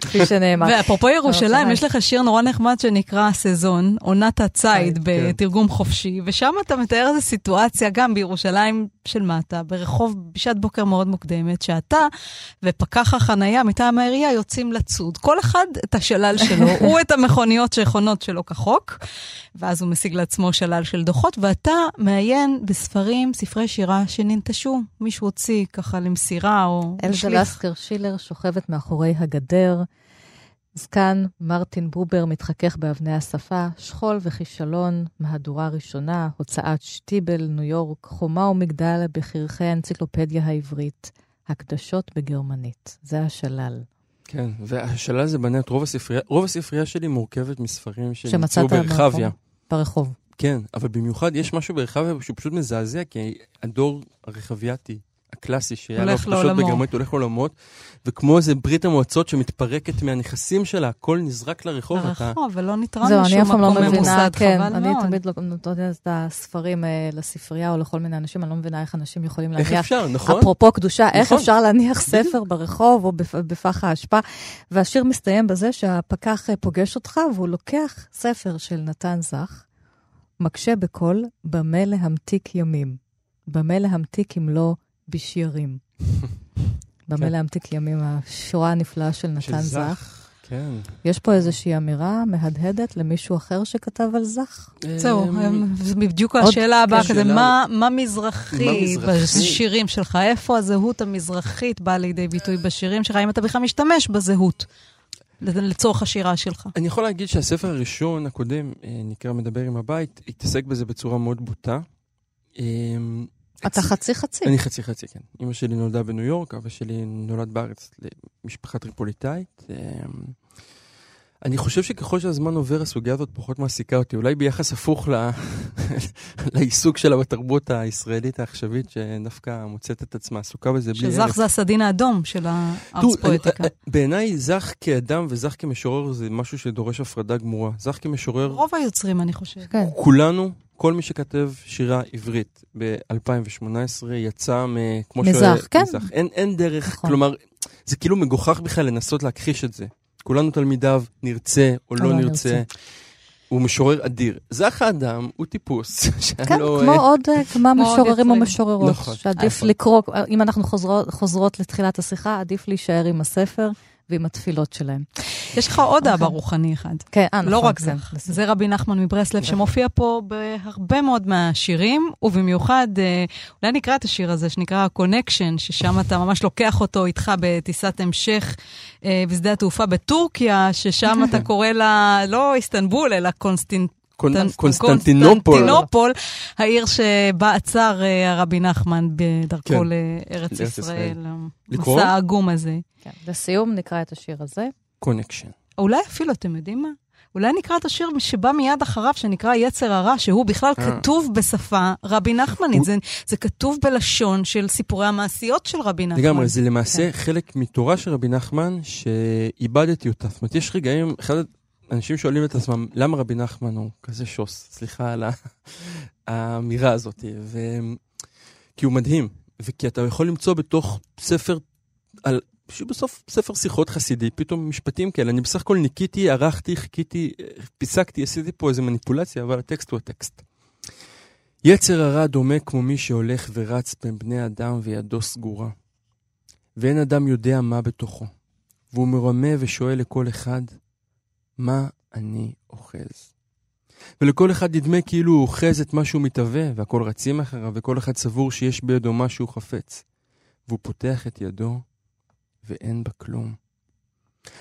כפי 0.00 0.26
שנאמר. 0.26 0.66
ואפרופו 0.70 1.08
ירושלים, 1.08 1.70
יש 1.70 1.84
לך 1.84 2.02
שיר 2.02 2.22
נורא 2.22 2.42
נחמד 2.42 2.80
שנקרא 2.80 3.32
סזון, 3.32 3.96
עונת 4.00 4.40
הציד 4.40 4.98
כן. 5.04 5.28
בתרגום 5.28 5.68
חופשי, 5.68 6.20
ושם 6.24 6.52
אתה 6.66 6.76
מתאר 6.76 7.08
איזו 7.08 7.20
סיטואציה, 7.20 7.90
גם 7.92 8.14
בירושלים 8.14 8.86
של 9.08 9.22
מטה, 9.22 9.62
ברחוב 9.62 10.14
בשעת 10.32 10.60
בוקר 10.60 10.84
מאוד 10.84 11.06
מוקדמת, 11.06 11.62
שאתה 11.62 11.98
ופקח 12.62 13.14
החנייה 13.14 13.62
מטעם 13.62 13.98
העירייה 13.98 14.32
יוצאים 14.32 14.72
לצוד. 14.72 15.18
כל 15.18 15.40
אחד 15.40 15.66
את 15.84 15.94
השלל 15.94 16.36
שלו, 16.38 16.68
הוא 16.86 17.00
את 17.00 17.10
המכוניות 17.10 17.72
שחונות 17.72 18.22
שלו 18.22 18.46
כחוק, 18.46 18.98
ואז 19.54 19.82
הוא 19.82 19.90
משיג 19.90 20.14
לעצמו 20.14 20.52
שלל 20.52 20.84
של 20.84 21.04
דוחות, 21.04 21.38
ואתה 21.40 21.72
מעיין 21.98 22.60
בספרים, 22.64 23.34
ספרי 23.34 23.68
שירה 23.68 24.02
שננטשו. 24.06 24.80
מישהו 25.00 25.26
הוציא 25.26 25.64
ככה 25.72 26.00
למסירה 26.00 26.64
או... 26.64 26.96
אלזה 27.04 27.28
לסקר 27.28 27.74
שילר 27.74 28.16
שוכבת 28.16 28.68
מאחורי 28.68 29.14
הגדר. 29.18 29.82
זקן 30.74 31.24
מרטין 31.40 31.90
בובר 31.90 32.24
מתחכך 32.24 32.76
באבני 32.76 33.14
השפה, 33.14 33.66
שכול 33.78 34.18
וכישלון, 34.20 35.04
מהדורה 35.20 35.68
ראשונה, 35.68 36.28
הוצאת 36.36 36.82
שטיבל, 36.82 37.46
ניו 37.46 37.64
יורק, 37.64 38.06
חומה 38.06 38.48
ומגדל 38.48 39.06
בחירכי 39.12 39.64
האנציקלופדיה 39.64 40.44
העברית, 40.44 41.12
הקדשות 41.48 42.10
בגרמנית. 42.16 42.98
זה 43.02 43.22
השלל. 43.22 43.82
כן, 44.24 44.50
והשלל 44.60 45.26
זה 45.26 45.38
בנט, 45.38 45.68
רוב 45.68 45.82
הספרייה, 45.82 46.22
רוב 46.28 46.44
הספרייה 46.44 46.86
שלי 46.86 47.08
מורכבת 47.08 47.60
מספרים 47.60 48.14
שנמצאו 48.14 48.68
ברחביה. 48.68 49.30
ברחוב. 49.70 50.14
כן, 50.38 50.60
אבל 50.74 50.88
במיוחד 50.88 51.36
יש 51.36 51.52
משהו 51.52 51.74
ברחביה 51.74 52.14
שהוא 52.20 52.36
פשוט 52.36 52.52
מזעזע, 52.52 53.04
כי 53.04 53.34
הדור 53.62 54.02
הרחבייתי 54.26 54.98
הקלאסי 55.38 55.76
שהיה 55.76 56.04
לו 56.04 56.18
פשוט 56.18 56.34
בגרמנית 56.56 56.92
הולך 56.92 57.12
לעולמות, 57.12 57.54
וכמו 58.06 58.36
איזה 58.36 58.54
ברית 58.54 58.84
המועצות 58.84 59.28
שמתפרקת 59.28 60.02
מהנכסים 60.02 60.64
שלה, 60.64 60.88
הכל 60.88 61.18
נזרק 61.18 61.64
לרחוב. 61.64 61.98
לרחוב, 61.98 62.52
ולא 62.54 62.76
נתרם 62.76 63.04
לשום 63.24 63.40
מקום 63.40 63.58
ממוסד, 63.60 63.80
חבל 63.82 63.88
מאוד. 63.88 63.88
זהו, 63.88 63.90
אני 63.90 63.90
אף 63.90 63.90
פעם 63.90 63.90
לא 63.90 63.90
מבינה, 63.90 64.28
כן, 64.32 64.60
אני 64.60 64.88
תמיד 65.00 65.26
לא 65.26 65.32
נותנת 65.36 65.96
את 66.02 66.06
הספרים 66.10 66.84
אה, 66.84 67.10
לספרייה 67.12 67.72
או 67.72 67.78
לכל 67.78 68.00
מיני 68.00 68.16
אנשים, 68.16 68.42
אני 68.42 68.50
לא 68.50 68.56
מבינה 68.56 68.80
איך 68.80 68.94
אנשים 68.94 69.24
יכולים 69.24 69.52
להניח. 69.52 69.72
איך 69.72 69.80
אפשר, 69.80 70.08
נכון? 70.08 70.38
אפרופו 70.38 70.72
קדושה, 70.72 71.08
איך 71.08 71.26
נכון. 71.26 71.38
אפשר 71.38 71.60
להניח 71.60 72.00
ספר 72.00 72.44
ברחוב 72.44 73.04
או 73.04 73.12
בפח 73.46 73.84
האשפה? 73.84 74.18
והשיר 74.70 75.04
מסתיים 75.04 75.46
בזה 75.46 75.72
שהפקח 75.72 76.50
אה, 76.50 76.56
פוגש 76.56 76.94
אותך 76.94 77.20
והוא 77.34 77.48
לוקח 77.48 78.06
ספר 78.12 78.56
של 78.56 78.76
נתן 78.76 79.18
זך, 79.22 79.64
מקשה 80.40 80.76
בקול, 80.76 81.24
במה 81.44 81.84
להמתיק 81.84 82.54
ימים. 82.54 83.04
במה 83.46 83.78
להמתיק 83.78 84.38
אם 84.38 84.48
לא 84.48 84.74
בשירים. 85.08 85.78
במה 87.08 87.26
כן. 87.26 87.32
להמתיק 87.32 87.72
ימים, 87.72 87.98
השורה 88.02 88.70
הנפלאה 88.70 89.12
של 89.12 89.28
נתן 89.28 89.60
זך. 89.60 90.24
כן. 90.48 90.70
יש 91.04 91.18
פה 91.18 91.32
איזושהי 91.32 91.76
אמירה 91.76 92.24
מהדהדת 92.24 92.96
למישהו 92.96 93.36
אחר 93.36 93.64
שכתב 93.64 94.08
על 94.14 94.24
זך? 94.24 94.70
זהו, 94.96 95.32
זה 95.76 95.94
בדיוק 95.94 96.36
השאלה 96.36 96.82
הבאה 96.82 97.02
כן, 97.02 97.08
כזה, 97.08 97.24
מה 97.68 97.88
מזרחי 97.90 98.96
בשירים 99.08 99.88
שלך? 99.88 100.18
איפה 100.22 100.58
הזהות 100.58 101.00
המזרחית 101.00 101.80
באה 101.80 101.98
לידי 101.98 102.28
ביטוי 102.28 102.56
בשירים 102.56 103.04
שלך, 103.04 103.16
אם 103.16 103.30
אתה 103.30 103.40
בכלל 103.40 103.62
משתמש 103.62 104.08
בזהות? 104.08 104.66
לצורך 105.40 106.02
השירה 106.02 106.36
שלך. 106.36 106.68
אני 106.76 106.86
יכול 106.86 107.04
להגיד 107.04 107.28
שהספר 107.28 107.68
הראשון, 107.68 108.26
הקודם, 108.26 108.72
אה, 108.84 109.00
נקרא 109.04 109.32
מדבר 109.32 109.60
עם 109.60 109.76
הבית, 109.76 110.20
התעסק 110.28 110.64
בזה 110.64 110.84
בצורה 110.84 111.18
מאוד 111.18 111.44
בוטה. 111.44 111.80
אתה 113.66 113.82
חצי 113.82 114.14
חצי. 114.14 114.44
אני 114.44 114.58
חצי 114.58 114.82
חצי, 114.82 115.06
כן. 115.08 115.20
אמא 115.40 115.52
שלי 115.52 115.74
נולדה 115.74 116.02
בניו 116.02 116.24
יורק, 116.24 116.54
אבא 116.54 116.68
שלי 116.68 117.04
נולד 117.04 117.54
בארץ 117.54 117.90
למשפחה 118.44 118.78
טריפוליטאית. 118.78 119.66
אמ, 119.70 119.74
אני 121.44 121.58
חושב 121.58 121.82
שככל 121.82 122.20
שהזמן 122.20 122.54
עובר, 122.54 122.82
הסוגיה 122.82 123.14
הזאת 123.14 123.28
פחות 123.32 123.58
מעסיקה 123.58 123.96
אותי. 123.96 124.16
אולי 124.16 124.34
ביחס 124.34 124.72
הפוך 124.72 125.08
ל... 125.08 125.30
לעיסוק 126.54 126.98
שלה 126.98 127.16
בתרבות 127.16 127.70
הישראלית 127.70 128.40
העכשווית, 128.40 128.90
שדווקא 128.90 129.66
מוצאת 129.66 130.02
את 130.02 130.14
עצמה 130.14 130.40
עסוקה 130.40 130.72
בזה 130.72 130.92
בלי. 130.92 131.00
שזך 131.00 131.32
זה 131.34 131.44
הסדין 131.44 131.80
האדום 131.80 132.24
של 132.24 132.46
הארץ 132.46 133.16
פואטיקה. 133.20 133.64
בעיניי, 133.86 134.36
זך 134.36 134.72
כאדם 134.80 135.26
וזך 135.28 135.54
כמשורר 135.58 136.12
זה 136.12 136.30
משהו 136.30 136.58
שדורש 136.58 137.00
הפרדה 137.00 137.36
גמורה. 137.36 137.70
זך 137.78 137.98
כמשורר... 138.02 138.46
רוב 138.46 138.70
היוצרים, 138.74 139.20
אני 139.20 139.32
חושב. 139.32 139.60
כן. 139.70 139.84
כולנו, 139.96 140.50
כל 140.84 140.92
מי 140.92 141.02
שכתב 141.02 141.50
שירה 141.66 142.02
עברית 142.12 142.64
ב-2018 142.78 144.06
יצא 144.14 144.66
מ... 144.66 144.76
מזך, 145.16 145.66
כן. 145.70 145.82
מזך. 145.82 146.02
אין, 146.12 146.28
אין 146.34 146.56
דרך, 146.56 146.88
נכון. 146.88 147.10
כלומר, 147.10 147.34
זה 147.84 147.96
כאילו 147.96 148.16
מגוחך 148.16 148.60
בכלל 148.60 148.86
לנסות 148.86 149.22
להכחיש 149.22 149.64
את 149.64 149.74
זה. 149.74 149.86
כולנו 150.24 150.50
תלמידיו, 150.50 151.04
נרצה 151.22 151.74
או 151.90 151.96
לא, 151.96 152.04
לא 152.04 152.14
נרצה. 152.14 152.28
נרצה. 152.28 152.62
הוא 153.48 153.60
משורר 153.60 154.06
אדיר. 154.06 154.38
זך 154.50 154.82
האדם 154.82 155.28
הוא 155.36 155.46
טיפוס 155.46 156.08
כן, 156.48 156.58
לא... 156.58 156.80
כמו 156.82 156.92
עוד 156.92 157.20
אה, 157.28 157.44
כמה 157.44 157.74
משוררים 157.74 158.30
או 158.30 158.36
משוררות. 158.36 158.90
נכון. 158.90 159.14
שעדיף 159.14 159.56
נכון. 159.56 159.68
לקרוא, 159.68 160.02
אם 160.28 160.42
אנחנו 160.42 160.64
חוזרות, 160.64 161.10
חוזרות 161.10 161.60
לתחילת 161.60 161.98
השיחה, 161.98 162.40
עדיף 162.40 162.68
להישאר 162.68 163.04
עם 163.04 163.20
הספר. 163.20 163.70
ועם 164.10 164.26
התפילות 164.26 164.72
שלהם. 164.72 165.02
יש 165.56 165.68
לך 165.68 165.78
עוד 165.78 166.08
אבא. 166.08 166.26
רוחני 166.26 166.72
אחד. 166.74 166.94
כן, 167.12 167.26
אה, 167.34 167.42
לא 167.42 167.42
נכון. 167.42 167.52
לא 167.52 167.58
רק 167.58 167.80
זה. 167.80 167.92
זה 168.12 168.44
רבי 168.44 168.68
נחמן 168.68 168.98
מברסלב, 168.98 169.42
שמופיע 169.42 169.86
פה 169.94 170.22
בהרבה 170.26 171.02
מאוד 171.02 171.28
מהשירים, 171.28 172.10
ובמיוחד, 172.22 172.88
אה, 172.98 173.24
אולי 173.62 173.72
נקרא 173.72 173.96
את 173.96 174.04
השיר 174.04 174.30
הזה, 174.30 174.48
שנקרא 174.48 174.88
connection, 174.88 175.58
ששם 175.58 176.00
אתה 176.00 176.18
ממש 176.18 176.42
לוקח 176.42 176.80
אותו 176.80 177.04
איתך 177.04 177.32
בטיסת 177.40 178.00
המשך 178.00 178.56
אה, 179.04 179.24
בשדה 179.28 179.52
התעופה 179.52 179.86
בטורקיה, 179.86 180.72
ששם 180.72 181.20
אתה 181.28 181.40
קורא 181.40 181.68
לה, 181.68 182.20
לא 182.28 182.54
איסטנבול, 182.54 183.12
אלא 183.12 183.30
קונסטנט... 183.30 183.90
קונסטנטינופול. 184.56 186.12
העיר 186.58 186.84
שבה 186.86 187.54
עצר 187.54 188.00
אה, 188.02 188.32
הרבי 188.32 188.60
נחמן 188.60 189.08
בדרכו 189.16 189.68
כן. 189.68 189.80
לארץ 189.84 190.60
ישראל. 190.60 191.16
לקרוא? 191.68 192.00
המסע 192.00 192.08
העגום 192.08 192.48
הזה. 192.48 192.78
כן. 193.04 193.10
לסיום 193.28 193.74
נקרא 193.74 194.02
את 194.02 194.12
השיר 194.12 194.36
הזה. 194.40 194.68
connection. 194.98 195.48
אולי 195.78 196.00
אפילו, 196.06 196.32
אתם 196.32 196.56
יודעים 196.56 196.82
מה? 196.82 196.88
אולי 197.34 197.52
נקרא 197.58 197.76
את 197.76 197.84
השיר 197.84 198.08
שבא 198.18 198.52
מיד 198.52 198.82
אחריו, 198.82 199.12
שנקרא 199.16 199.54
יצר 199.54 199.92
הרע, 199.92 200.18
שהוא 200.18 200.46
בכלל 200.46 200.72
אה. 200.78 201.00
כתוב 201.00 201.30
בשפה 201.34 201.92
רבי 202.04 202.34
נחמנית. 202.34 202.78
הוא... 202.78 202.86
זה, 202.86 202.96
זה 203.26 203.36
כתוב 203.36 203.78
בלשון 203.82 204.44
של 204.44 204.68
סיפורי 204.68 205.06
המעשיות 205.06 205.66
של 205.66 205.80
רבי 205.80 206.06
נחמן. 206.06 206.22
לגמרי, 206.22 206.48
זה 206.48 206.60
למעשה 206.60 207.12
כן. 207.12 207.18
חלק 207.18 207.56
מתורה 207.56 207.96
של 207.96 208.10
רבי 208.10 208.28
נחמן, 208.28 208.78
שאיבדתי 208.82 210.08
אותה. 210.08 210.28
זאת 210.28 210.42
אומרת, 210.42 210.54
יש 210.54 210.70
רגעים, 210.74 211.14
אחד 211.20 211.34
אנשים 211.90 212.16
שואלים 212.16 212.44
את 212.44 212.54
עצמם, 212.54 212.86
למה 212.94 213.16
רבי 213.16 213.34
נחמן 213.34 213.76
הוא 213.76 213.90
כזה 214.02 214.26
שוס? 214.26 214.68
סליחה 214.70 215.12
על 215.12 215.24
האמירה 216.26 216.92
הזאת. 216.92 217.24
ו... 217.40 217.58
כי 218.76 218.84
הוא 218.84 218.92
מדהים, 218.92 219.28
וכי 219.62 219.86
אתה 219.86 220.00
יכול 220.00 220.28
למצוא 220.28 220.54
בתוך 220.54 221.00
ספר, 221.20 221.58
על... 222.22 222.40
שהוא 222.68 222.88
בסוף 222.88 223.22
ספר 223.30 223.54
שיחות 223.54 223.90
חסידי, 223.90 224.30
פתאום 224.30 224.68
משפטים 224.68 225.10
כאלה. 225.10 225.30
אני 225.30 225.40
בסך 225.40 225.60
הכל 225.60 225.76
ניקיתי, 225.76 226.30
ערכתי, 226.30 226.76
חיכיתי, 226.76 227.32
פיסקתי, 227.78 228.22
עשיתי 228.22 228.52
פה 228.56 228.68
איזה 228.68 228.82
מניפולציה, 228.82 229.42
אבל 229.42 229.58
הטקסט 229.58 229.90
הוא 229.90 229.96
הטקסט. 229.96 230.42
יצר 231.64 232.00
הרע 232.02 232.26
דומה 232.26 232.58
כמו 232.58 232.82
מי 232.82 232.98
שהולך 232.98 233.50
ורץ 233.52 233.94
בין 234.02 234.18
בני 234.18 234.46
אדם 234.46 234.80
וידו 234.82 235.22
סגורה. 235.22 235.68
ואין 236.76 236.98
אדם 236.98 237.28
יודע 237.28 237.60
מה 237.60 237.82
בתוכו. 237.82 238.26
והוא 238.92 239.08
מרמה 239.08 239.48
ושואל 239.58 239.98
לכל 239.98 240.28
אחד, 240.28 240.62
מה 241.58 241.88
אני 242.14 242.52
אוחז. 242.70 243.34
ולכל 244.20 244.50
אחד 244.50 244.76
נדמה 244.76 245.02
כאילו 245.02 245.32
הוא 245.32 245.42
אוחז 245.42 245.80
את 245.80 245.92
מה 245.92 246.04
שהוא 246.04 246.22
מתהווה, 246.22 246.70
והכל 246.74 247.02
רצים 247.02 247.40
אחריו, 247.40 247.72
וכל 247.74 247.98
אחד 247.98 248.16
סבור 248.16 248.50
שיש 248.50 248.84
בידו 248.84 249.12
מה 249.12 249.28
שהוא 249.28 249.48
חפץ. 249.48 250.04
והוא 250.68 250.78
פותח 250.82 251.26
את 251.26 251.40
ידו, 251.40 251.80
ואין 252.68 253.04
בה 253.04 253.10
כלום. 253.16 253.54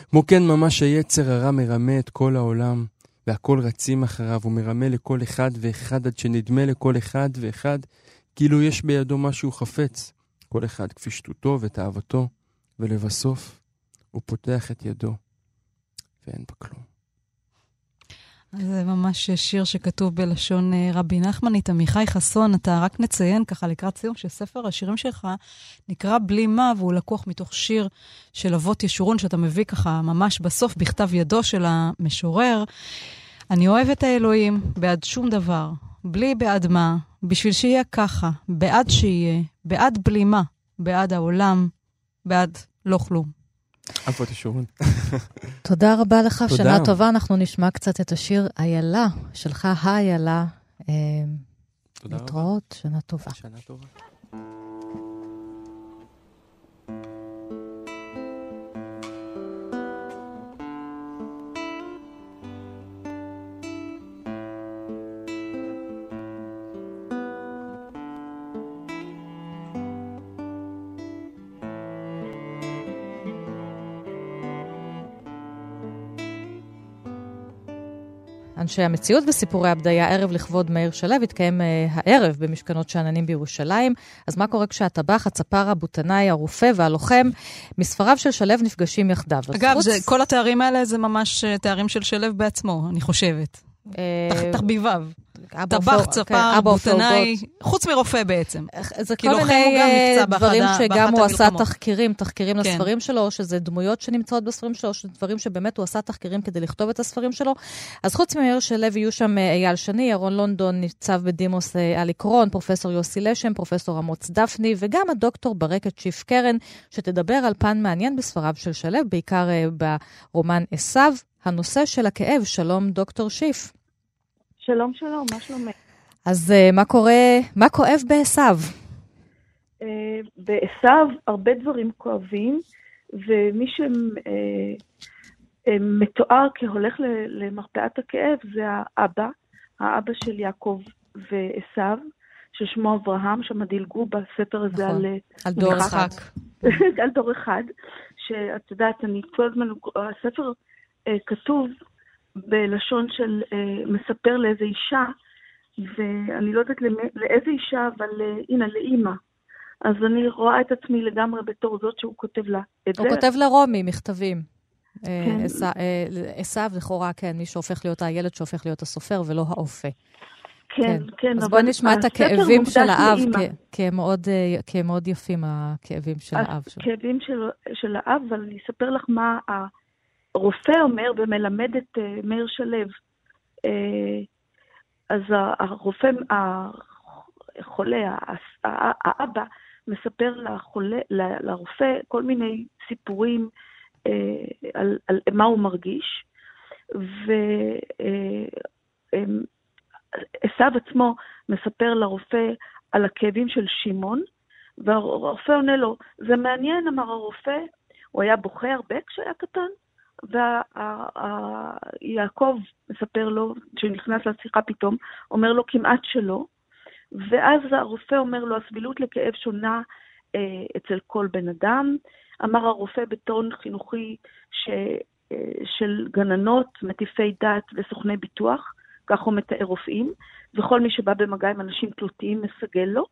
כמו 0.10 0.28
כן 0.28 0.44
ממש 0.44 0.82
היצר 0.82 1.32
הרע 1.32 1.52
מרמה 1.52 2.00
את 2.00 2.10
כל 2.10 2.36
העולם, 2.36 2.86
והכל 3.28 3.60
רצים 3.60 4.04
אחריו, 4.04 4.42
ומרמה 4.46 4.90
לכל 4.90 5.24
אחד 5.24 5.52
ואחד 5.58 6.08
עד 6.08 6.18
שנדמה 6.18 6.66
לכל 6.66 6.98
אחד 6.98 7.30
ואחד 7.36 7.80
כאילו 8.36 8.62
יש 8.62 8.86
בידו 8.86 9.18
מה 9.18 9.34
שהוא 9.34 9.54
חפץ, 9.54 10.14
כל 10.50 10.66
אחד 10.66 10.94
כפי 10.94 11.12
שטותו 11.12 11.58
ותאוותו, 11.62 12.28
ולבסוף 12.80 13.60
הוא 14.12 14.22
פותח 14.26 14.72
את 14.72 14.86
ידו, 14.86 15.16
ואין 16.28 16.44
בה 16.48 16.56
כלום. 16.58 16.93
זה 18.62 18.84
ממש 18.84 19.32
שיר 19.32 19.64
שכתוב 19.64 20.16
בלשון 20.16 20.74
אה, 20.74 20.90
רבי 20.94 21.20
נחמנית. 21.20 21.70
עמיחי 21.70 22.08
חסון, 22.08 22.56
אתה 22.56 22.80
רק 22.82 23.00
נציין 23.00 23.46
ככה 23.46 23.68
לקראת 23.68 23.98
סיום 23.98 24.16
שספר 24.16 24.68
השירים 24.68 24.98
שלך 24.98 25.28
נקרא 25.90 26.18
בלי 26.28 26.48
מה, 26.48 26.74
והוא 26.78 26.94
לקוח 26.94 27.28
מתוך 27.28 27.54
שיר 27.54 27.88
של 28.34 28.54
אבות 28.54 28.84
ישורון, 28.84 29.20
שאתה 29.20 29.38
מביא 29.38 29.64
ככה 29.64 30.02
ממש 30.02 30.40
בסוף 30.40 30.76
בכתב 30.78 31.14
ידו 31.14 31.44
של 31.44 31.64
המשורר. 31.68 32.64
אני 33.52 33.68
אוהב 33.68 33.90
את 33.90 34.04
האלוהים 34.04 34.62
בעד 34.78 35.04
שום 35.04 35.30
דבר, 35.30 35.72
בלי 36.04 36.36
בעד 36.36 36.68
מה, 36.68 36.98
בשביל 37.24 37.54
שיהיה 37.54 37.84
ככה, 37.84 38.30
בעד 38.50 38.90
שיהיה, 38.90 39.42
בעד 39.66 40.00
בלי 40.06 40.24
מה, 40.24 40.42
בעד 40.80 41.14
העולם, 41.14 41.68
בעד 42.26 42.58
לא 42.86 42.98
כלום. 42.98 43.43
אבות 44.08 44.32
ישורון. 44.32 44.66
תודה 45.62 45.96
רבה 46.02 46.22
לך, 46.22 46.44
תודה. 46.50 46.56
שנה 46.64 46.86
טובה. 46.86 47.10
אנחנו 47.10 47.36
נשמע 47.36 47.72
קצת 47.72 48.02
את 48.02 48.12
השיר 48.12 48.48
איילה, 48.60 49.08
שלך 49.34 49.68
האיילה. 49.82 50.46
אה, 50.90 50.94
תודה 51.94 52.16
רבה. 52.16 52.24
להתראות, 52.26 52.76
שנה 52.82 53.02
טובה. 53.02 53.34
שנה 53.34 53.58
טובה. 53.68 53.86
אנשי 78.74 78.84
המציאות 78.84 79.24
וסיפורי 79.28 79.70
הבדיה, 79.70 80.10
ערב 80.10 80.32
לכבוד 80.32 80.72
מאיר 80.72 80.92
שלו, 80.92 81.16
התקיים 81.24 81.62
uh, 81.62 81.64
הערב 81.94 82.36
במשכנות 82.40 82.90
שאננים 82.90 83.26
בירושלים. 83.26 83.94
אז 84.28 84.38
מה 84.38 84.48
קורה 84.48 84.68
כשהטבח, 84.68 85.28
הצפר, 85.28 85.70
הבוטנאי, 85.70 86.30
הרופא 86.30 86.72
והלוחם, 86.76 87.30
מספריו 87.78 88.18
של 88.18 88.32
שלו 88.32 88.56
נפגשים 88.62 89.10
יחדיו? 89.10 89.42
אגב, 89.56 89.74
חוץ... 89.74 89.84
זה, 89.84 89.98
כל 90.06 90.22
התארים 90.22 90.62
האלה 90.62 90.86
זה 90.86 90.98
ממש 90.98 91.44
אה, 91.44 91.58
תארים 91.58 91.90
של 91.90 92.02
שלו 92.02 92.34
בעצמו, 92.34 92.88
אני 92.90 93.02
חושבת. 93.02 93.62
אה, 93.98 94.52
תחביביו. 94.52 95.04
טבח, 95.70 96.06
צפר, 96.06 96.62
בוטנאי, 96.64 97.36
חוץ 97.64 97.88
מרופא 97.88 98.24
בעצם. 98.24 98.66
זה 99.00 99.16
כל 99.16 99.36
מיני 99.36 99.78
אה, 99.78 100.26
דברים 100.26 100.64
שגם 100.78 101.14
הוא 101.14 101.24
עשה 101.24 101.48
תחקירים, 101.58 102.14
תחקירים 102.14 102.64
כן. 102.64 102.70
לספרים 102.70 103.00
שלו, 103.00 103.32
שזה 103.32 103.60
דמויות 103.60 104.02
שנמצאות 104.02 104.44
בספרים 104.44 104.74
שלו, 104.74 104.90
או 104.90 104.94
שזה 104.94 105.14
דברים 105.18 105.40
שבאמת 105.40 105.78
הוא 105.78 105.84
עשה 105.84 106.02
תחקירים 106.02 106.42
כדי 106.42 106.60
לכתוב 106.60 106.90
את 106.90 107.00
הספרים 107.00 107.32
שלו. 107.32 107.54
אז 108.04 108.16
חוץ 108.16 108.36
ממאיר 108.36 108.60
שלו 108.60 108.88
יהיו 108.96 109.12
שם 109.12 109.38
אה, 109.38 109.52
אייל 109.52 109.76
שני, 109.76 110.04
ירון 110.04 110.34
לונדון, 110.34 110.76
ניצב 110.82 111.22
בדימוס 111.24 111.76
אלי 111.76 112.14
קרון, 112.14 112.50
פרופסור 112.50 112.92
יוסי 112.92 113.22
לשם, 113.22 113.54
פרופסור 113.54 114.00
אמוץ 114.00 114.30
דפני, 114.30 114.76
וגם 114.78 115.10
הדוקטור 115.12 115.56
ברקת 115.56 116.00
שיף 116.00 116.24
קרן, 116.24 116.56
שתדבר 116.92 117.34
על 117.34 117.54
פן 117.58 117.82
מעניין 117.82 118.16
בספריו 118.16 118.54
של 118.56 118.74
שלו, 118.74 119.00
בעיקר 119.10 119.48
ברומן 120.34 120.64
עשיו, 120.72 121.14
הנושא 121.46 121.86
של 121.86 122.06
הכאב. 122.06 122.44
שלום, 122.44 122.92
דוקטור 122.92 123.30
שיף. 123.30 123.74
שלום, 124.66 124.94
שלום, 124.94 125.26
מה 125.34 125.40
שלומך? 125.40 125.76
אז 126.26 126.52
uh, 126.52 126.76
מה 126.76 126.86
קורה, 126.86 127.40
מה 127.56 127.70
כואב 127.70 128.00
בעשיו? 128.08 128.58
Uh, 129.82 129.86
בעשיו 130.38 131.08
הרבה 131.28 131.52
דברים 131.54 131.92
כואבים, 131.98 132.60
ומי 133.14 133.66
שמתואר 135.68 136.48
uh, 136.48 136.52
כהולך 136.56 136.96
למרפאת 137.28 138.00
הכאב 138.00 138.38
זה 138.56 138.62
האבא, 138.98 139.28
האבא 139.80 140.14
של 140.24 140.40
יעקב 140.40 140.82
ועשיו, 141.16 141.98
ששמו 142.54 142.96
אברהם, 142.96 143.44
שם 143.44 143.64
דילגו 143.64 144.06
בספר 144.06 144.64
הזה 144.64 144.86
נכון, 144.86 145.06
על... 145.06 145.18
על 145.46 145.54
דור 145.54 145.78
אחד. 145.78 146.10
על 147.04 147.10
דור 147.10 147.32
אחד, 147.32 147.64
שאת 148.28 148.72
יודעת, 148.72 149.04
אני 149.04 149.22
כל 149.36 149.46
הזמן, 149.46 149.68
הספר 149.96 150.52
uh, 150.52 151.12
כתוב 151.28 151.70
בלשון 152.36 153.08
של 153.10 153.42
אה, 153.54 153.86
מספר 153.86 154.38
לאיזה 154.38 154.64
אישה 154.66 155.06
ואני 155.78 156.54
לא 156.54 156.60
יודעת 156.60 156.78
לאיזה 157.16 157.52
אישה, 157.52 157.88
אבל 157.98 158.10
הנה, 158.50 158.68
לאימא. 158.68 159.12
אז 159.82 159.96
אני 160.06 160.28
רואה 160.28 160.62
את 160.62 160.72
עצמי 160.72 161.02
לגמרי 161.02 161.42
בתור 161.46 161.80
זאת 161.82 162.00
שהוא 162.00 162.14
כותב 162.16 162.48
לה 162.48 162.62
את 162.90 162.98
הוא 163.00 163.08
זה. 163.08 163.14
הוא 163.14 163.22
כותב 163.22 163.32
לרומי 163.40 163.84
מכתבים. 163.84 164.42
כן. 165.06 165.38
עשיו, 166.36 166.70
לכאורה, 166.78 167.14
כן, 167.14 167.32
מי 167.38 167.46
שהופך 167.46 167.86
להיות 167.86 168.02
הילד 168.02 168.34
שהופך 168.34 168.66
להיות 168.66 168.82
הסופר 168.82 169.22
ולא 169.28 169.46
האופה. 169.50 169.88
כן, 170.70 171.02
כן. 171.18 171.38
אז 171.38 171.50
בואי 171.50 171.64
נשמע 171.64 171.94
את 171.94 172.04
הכאבים 172.06 172.66
של 172.66 172.90
האב, 172.90 173.20
כמאוד 174.68 175.08
יפים 175.08 175.44
הכאבים 175.44 176.20
של 176.20 176.36
האב. 176.36 176.64
הכאבים 176.78 177.20
של 177.74 177.96
האב, 177.96 178.22
אבל 178.30 178.42
אני 178.42 178.58
אספר 178.66 178.90
לך 178.90 179.06
מה 179.08 179.40
הרופא 180.36 180.82
אומר 180.82 181.12
ומלמד 181.18 181.76
את 181.76 181.98
אה, 181.98 182.20
מאיר 182.24 182.48
שלו. 182.48 182.78
אה, 183.66 184.20
אז 185.10 185.22
הרופא, 185.60 186.10
החולה, 187.60 188.18
האבא, 188.64 189.44
מספר 189.88 190.36
לחולה, 190.36 190.98
לרופא 191.42 192.00
כל 192.08 192.24
מיני 192.24 192.66
סיפורים 192.88 193.50
אה, 194.08 194.12
על, 194.74 195.00
על 195.08 195.20
מה 195.32 195.44
הוא 195.44 195.60
מרגיש, 195.60 196.26
ועשו 200.44 200.64
עצמו 200.76 201.16
מספר 201.50 201.94
לרופא 201.94 202.48
על 202.92 203.06
הכאבים 203.06 203.50
של 203.50 203.66
שמעון, 203.68 204.22
והרופא 204.78 205.52
עונה 205.52 205.78
לו, 205.78 205.98
זה 206.18 206.36
מעניין, 206.36 206.88
אמר 206.88 207.12
הרופא, 207.12 207.58
הוא 208.12 208.24
היה 208.24 208.36
בוכה 208.36 208.74
הרבה 208.74 208.96
כשהיה 209.08 209.34
קטן, 209.34 209.68
ויעקב 212.02 212.58
מספר 212.90 213.30
לו, 213.30 213.56
כשנכנס 213.76 214.22
לשיחה 214.26 214.62
פתאום, 214.62 214.98
אומר 215.32 215.54
לו 215.54 215.66
כמעט 215.68 216.00
שלא, 216.04 216.46
ואז 217.30 217.62
הרופא 217.72 218.16
אומר 218.16 218.44
לו, 218.44 218.58
הסבילות 218.58 219.00
לכאב 219.00 219.34
שונה 219.34 219.82
אה, 220.36 220.66
אצל 220.78 221.00
כל 221.08 221.28
בן 221.32 221.48
אדם. 221.50 221.98
אמר 222.44 222.68
הרופא 222.68 223.06
בטון 223.06 223.50
חינוכי 223.56 224.16
ש, 224.52 224.70
אה, 225.32 225.52
של 225.66 226.08
גננות, 226.12 226.68
מטיפי 226.84 227.34
דת 227.42 227.64
וסוכני 227.74 228.18
ביטוח, 228.18 228.74
כך 229.08 229.22
הוא 229.22 229.34
מתאר 229.34 229.66
רופאים, 229.66 230.14
וכל 230.56 230.82
מי 230.82 230.92
שבא 230.92 231.14
במגע 231.14 231.50
עם 231.50 231.62
אנשים 231.62 231.90
תלותיים 231.90 232.42
מסגל 232.42 232.86
לו. 232.86 233.06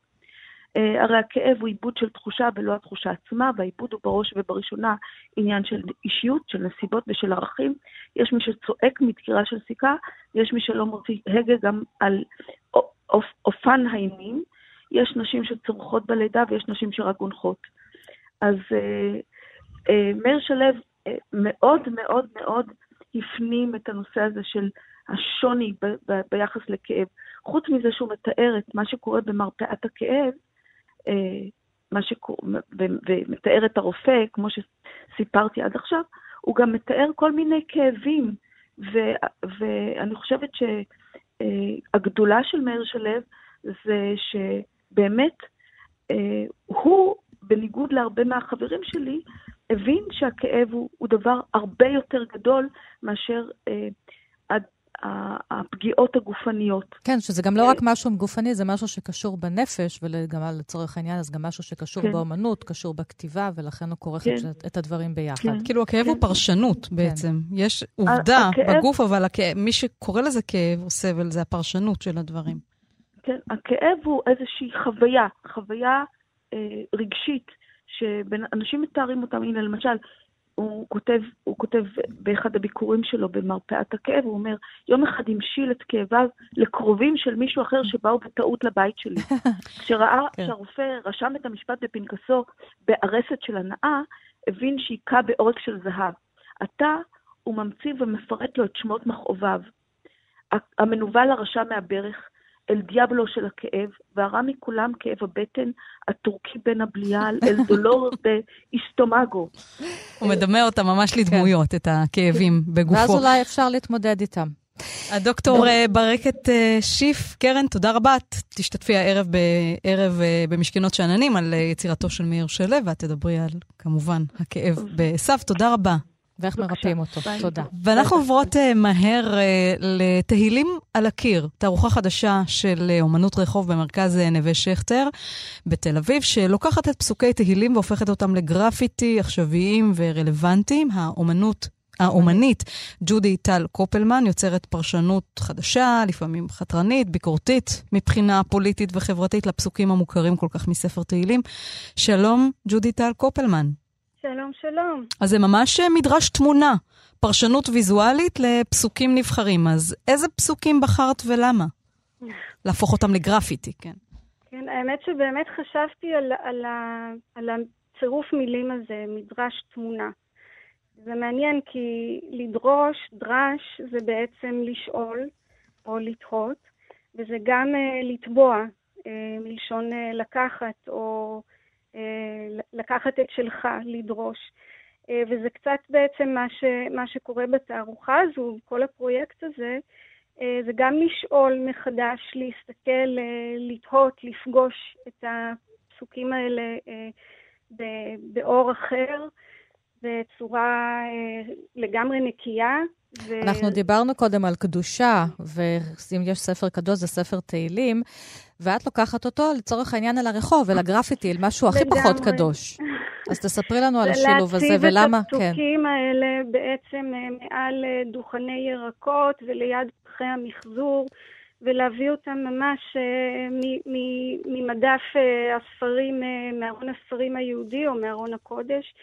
Uh, 0.78 1.04
הרי 1.04 1.18
הכאב 1.18 1.58
הוא 1.60 1.68
עיבוד 1.68 1.98
של 1.98 2.10
תחושה 2.10 2.50
ולא 2.56 2.76
התחושה 2.76 3.12
עצמה, 3.12 3.52
והעיבוד 3.58 3.94
הוא 3.94 4.02
בראש 4.04 4.34
ובראשונה 4.36 4.96
עניין 5.38 5.64
של 5.64 5.82
אישיות, 6.06 6.42
של 6.48 6.58
נסיבות 6.58 7.04
ושל 7.08 7.34
ערכים. 7.34 7.74
יש 8.16 8.34
מי 8.34 8.40
שצועק 8.42 9.02
מדקירה 9.02 9.46
של 9.46 9.60
סיכה, 9.68 9.96
יש 10.36 10.54
מי 10.54 10.62
שלא 10.62 10.86
מוציא 10.86 11.18
הגה 11.28 11.54
גם 11.62 11.82
על 12.00 12.24
אופ, 13.10 13.26
אופן 13.46 13.86
האימים. 13.88 14.44
יש 14.92 15.14
נשים 15.16 15.44
שצורכות 15.44 16.06
בלידה 16.06 16.44
ויש 16.50 16.64
נשים 16.68 16.92
שרק 16.92 17.18
גונחות. 17.18 17.58
אז 18.42 18.56
uh, 18.56 19.22
uh, 19.88 20.24
מאיר 20.24 20.40
שלו 20.40 20.66
uh, 20.70 21.12
מאוד 21.34 21.82
מאוד 21.90 22.26
מאוד 22.36 22.66
הפנים 23.16 23.76
את 23.76 23.90
הנושא 23.90 24.22
הזה 24.22 24.42
של 24.44 24.70
השוני 25.10 25.74
ב- 25.82 26.12
ב- 26.12 26.22
ביחס 26.32 26.62
לכאב. 26.70 27.08
חוץ 27.44 27.70
מזה 27.70 27.92
שהוא 27.92 28.10
מתאר 28.10 28.58
את 28.58 28.76
מה 28.76 28.86
שקורה 28.86 29.22
במרפאת 29.22 29.86
הכאב, 29.86 30.10
אה, 30.10 30.51
מה 31.92 32.02
שקורה, 32.02 32.60
ומתאר 32.78 33.66
את 33.66 33.78
הרופא, 33.78 34.24
כמו 34.34 34.48
שסיפרתי 34.50 35.62
עד 35.62 35.76
עכשיו, 35.76 36.02
הוא 36.42 36.56
גם 36.56 36.74
מתאר 36.74 37.08
כל 37.16 37.32
מיני 37.32 37.62
כאבים, 37.68 38.36
ו, 38.80 39.00
ואני 39.60 40.16
חושבת 40.16 40.50
שהגדולה 40.54 42.40
של 42.44 42.60
מאיר 42.60 42.84
שלו 42.86 43.12
זה 43.64 44.14
שבאמת 44.16 45.38
אה, 46.12 46.46
הוא, 46.66 47.16
בניגוד 47.42 47.94
להרבה 47.94 48.24
מהחברים 48.24 48.80
שלי, 48.84 49.22
הבין 49.70 50.04
שהכאב 50.12 50.68
הוא, 50.72 50.90
הוא 50.98 51.08
דבר 51.10 51.40
הרבה 51.54 51.88
יותר 51.88 52.24
גדול 52.24 52.70
מאשר 53.04 53.50
אה, 53.68 53.88
הפגיעות 55.52 56.16
הגופניות. 56.16 56.96
כן, 57.04 57.20
שזה 57.20 57.42
גם 57.42 57.58
לא 57.58 57.70
רק 57.70 57.78
משהו 57.82 58.18
גופני, 58.18 58.56
זה 58.56 58.66
משהו 58.66 58.88
שקשור 58.88 59.38
בנפש, 59.38 60.00
וגם 60.04 60.42
לצורך 60.60 60.98
העניין, 60.98 61.20
אז 61.20 61.32
גם 61.32 61.42
משהו 61.42 61.64
שקשור 61.64 62.04
כן. 62.04 62.12
באמנות, 62.12 62.64
קשור 62.64 62.94
בכתיבה, 62.94 63.50
ולכן 63.56 63.90
הוא 63.90 63.98
כורך 64.00 64.24
כן. 64.24 64.36
את 64.68 64.78
הדברים 64.78 65.16
ביחד. 65.16 65.44
כן. 65.44 65.64
כאילו, 65.66 65.82
הכאב 65.82 66.04
כן. 66.04 66.10
הוא 66.10 66.18
פרשנות 66.22 66.86
כן. 66.86 66.96
בעצם. 66.96 67.40
יש 67.56 67.84
עובדה 67.96 68.50
הכאב... 68.50 68.78
בגוף, 68.78 69.02
אבל 69.02 69.26
הכאב, 69.26 69.58
מי 69.58 69.72
שקורא 69.72 70.22
לזה 70.22 70.42
כאב 70.42 70.84
או 70.84 70.90
סבל, 70.90 71.32
זה 71.32 71.42
הפרשנות 71.42 72.02
של 72.02 72.18
הדברים. 72.18 72.58
כן, 73.24 73.38
הכאב 73.50 73.98
הוא 74.04 74.22
איזושהי 74.28 74.84
חוויה, 74.84 75.28
חוויה 75.54 76.04
אה, 76.54 76.60
רגשית, 76.96 77.48
שאנשים 77.88 78.82
מתארים 78.82 79.22
אותם, 79.22 79.44
הנה 79.44 79.62
למשל, 79.62 79.98
הוא 80.56 80.86
כותב, 80.90 81.22
הוא 81.44 81.58
כותב 81.58 81.84
באחד 82.10 82.56
הביקורים 82.56 83.04
שלו 83.04 83.30
במרפאת 83.30 83.94
הכאב, 83.94 84.24
הוא 84.24 84.34
אומר, 84.34 84.56
יום 84.88 85.04
אחד 85.04 85.24
המשיל 85.28 85.72
את 85.72 85.84
כאביו 85.84 86.28
לקרובים 86.58 87.18
של 87.18 87.36
מישהו 87.36 87.62
אחר 87.62 87.84
שבאו 87.84 88.20
בטעות 88.20 88.64
לבית 88.64 88.98
שלי. 88.98 89.22
כשראה 89.84 90.22
כן. 90.34 90.46
שהרופא 90.46 90.98
רשם 91.06 91.34
את 91.36 91.46
המשפט 91.46 91.78
בפנקסו 91.82 92.46
בארסת 92.88 93.42
של 93.42 93.58
הנאה, 93.58 94.02
הבין 94.48 94.76
שהיכה 94.80 95.22
בעורק 95.22 95.60
של 95.60 95.80
זהב. 95.84 96.14
עתה 96.60 96.96
הוא 97.44 97.56
ממציא 97.56 97.94
ומפרט 98.00 98.58
לו 98.58 98.66
את 98.66 98.76
שמות 98.76 99.08
מכאוביו. 99.08 99.62
המנוול 100.78 101.32
הרשע 101.32 101.64
מהברך, 101.70 102.30
אל 102.72 102.82
דיאבלו 102.82 103.28
של 103.28 103.46
הכאב, 103.46 103.90
והרע 104.16 104.42
מכולם 104.42 104.92
כאב 105.00 105.18
הבטן, 105.22 105.72
הטורקי 106.08 106.60
בין 106.66 106.82
הבליעל, 106.82 107.40
אל 107.44 107.56
דולור 107.68 108.10
באיסטומגו. 108.24 109.50
הוא 110.20 110.30
מדמה 110.30 110.66
אותם 110.66 110.86
ממש 110.86 111.18
לדמויות, 111.18 111.76
את 111.76 111.88
הכאבים 111.92 112.64
בגופו. 112.68 112.96
ואז 112.96 113.10
אולי 113.10 113.42
אפשר 113.42 113.70
להתמודד 113.70 114.22
איתם. 114.22 114.48
הדוקטור 115.12 115.68
אה, 115.68 115.86
ברקת 115.92 116.50
אה, 116.50 116.78
שיף, 116.82 117.36
קרן, 117.40 117.68
תודה 117.68 117.92
רבה. 117.92 118.16
את 118.16 118.36
תשתתפי 118.50 118.96
הערב 118.96 119.28
בערב 119.28 120.22
אה, 120.22 120.46
במשכנות 120.50 120.94
שאננים 120.94 121.36
על 121.36 121.54
יצירתו 121.54 122.10
של 122.10 122.26
מאיר 122.26 122.48
שלו, 122.48 122.78
ואת 122.86 123.00
תדברי 123.00 123.40
על, 123.40 123.50
כמובן, 123.80 124.24
הכאב 124.40 124.84
בסף. 124.96 125.44
תודה 125.44 125.74
רבה. 125.74 125.96
ואיך 126.42 126.58
מרפאים 126.58 127.00
אותו. 127.00 127.22
ביי. 127.22 127.40
תודה. 127.40 127.64
ואנחנו 127.84 128.18
עוברות 128.18 128.56
uh, 128.56 128.60
מהר 128.76 129.34
uh, 129.34 129.78
לתהילים 129.80 130.68
על 130.94 131.06
הקיר, 131.06 131.48
תערוכה 131.58 131.90
חדשה 131.90 132.42
של 132.48 132.92
uh, 132.98 133.02
אומנות 133.02 133.40
רחוב 133.40 133.74
במרכז 133.74 134.18
uh, 134.18 134.30
נווה 134.30 134.54
שכטר 134.54 135.08
בתל 135.66 135.98
אביב, 135.98 136.22
שלוקחת 136.22 136.90
את 136.90 136.96
פסוקי 136.96 137.34
תהילים 137.34 137.74
והופכת 137.74 138.10
אותם 138.10 138.36
לגרפיטי 138.36 139.20
עכשוויים 139.20 139.94
ורלוונטיים. 139.96 140.92
האומנות 140.94 141.68
האומנית 142.00 142.64
ג'ודי 143.04 143.38
טל 143.38 143.66
קופלמן 143.72 144.24
יוצרת 144.28 144.66
פרשנות 144.66 145.24
חדשה, 145.40 146.04
לפעמים 146.08 146.50
חתרנית, 146.50 147.10
ביקורתית, 147.10 147.84
מבחינה 147.92 148.44
פוליטית 148.44 148.90
וחברתית 148.94 149.46
לפסוקים 149.46 149.92
המוכרים 149.92 150.36
כל 150.36 150.48
כך 150.52 150.68
מספר 150.68 151.04
תהילים. 151.04 151.42
שלום, 151.96 152.52
ג'ודי 152.68 152.92
טל 152.92 153.12
קופלמן. 153.18 153.70
שלום, 154.22 154.52
שלום. 154.54 155.06
אז 155.22 155.30
זה 155.30 155.40
ממש 155.40 155.80
אה, 155.80 155.86
מדרש 155.98 156.30
תמונה, 156.30 156.74
פרשנות 157.20 157.70
ויזואלית 157.70 158.40
לפסוקים 158.40 159.16
נבחרים. 159.16 159.68
אז 159.68 159.96
איזה 160.08 160.28
פסוקים 160.30 160.82
בחרת 160.82 161.22
ולמה? 161.28 161.66
להפוך 162.66 162.94
אותם 162.94 163.14
לגרפיטי, 163.14 163.74
כן. 163.82 163.94
כן, 164.52 164.70
האמת 164.70 165.00
שבאמת 165.06 165.48
חשבתי 165.48 166.14
על, 166.14 166.32
על, 166.44 166.66
על 167.36 167.50
הצירוף 167.50 168.34
מילים 168.34 168.72
הזה, 168.72 169.06
מדרש 169.08 169.64
תמונה. 169.74 170.10
זה 171.04 171.16
מעניין 171.16 171.60
כי 171.66 172.20
לדרוש, 172.32 172.98
דרש, 173.14 173.82
זה 173.92 173.98
בעצם 174.06 174.62
לשאול 174.64 175.20
או 175.86 175.98
לתהות, 176.00 176.58
וזה 177.16 177.38
גם 177.44 177.68
uh, 177.68 178.06
לתבוע, 178.14 178.66
uh, 179.00 179.04
מלשון 179.44 179.90
uh, 179.92 180.16
לקחת 180.16 180.76
או 180.88 181.42
לקחת 182.74 183.20
את 183.20 183.30
שלך, 183.30 183.68
לדרוש. 183.86 184.38
אה, 185.10 185.24
וזה 185.30 185.50
קצת 185.50 185.80
בעצם 185.90 186.30
מה, 186.30 186.46
ש, 186.50 186.64
מה 186.96 187.08
שקורה 187.08 187.48
בתערוכה 187.48 188.20
הזו, 188.20 188.58
כל 188.66 188.84
הפרויקט 188.84 189.44
הזה, 189.44 189.80
אה, 190.42 190.60
זה 190.66 190.72
גם 190.76 190.94
לשאול 190.94 191.60
מחדש, 191.70 192.20
להסתכל, 192.36 193.18
לתהות, 193.58 194.24
לפגוש 194.24 194.98
את 195.08 195.24
הפסוקים 195.24 196.34
האלה 196.34 196.78
באור 198.34 198.72
אחר, 198.72 199.28
בצורה 200.04 201.04
לגמרי 201.76 202.20
נקייה. 202.22 202.78
ו... 203.28 203.42
אנחנו 203.42 203.70
דיברנו 203.70 204.16
קודם 204.16 204.46
על 204.46 204.56
קדושה, 204.56 205.26
ואם 205.40 206.22
יש 206.26 206.40
ספר 206.40 206.70
קדוש 206.70 207.00
זה 207.00 207.08
ספר 207.08 207.40
תהילים, 207.40 208.02
ואת 208.64 208.86
לוקחת 208.86 209.26
אותו 209.26 209.44
לצורך 209.58 209.94
העניין 209.94 210.18
אל 210.18 210.28
הרחוב, 210.28 210.70
אל 210.70 210.80
הגרפיטי, 210.80 211.32
אל 211.32 211.38
משהו 211.40 211.68
הכי 211.68 211.86
פחות 211.86 212.20
קדוש. 212.20 212.78
אז 213.30 213.40
תספרי 213.40 213.82
לנו 213.82 214.00
על 214.02 214.10
השילוב 214.10 214.56
הזה, 214.56 214.76
ולמה, 214.82 215.22
כן. 215.30 215.38
להציב 215.38 215.42
את 215.42 215.52
הפסוקים 215.52 215.86
האלה 215.86 216.28
בעצם 216.52 217.12
אה, 217.14 217.30
מעל 217.40 217.86
אה, 217.86 218.02
דוכני 218.12 218.70
ירקות 218.72 219.36
וליד 219.48 219.88
פחי 220.04 220.24
המחזור, 220.24 221.06
ולהביא 221.62 222.10
אותם 222.12 222.38
ממש 222.38 222.80
אה, 222.96 223.48
ממדף 224.46 225.02
הספרים, 225.58 226.24
מארון 226.60 226.90
הספרים 226.90 227.36
היהודי 227.36 227.88
או 227.88 227.94
מארון 227.94 228.34
הקודש, 228.34 228.94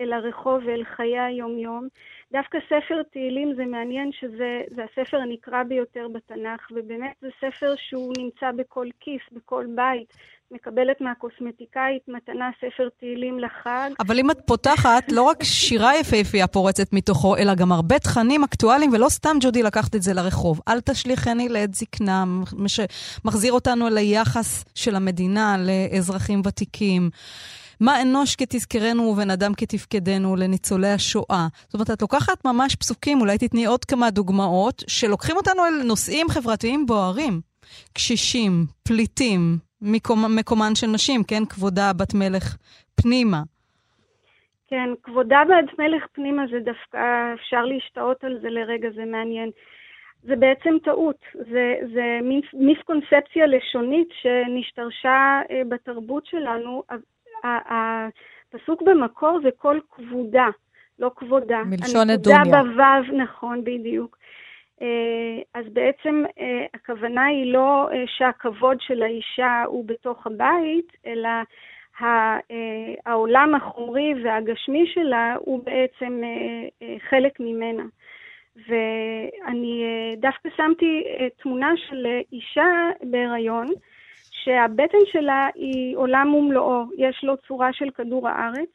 אל 0.00 0.12
הרחוב 0.12 0.60
ואל 0.66 0.84
חיי 0.96 1.18
היום-יום. 1.18 1.88
דווקא 2.32 2.58
ספר 2.66 3.02
תהילים 3.12 3.54
זה 3.56 3.64
מעניין 3.64 4.10
שזה 4.12 4.60
זה 4.76 4.82
הספר 4.84 5.16
הנקרא 5.16 5.62
ביותר 5.62 6.06
בתנ"ך, 6.14 6.70
ובאמת 6.70 7.12
זה 7.20 7.28
ספר 7.40 7.74
שהוא 7.76 8.12
נמצא 8.18 8.50
בכל 8.56 8.86
כיס, 9.00 9.22
בכל 9.32 9.66
בית. 9.74 10.14
מקבלת 10.52 11.00
מהקוסמטיקאית 11.00 12.08
מתנה 12.08 12.50
ספר 12.60 12.88
תהילים 12.98 13.38
לחג. 13.38 13.90
אבל 14.00 14.18
אם 14.18 14.30
את 14.30 14.38
פותחת, 14.46 15.12
לא 15.12 15.22
רק 15.22 15.42
שירה 15.42 15.96
יפהפייה 15.96 16.46
פורצת 16.46 16.92
מתוכו, 16.92 17.36
אלא 17.36 17.54
גם 17.54 17.72
הרבה 17.72 17.98
תכנים 17.98 18.44
אקטואליים, 18.44 18.92
ולא 18.92 19.08
סתם 19.08 19.36
ג'ודי 19.40 19.62
לקחת 19.62 19.94
את 19.94 20.02
זה 20.02 20.14
לרחוב. 20.14 20.60
אל 20.68 20.80
תשליכני 20.80 21.48
לעת 21.48 21.74
זקנה, 21.74 22.24
מחזיר 23.24 23.52
אותנו 23.52 23.88
ליחס 23.88 24.64
של 24.74 24.96
המדינה 24.96 25.56
לאזרחים 25.58 26.42
ותיקים. 26.46 27.10
מה 27.80 28.02
אנוש 28.02 28.36
כתזכרנו 28.36 29.02
ובן 29.02 29.30
אדם 29.30 29.52
כתפקדנו 29.56 30.36
לניצולי 30.36 30.88
השואה. 30.88 31.46
זאת 31.52 31.74
אומרת, 31.74 31.90
את 31.90 32.02
לוקחת 32.02 32.44
ממש 32.44 32.76
פסוקים, 32.76 33.20
אולי 33.20 33.38
תתני 33.38 33.66
עוד 33.66 33.84
כמה 33.84 34.10
דוגמאות, 34.10 34.82
שלוקחים 34.88 35.36
אותנו 35.36 35.64
אל 35.64 35.82
נושאים 35.86 36.26
חברתיים 36.28 36.86
בוערים. 36.86 37.40
קשישים, 37.94 38.52
פליטים, 38.88 39.40
מקומ, 39.82 40.36
מקומן 40.38 40.74
של 40.74 40.86
נשים, 40.86 41.20
כן? 41.24 41.44
כבודה 41.44 41.92
בת 41.92 42.14
מלך 42.14 42.56
פנימה. 43.02 43.42
כן, 44.68 44.88
כבודה 45.02 45.42
בת 45.48 45.78
מלך 45.78 46.04
פנימה 46.12 46.42
זה 46.50 46.58
דווקא, 46.64 46.98
אפשר 47.34 47.64
להשתאות 47.64 48.24
על 48.24 48.38
זה 48.42 48.48
לרגע, 48.50 48.88
זה 48.94 49.04
מעניין. 49.04 49.50
זה 50.22 50.36
בעצם 50.36 50.76
טעות, 50.84 51.16
זה, 51.34 51.74
זה 51.94 52.18
מיסקונספציה 52.52 53.46
לשונית 53.46 54.08
שנשתרשה 54.22 55.40
אה, 55.50 55.62
בתרבות 55.68 56.26
שלנו. 56.26 56.82
הפסוק 57.44 58.82
במקור 58.82 59.38
זה 59.42 59.48
כל 59.58 59.78
כבודה, 59.90 60.46
לא 60.98 61.10
כבודה. 61.16 61.62
מלשון 61.64 62.10
אדוניה. 62.10 62.40
הנקודה 62.40 62.62
בוו, 62.62 63.16
נכון, 63.16 63.64
בדיוק. 63.64 64.16
אה, 64.82 65.42
אז 65.54 65.64
בעצם 65.72 66.24
אה, 66.40 66.66
הכוונה 66.74 67.24
היא 67.24 67.52
לא 67.52 67.88
אה, 67.92 68.04
שהכבוד 68.06 68.76
של 68.80 69.02
האישה 69.02 69.62
הוא 69.66 69.84
בתוך 69.86 70.26
הבית, 70.26 70.92
אלא 71.06 71.28
העולם 73.06 73.54
החומרי 73.54 74.14
והגשמי 74.24 74.86
שלה 74.94 75.34
הוא 75.38 75.64
בעצם 75.64 76.22
חלק 77.10 77.40
ממנה. 77.40 77.82
ואני 78.68 79.84
דווקא 80.16 80.48
שמתי 80.56 81.04
תמונה 81.42 81.72
של 81.76 82.06
אישה 82.32 82.88
בהיריון, 83.02 83.66
שהבטן 84.44 84.98
שלה 85.06 85.48
היא 85.54 85.96
עולם 85.96 86.34
ומלואו, 86.34 86.84
יש 86.96 87.24
לו 87.24 87.36
צורה 87.36 87.72
של 87.72 87.90
כדור 87.90 88.28
הארץ, 88.28 88.70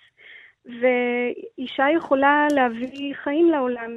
ואישה 0.66 1.86
יכולה 1.96 2.48
להביא 2.56 3.14
חיים 3.14 3.50
לעולם. 3.50 3.92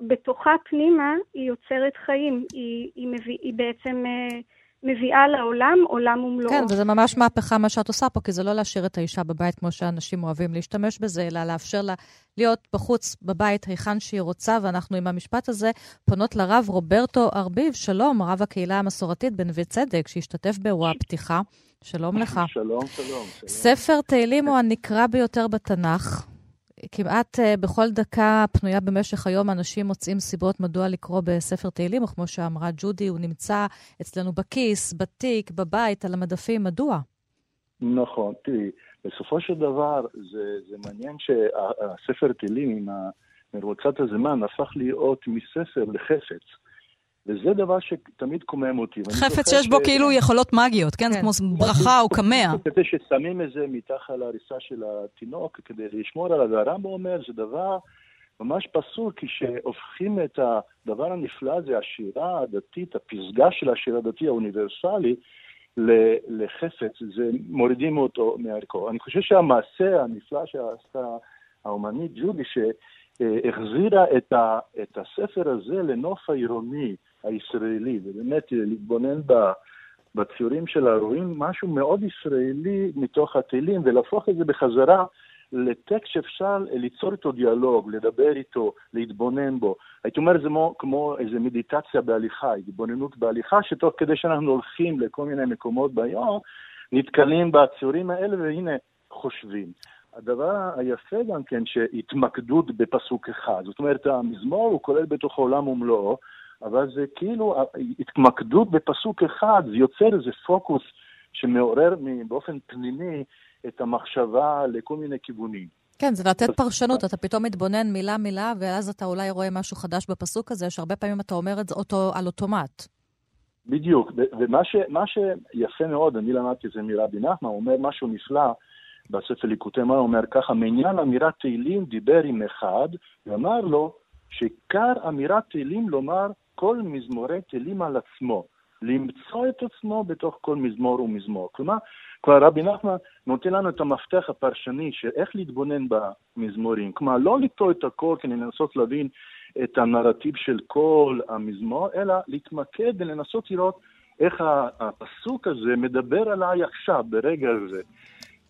בתוכה 0.00 0.54
פנימה 0.64 1.14
היא 1.34 1.48
יוצרת 1.48 1.96
חיים, 1.96 2.44
היא, 2.52 2.90
היא, 2.94 3.08
מביא, 3.08 3.38
היא 3.42 3.54
בעצם 3.54 4.06
אה, 4.06 4.38
מביאה 4.82 5.28
לעולם 5.28 5.78
עולם 5.88 6.24
ומלואו. 6.24 6.50
כן, 6.50 6.64
וזה 6.70 6.84
ממש 6.84 7.16
מהפכה 7.16 7.58
מה 7.58 7.68
שאת 7.68 7.88
עושה 7.88 8.08
פה, 8.08 8.20
כי 8.20 8.32
זה 8.32 8.42
לא 8.42 8.52
להשאיר 8.52 8.86
את 8.86 8.98
האישה 8.98 9.24
בבית 9.24 9.54
כמו 9.54 9.72
שאנשים 9.72 10.24
אוהבים 10.24 10.54
להשתמש 10.54 10.98
בזה, 10.98 11.28
אלא 11.32 11.44
לאפשר 11.44 11.82
לה 11.82 11.94
להיות 12.36 12.68
בחוץ, 12.72 13.16
בבית, 13.22 13.64
היכן 13.64 14.00
שהיא 14.00 14.20
רוצה, 14.20 14.58
ואנחנו 14.62 14.96
עם 14.96 15.06
המשפט 15.06 15.48
הזה 15.48 15.70
פונות 16.10 16.36
לרב 16.36 16.64
רוברטו 16.68 17.30
ארביב, 17.34 17.72
שלום, 17.72 18.22
רב 18.22 18.42
הקהילה 18.42 18.78
המסורתית 18.78 19.36
בנווה 19.36 19.64
צדק, 19.64 20.08
שהשתתף 20.08 20.58
באירוע 20.58 20.90
הפתיחה. 20.90 21.40
שלום 21.84 22.18
לך. 22.18 22.40
שלום, 22.46 22.86
שלום. 22.86 23.26
ספר 23.46 24.00
תהילים 24.00 24.46
הוא 24.46 24.56
הנקרא 24.56 25.06
ביותר 25.06 25.48
בתנ"ך. 25.48 26.26
כמעט 26.92 27.38
uh, 27.38 27.60
בכל 27.60 27.90
דקה 27.90 28.44
פנויה 28.60 28.80
במשך 28.80 29.26
היום 29.26 29.50
אנשים 29.50 29.86
מוצאים 29.86 30.18
סיבות 30.18 30.60
מדוע 30.60 30.88
לקרוא 30.88 31.20
בספר 31.24 31.70
תהילים, 31.70 32.02
או 32.02 32.06
כמו 32.06 32.26
שאמרה 32.26 32.68
ג'ודי, 32.76 33.08
הוא 33.08 33.18
נמצא 33.18 33.66
אצלנו 34.00 34.32
בכיס, 34.32 34.94
בתיק, 35.00 35.50
בבית, 35.50 36.04
על 36.04 36.14
המדפים. 36.14 36.64
מדוע? 36.64 36.98
נכון, 37.80 38.34
תראי, 38.44 38.70
בסופו 39.04 39.40
של 39.40 39.54
דבר 39.54 40.06
זה, 40.32 40.44
זה 40.68 40.76
מעניין 40.84 41.16
שהספר 41.18 42.32
תהילים 42.32 42.70
עם 42.70 42.88
מרוצת 43.54 44.00
הזמן 44.00 44.42
הפך 44.42 44.70
להיות 44.76 45.20
מספר 45.26 45.84
לחפץ. 45.92 46.44
וזה 47.28 47.54
דבר 47.54 47.78
שתמיד 47.80 48.42
קומם 48.42 48.78
אותי. 48.78 49.02
חפץ 49.12 49.50
שיש 49.50 49.68
בו 49.68 49.76
ש... 49.76 49.84
כאילו 49.84 50.12
יכולות 50.12 50.52
מגיות, 50.52 50.94
כן? 50.96 51.12
כן. 51.12 51.20
כמו 51.20 51.30
ברכה 51.58 52.00
או 52.00 52.08
קמע. 52.08 52.46
כדי 52.64 52.84
ששמים 52.84 53.42
את 53.42 53.52
זה 53.52 53.66
מתחת 53.68 54.14
להריסה 54.18 54.54
של 54.58 54.82
התינוק, 54.84 55.60
כדי 55.64 55.86
לשמור 55.92 56.34
עליו, 56.34 56.50
והרמב"ם 56.50 56.84
אומר, 56.84 57.20
זה 57.26 57.32
דבר 57.32 57.78
ממש 58.40 58.66
פסול, 58.66 59.12
כשהופכים 59.16 60.18
את 60.24 60.38
הדבר 60.38 61.12
הנפלא 61.12 61.52
הזה, 61.56 61.78
השירה 61.78 62.40
הדתית, 62.40 62.96
הפסגה 62.96 63.48
של 63.50 63.70
השיר 63.70 63.96
הדתי 63.96 64.26
האוניברסלי, 64.26 65.16
לחפץ, 66.28 66.92
זה 67.16 67.30
מורידים 67.48 67.98
אותו 67.98 68.36
מערכו. 68.38 68.90
אני 68.90 68.98
חושב 68.98 69.20
שהמעשה 69.20 70.02
הנפלא 70.02 70.46
שעשתה 70.46 71.06
האומנית 71.64 72.12
ג'ודי, 72.14 72.42
שהחזירה 72.44 74.04
את, 74.16 74.32
ה, 74.32 74.58
את 74.82 74.98
הספר 74.98 75.48
הזה 75.48 75.82
לנוף 75.82 76.30
העירוני, 76.30 76.96
הישראלי, 77.24 78.00
ובאמת 78.04 78.44
להתבונן 78.50 79.20
בציורים 80.14 80.66
שלה, 80.66 80.96
רואים 80.96 81.38
משהו 81.38 81.68
מאוד 81.68 82.02
ישראלי 82.02 82.92
מתוך 82.96 83.36
התהילים, 83.36 83.80
ולהפוך 83.84 84.28
את 84.28 84.36
זה 84.36 84.44
בחזרה 84.44 85.04
לטקסט 85.52 86.06
שאפשר 86.06 86.58
ליצור 86.70 87.12
איתו 87.12 87.32
דיאלוג, 87.32 87.90
לדבר 87.90 88.32
איתו, 88.36 88.72
להתבונן 88.94 89.60
בו. 89.60 89.76
הייתי 90.04 90.20
אומר, 90.20 90.42
זה 90.42 90.48
כמו 90.78 91.18
איזו 91.18 91.40
מדיטציה 91.40 92.00
בהליכה, 92.00 92.54
התבוננות 92.54 93.16
בהליכה, 93.16 93.62
שתוך 93.62 93.94
כדי 93.96 94.16
שאנחנו 94.16 94.50
הולכים 94.50 95.00
לכל 95.00 95.24
מיני 95.24 95.44
מקומות 95.44 95.94
ביום, 95.94 96.40
נתקלים 96.92 97.52
בציורים 97.52 98.10
האלה, 98.10 98.42
והנה, 98.42 98.76
חושבים. 99.10 99.66
הדבר 100.16 100.70
היפה 100.76 101.16
גם 101.32 101.42
כן, 101.42 101.66
שהתמקדות 101.66 102.76
בפסוק 102.76 103.28
אחד. 103.28 103.62
זאת 103.64 103.78
אומרת, 103.78 104.06
המזמור 104.06 104.70
הוא 104.70 104.82
כולל 104.82 105.04
בתוך 105.04 105.36
עולם 105.36 105.68
ומלואו, 105.68 106.16
אבל 106.62 106.90
זה 106.94 107.04
כאילו 107.16 107.56
התמקדות 107.98 108.70
בפסוק 108.70 109.22
אחד, 109.22 109.62
זה 109.66 109.76
יוצר 109.76 110.14
איזה 110.14 110.30
פוקוס 110.46 110.82
שמעורר 111.32 111.94
באופן 112.28 112.58
פנימי 112.66 113.24
את 113.66 113.80
המחשבה 113.80 114.66
לכל 114.66 114.96
מיני 114.96 115.16
כיוונים. 115.22 115.68
כן, 115.98 116.14
זה 116.14 116.30
לתת 116.30 116.56
פרשנות, 116.56 117.04
אתה 117.04 117.16
פתאום 117.16 117.42
מתבונן 117.42 117.92
מילה-מילה, 117.92 118.52
ואז 118.58 118.88
אתה 118.88 119.04
אולי 119.04 119.30
רואה 119.30 119.48
משהו 119.50 119.76
חדש 119.76 120.06
בפסוק 120.10 120.52
הזה, 120.52 120.70
שהרבה 120.70 120.96
פעמים 120.96 121.20
אתה 121.20 121.34
אומר 121.34 121.60
את 121.60 121.68
זה 121.68 121.74
אותו 121.74 122.10
על 122.14 122.26
אוטומט. 122.26 122.86
בדיוק, 123.66 124.12
ומה 124.38 124.64
ש, 124.64 124.76
שיפה 125.52 125.86
מאוד, 125.86 126.16
אני 126.16 126.32
למדתי 126.32 126.66
את 126.66 126.72
זה 126.72 126.82
מרבי 126.82 127.20
נחמן, 127.20 127.48
הוא 127.48 127.56
אומר 127.56 127.76
משהו 127.80 128.08
נפלא 128.08 128.52
בספר 129.10 129.48
ליקוטי 129.48 129.82
מה, 129.82 129.94
הוא 129.94 130.02
אומר 130.02 130.20
ככה, 130.30 130.54
מעניין 130.54 130.98
אמירת 130.98 131.34
תהילים 131.40 131.84
דיבר 131.84 132.22
עם 132.22 132.42
אחד, 132.42 132.88
ואמר 133.26 133.60
לו 133.60 133.94
שעיקר 134.30 134.92
אמירת 135.08 135.42
תהילים 135.50 135.88
לומר 135.88 136.26
כל 136.58 136.76
מזמורי 136.84 137.40
תהילים 137.48 137.82
על 137.82 137.96
עצמו, 137.96 138.44
למצוא 138.82 139.48
את 139.48 139.62
עצמו 139.62 140.04
בתוך 140.04 140.38
כל 140.40 140.56
מזמור 140.56 141.00
ומזמור. 141.00 141.48
כלומר, 141.52 141.76
כבר 142.22 142.44
רבי 142.44 142.62
נחמן 142.62 142.96
נותן 143.26 143.52
לנו 143.52 143.68
את 143.68 143.80
המפתח 143.80 144.24
הפרשני 144.28 144.90
של 144.92 145.08
איך 145.16 145.30
להתבונן 145.34 145.86
במזמורים. 145.88 146.92
כלומר, 146.92 147.16
לא 147.18 147.40
לקטוע 147.40 147.70
את 147.70 147.84
הכל 147.84 148.16
כדי 148.20 148.32
לנסות 148.32 148.76
להבין 148.76 149.08
את 149.64 149.78
הנרטיב 149.78 150.36
של 150.36 150.58
כל 150.66 151.20
המזמור, 151.28 151.88
אלא 151.94 152.14
להתמקד 152.28 152.92
ולנסות 152.98 153.50
לראות 153.50 153.80
איך 154.20 154.34
הפסוק 154.80 155.46
הזה 155.46 155.76
מדבר 155.76 156.28
עליי 156.30 156.62
עכשיו, 156.62 157.04
ברגע 157.08 157.48
הזה. 157.50 157.80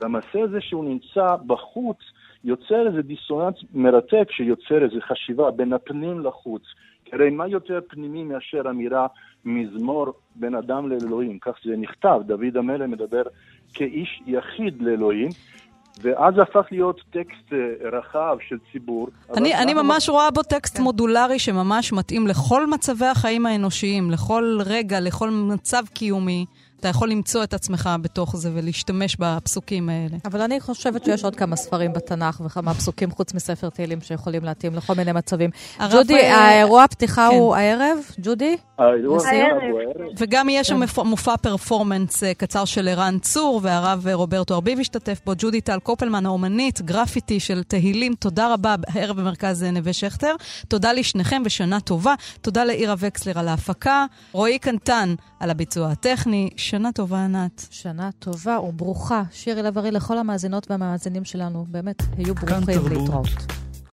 והמעשה 0.00 0.42
הזה 0.42 0.60
שהוא 0.60 0.84
נמצא 0.84 1.36
בחוץ, 1.46 1.98
יוצר 2.44 2.86
איזה 2.86 3.02
דיסוננס 3.02 3.54
מרתק 3.74 4.28
שיוצר 4.30 4.84
איזה 4.84 5.00
חשיבה 5.00 5.50
בין 5.50 5.72
הפנים 5.72 6.20
לחוץ. 6.20 6.62
הרי 7.12 7.30
מה 7.30 7.48
יותר 7.48 7.80
פנימי 7.88 8.24
מאשר 8.24 8.62
אמירה 8.70 9.06
מזמור 9.44 10.12
בין 10.34 10.54
אדם 10.54 10.88
לאלוהים? 10.88 11.38
כך 11.38 11.52
זה 11.64 11.76
נכתב, 11.76 12.20
דוד 12.26 12.56
המלך 12.56 12.88
מדבר 12.88 13.22
כאיש 13.74 14.22
יחיד 14.26 14.82
לאלוהים. 14.82 15.28
ואז 16.02 16.34
הפך 16.42 16.66
להיות 16.70 17.00
טקסט 17.10 17.52
אה, 17.52 17.88
רחב 17.98 18.36
של 18.48 18.56
ציבור. 18.72 19.08
אני, 19.36 19.54
אני 19.54 19.74
ממש 19.74 20.08
רואה 20.08 20.30
בו 20.30 20.42
טקסט 20.42 20.76
כן. 20.76 20.82
מודולרי 20.82 21.38
שממש 21.38 21.92
מתאים 21.92 22.26
לכל 22.26 22.66
מצבי 22.66 23.06
החיים 23.06 23.46
האנושיים, 23.46 24.10
לכל 24.10 24.58
רגע, 24.66 25.00
לכל 25.00 25.30
מצב 25.30 25.82
קיומי. 25.94 26.44
אתה 26.80 26.88
יכול 26.88 27.10
למצוא 27.10 27.44
את 27.44 27.54
עצמך 27.54 27.90
בתוך 28.02 28.36
זה 28.36 28.50
ולהשתמש 28.54 29.16
בפסוקים 29.16 29.88
האלה. 29.88 30.16
אבל 30.24 30.40
אני 30.40 30.60
חושבת 30.60 31.04
שיש 31.04 31.24
עוד 31.24 31.36
כמה 31.36 31.56
ספרים 31.56 31.92
בתנ"ך 31.92 32.40
וכמה 32.44 32.74
פסוקים 32.74 33.10
חוץ 33.10 33.34
מספר 33.34 33.68
תהילים 33.68 34.00
שיכולים 34.00 34.44
להתאים 34.44 34.74
לכל 34.74 34.94
מיני 34.94 35.12
מצבים. 35.12 35.50
ג'ודי, 35.92 36.20
האירוע 36.20 36.84
הפתיחה 36.84 37.28
כן. 37.30 37.36
הוא 37.36 37.56
הערב? 37.56 37.98
ג'ודי? 38.18 38.56
האירוע 38.78 39.18
הוא 39.18 39.26
הערב. 39.26 40.08
וגם 40.18 40.48
יש 40.48 40.68
שם 40.68 40.86
כן. 40.86 41.02
מופע 41.02 41.36
פרפורמנס 41.36 42.24
אה, 42.24 42.34
קצר 42.34 42.64
של 42.64 42.88
ערן 42.88 43.18
צור, 43.18 43.60
והרב 43.62 44.06
רוברטו 44.12 44.54
ארביב 44.54 44.80
השתתף 44.80 45.20
בו. 45.26 45.32
ג'ודי 45.38 45.60
טל 45.60 45.78
קופלמן, 45.78 46.26
האומנית, 46.26 46.80
גרפיטי 46.80 47.40
של 47.40 47.62
תהילים, 47.62 48.14
תודה 48.14 48.54
רבה, 48.54 48.74
הערב 48.88 49.20
במרכז 49.20 49.62
נווה 49.62 49.92
שכטר. 49.92 50.34
תודה 50.68 50.92
לשניכם 50.92 51.42
ושנה 51.44 51.80
טובה. 51.80 52.14
תודה 52.40 52.64
לאירה 52.64 52.94
וקסלר 52.98 53.38
על 53.38 53.48
ההפקה, 53.48 54.06
רועי 54.32 54.58
קנטן 54.58 55.14
על 55.40 55.50
הביצוע 55.50 55.90
הטכני. 55.90 56.50
שנה 56.68 56.92
טובה, 56.92 57.24
ענת. 57.24 57.66
שנה 57.70 58.10
טובה 58.18 58.60
וברוכה. 58.60 59.22
שירי 59.32 59.62
לב-ארי 59.62 59.90
לכל 59.90 60.18
המאזינות 60.18 60.70
והמאזינים 60.70 61.24
שלנו. 61.24 61.66
באמת, 61.68 62.02
היו 62.16 62.34
ברוכים 62.34 62.68
להתראות. 62.88 63.28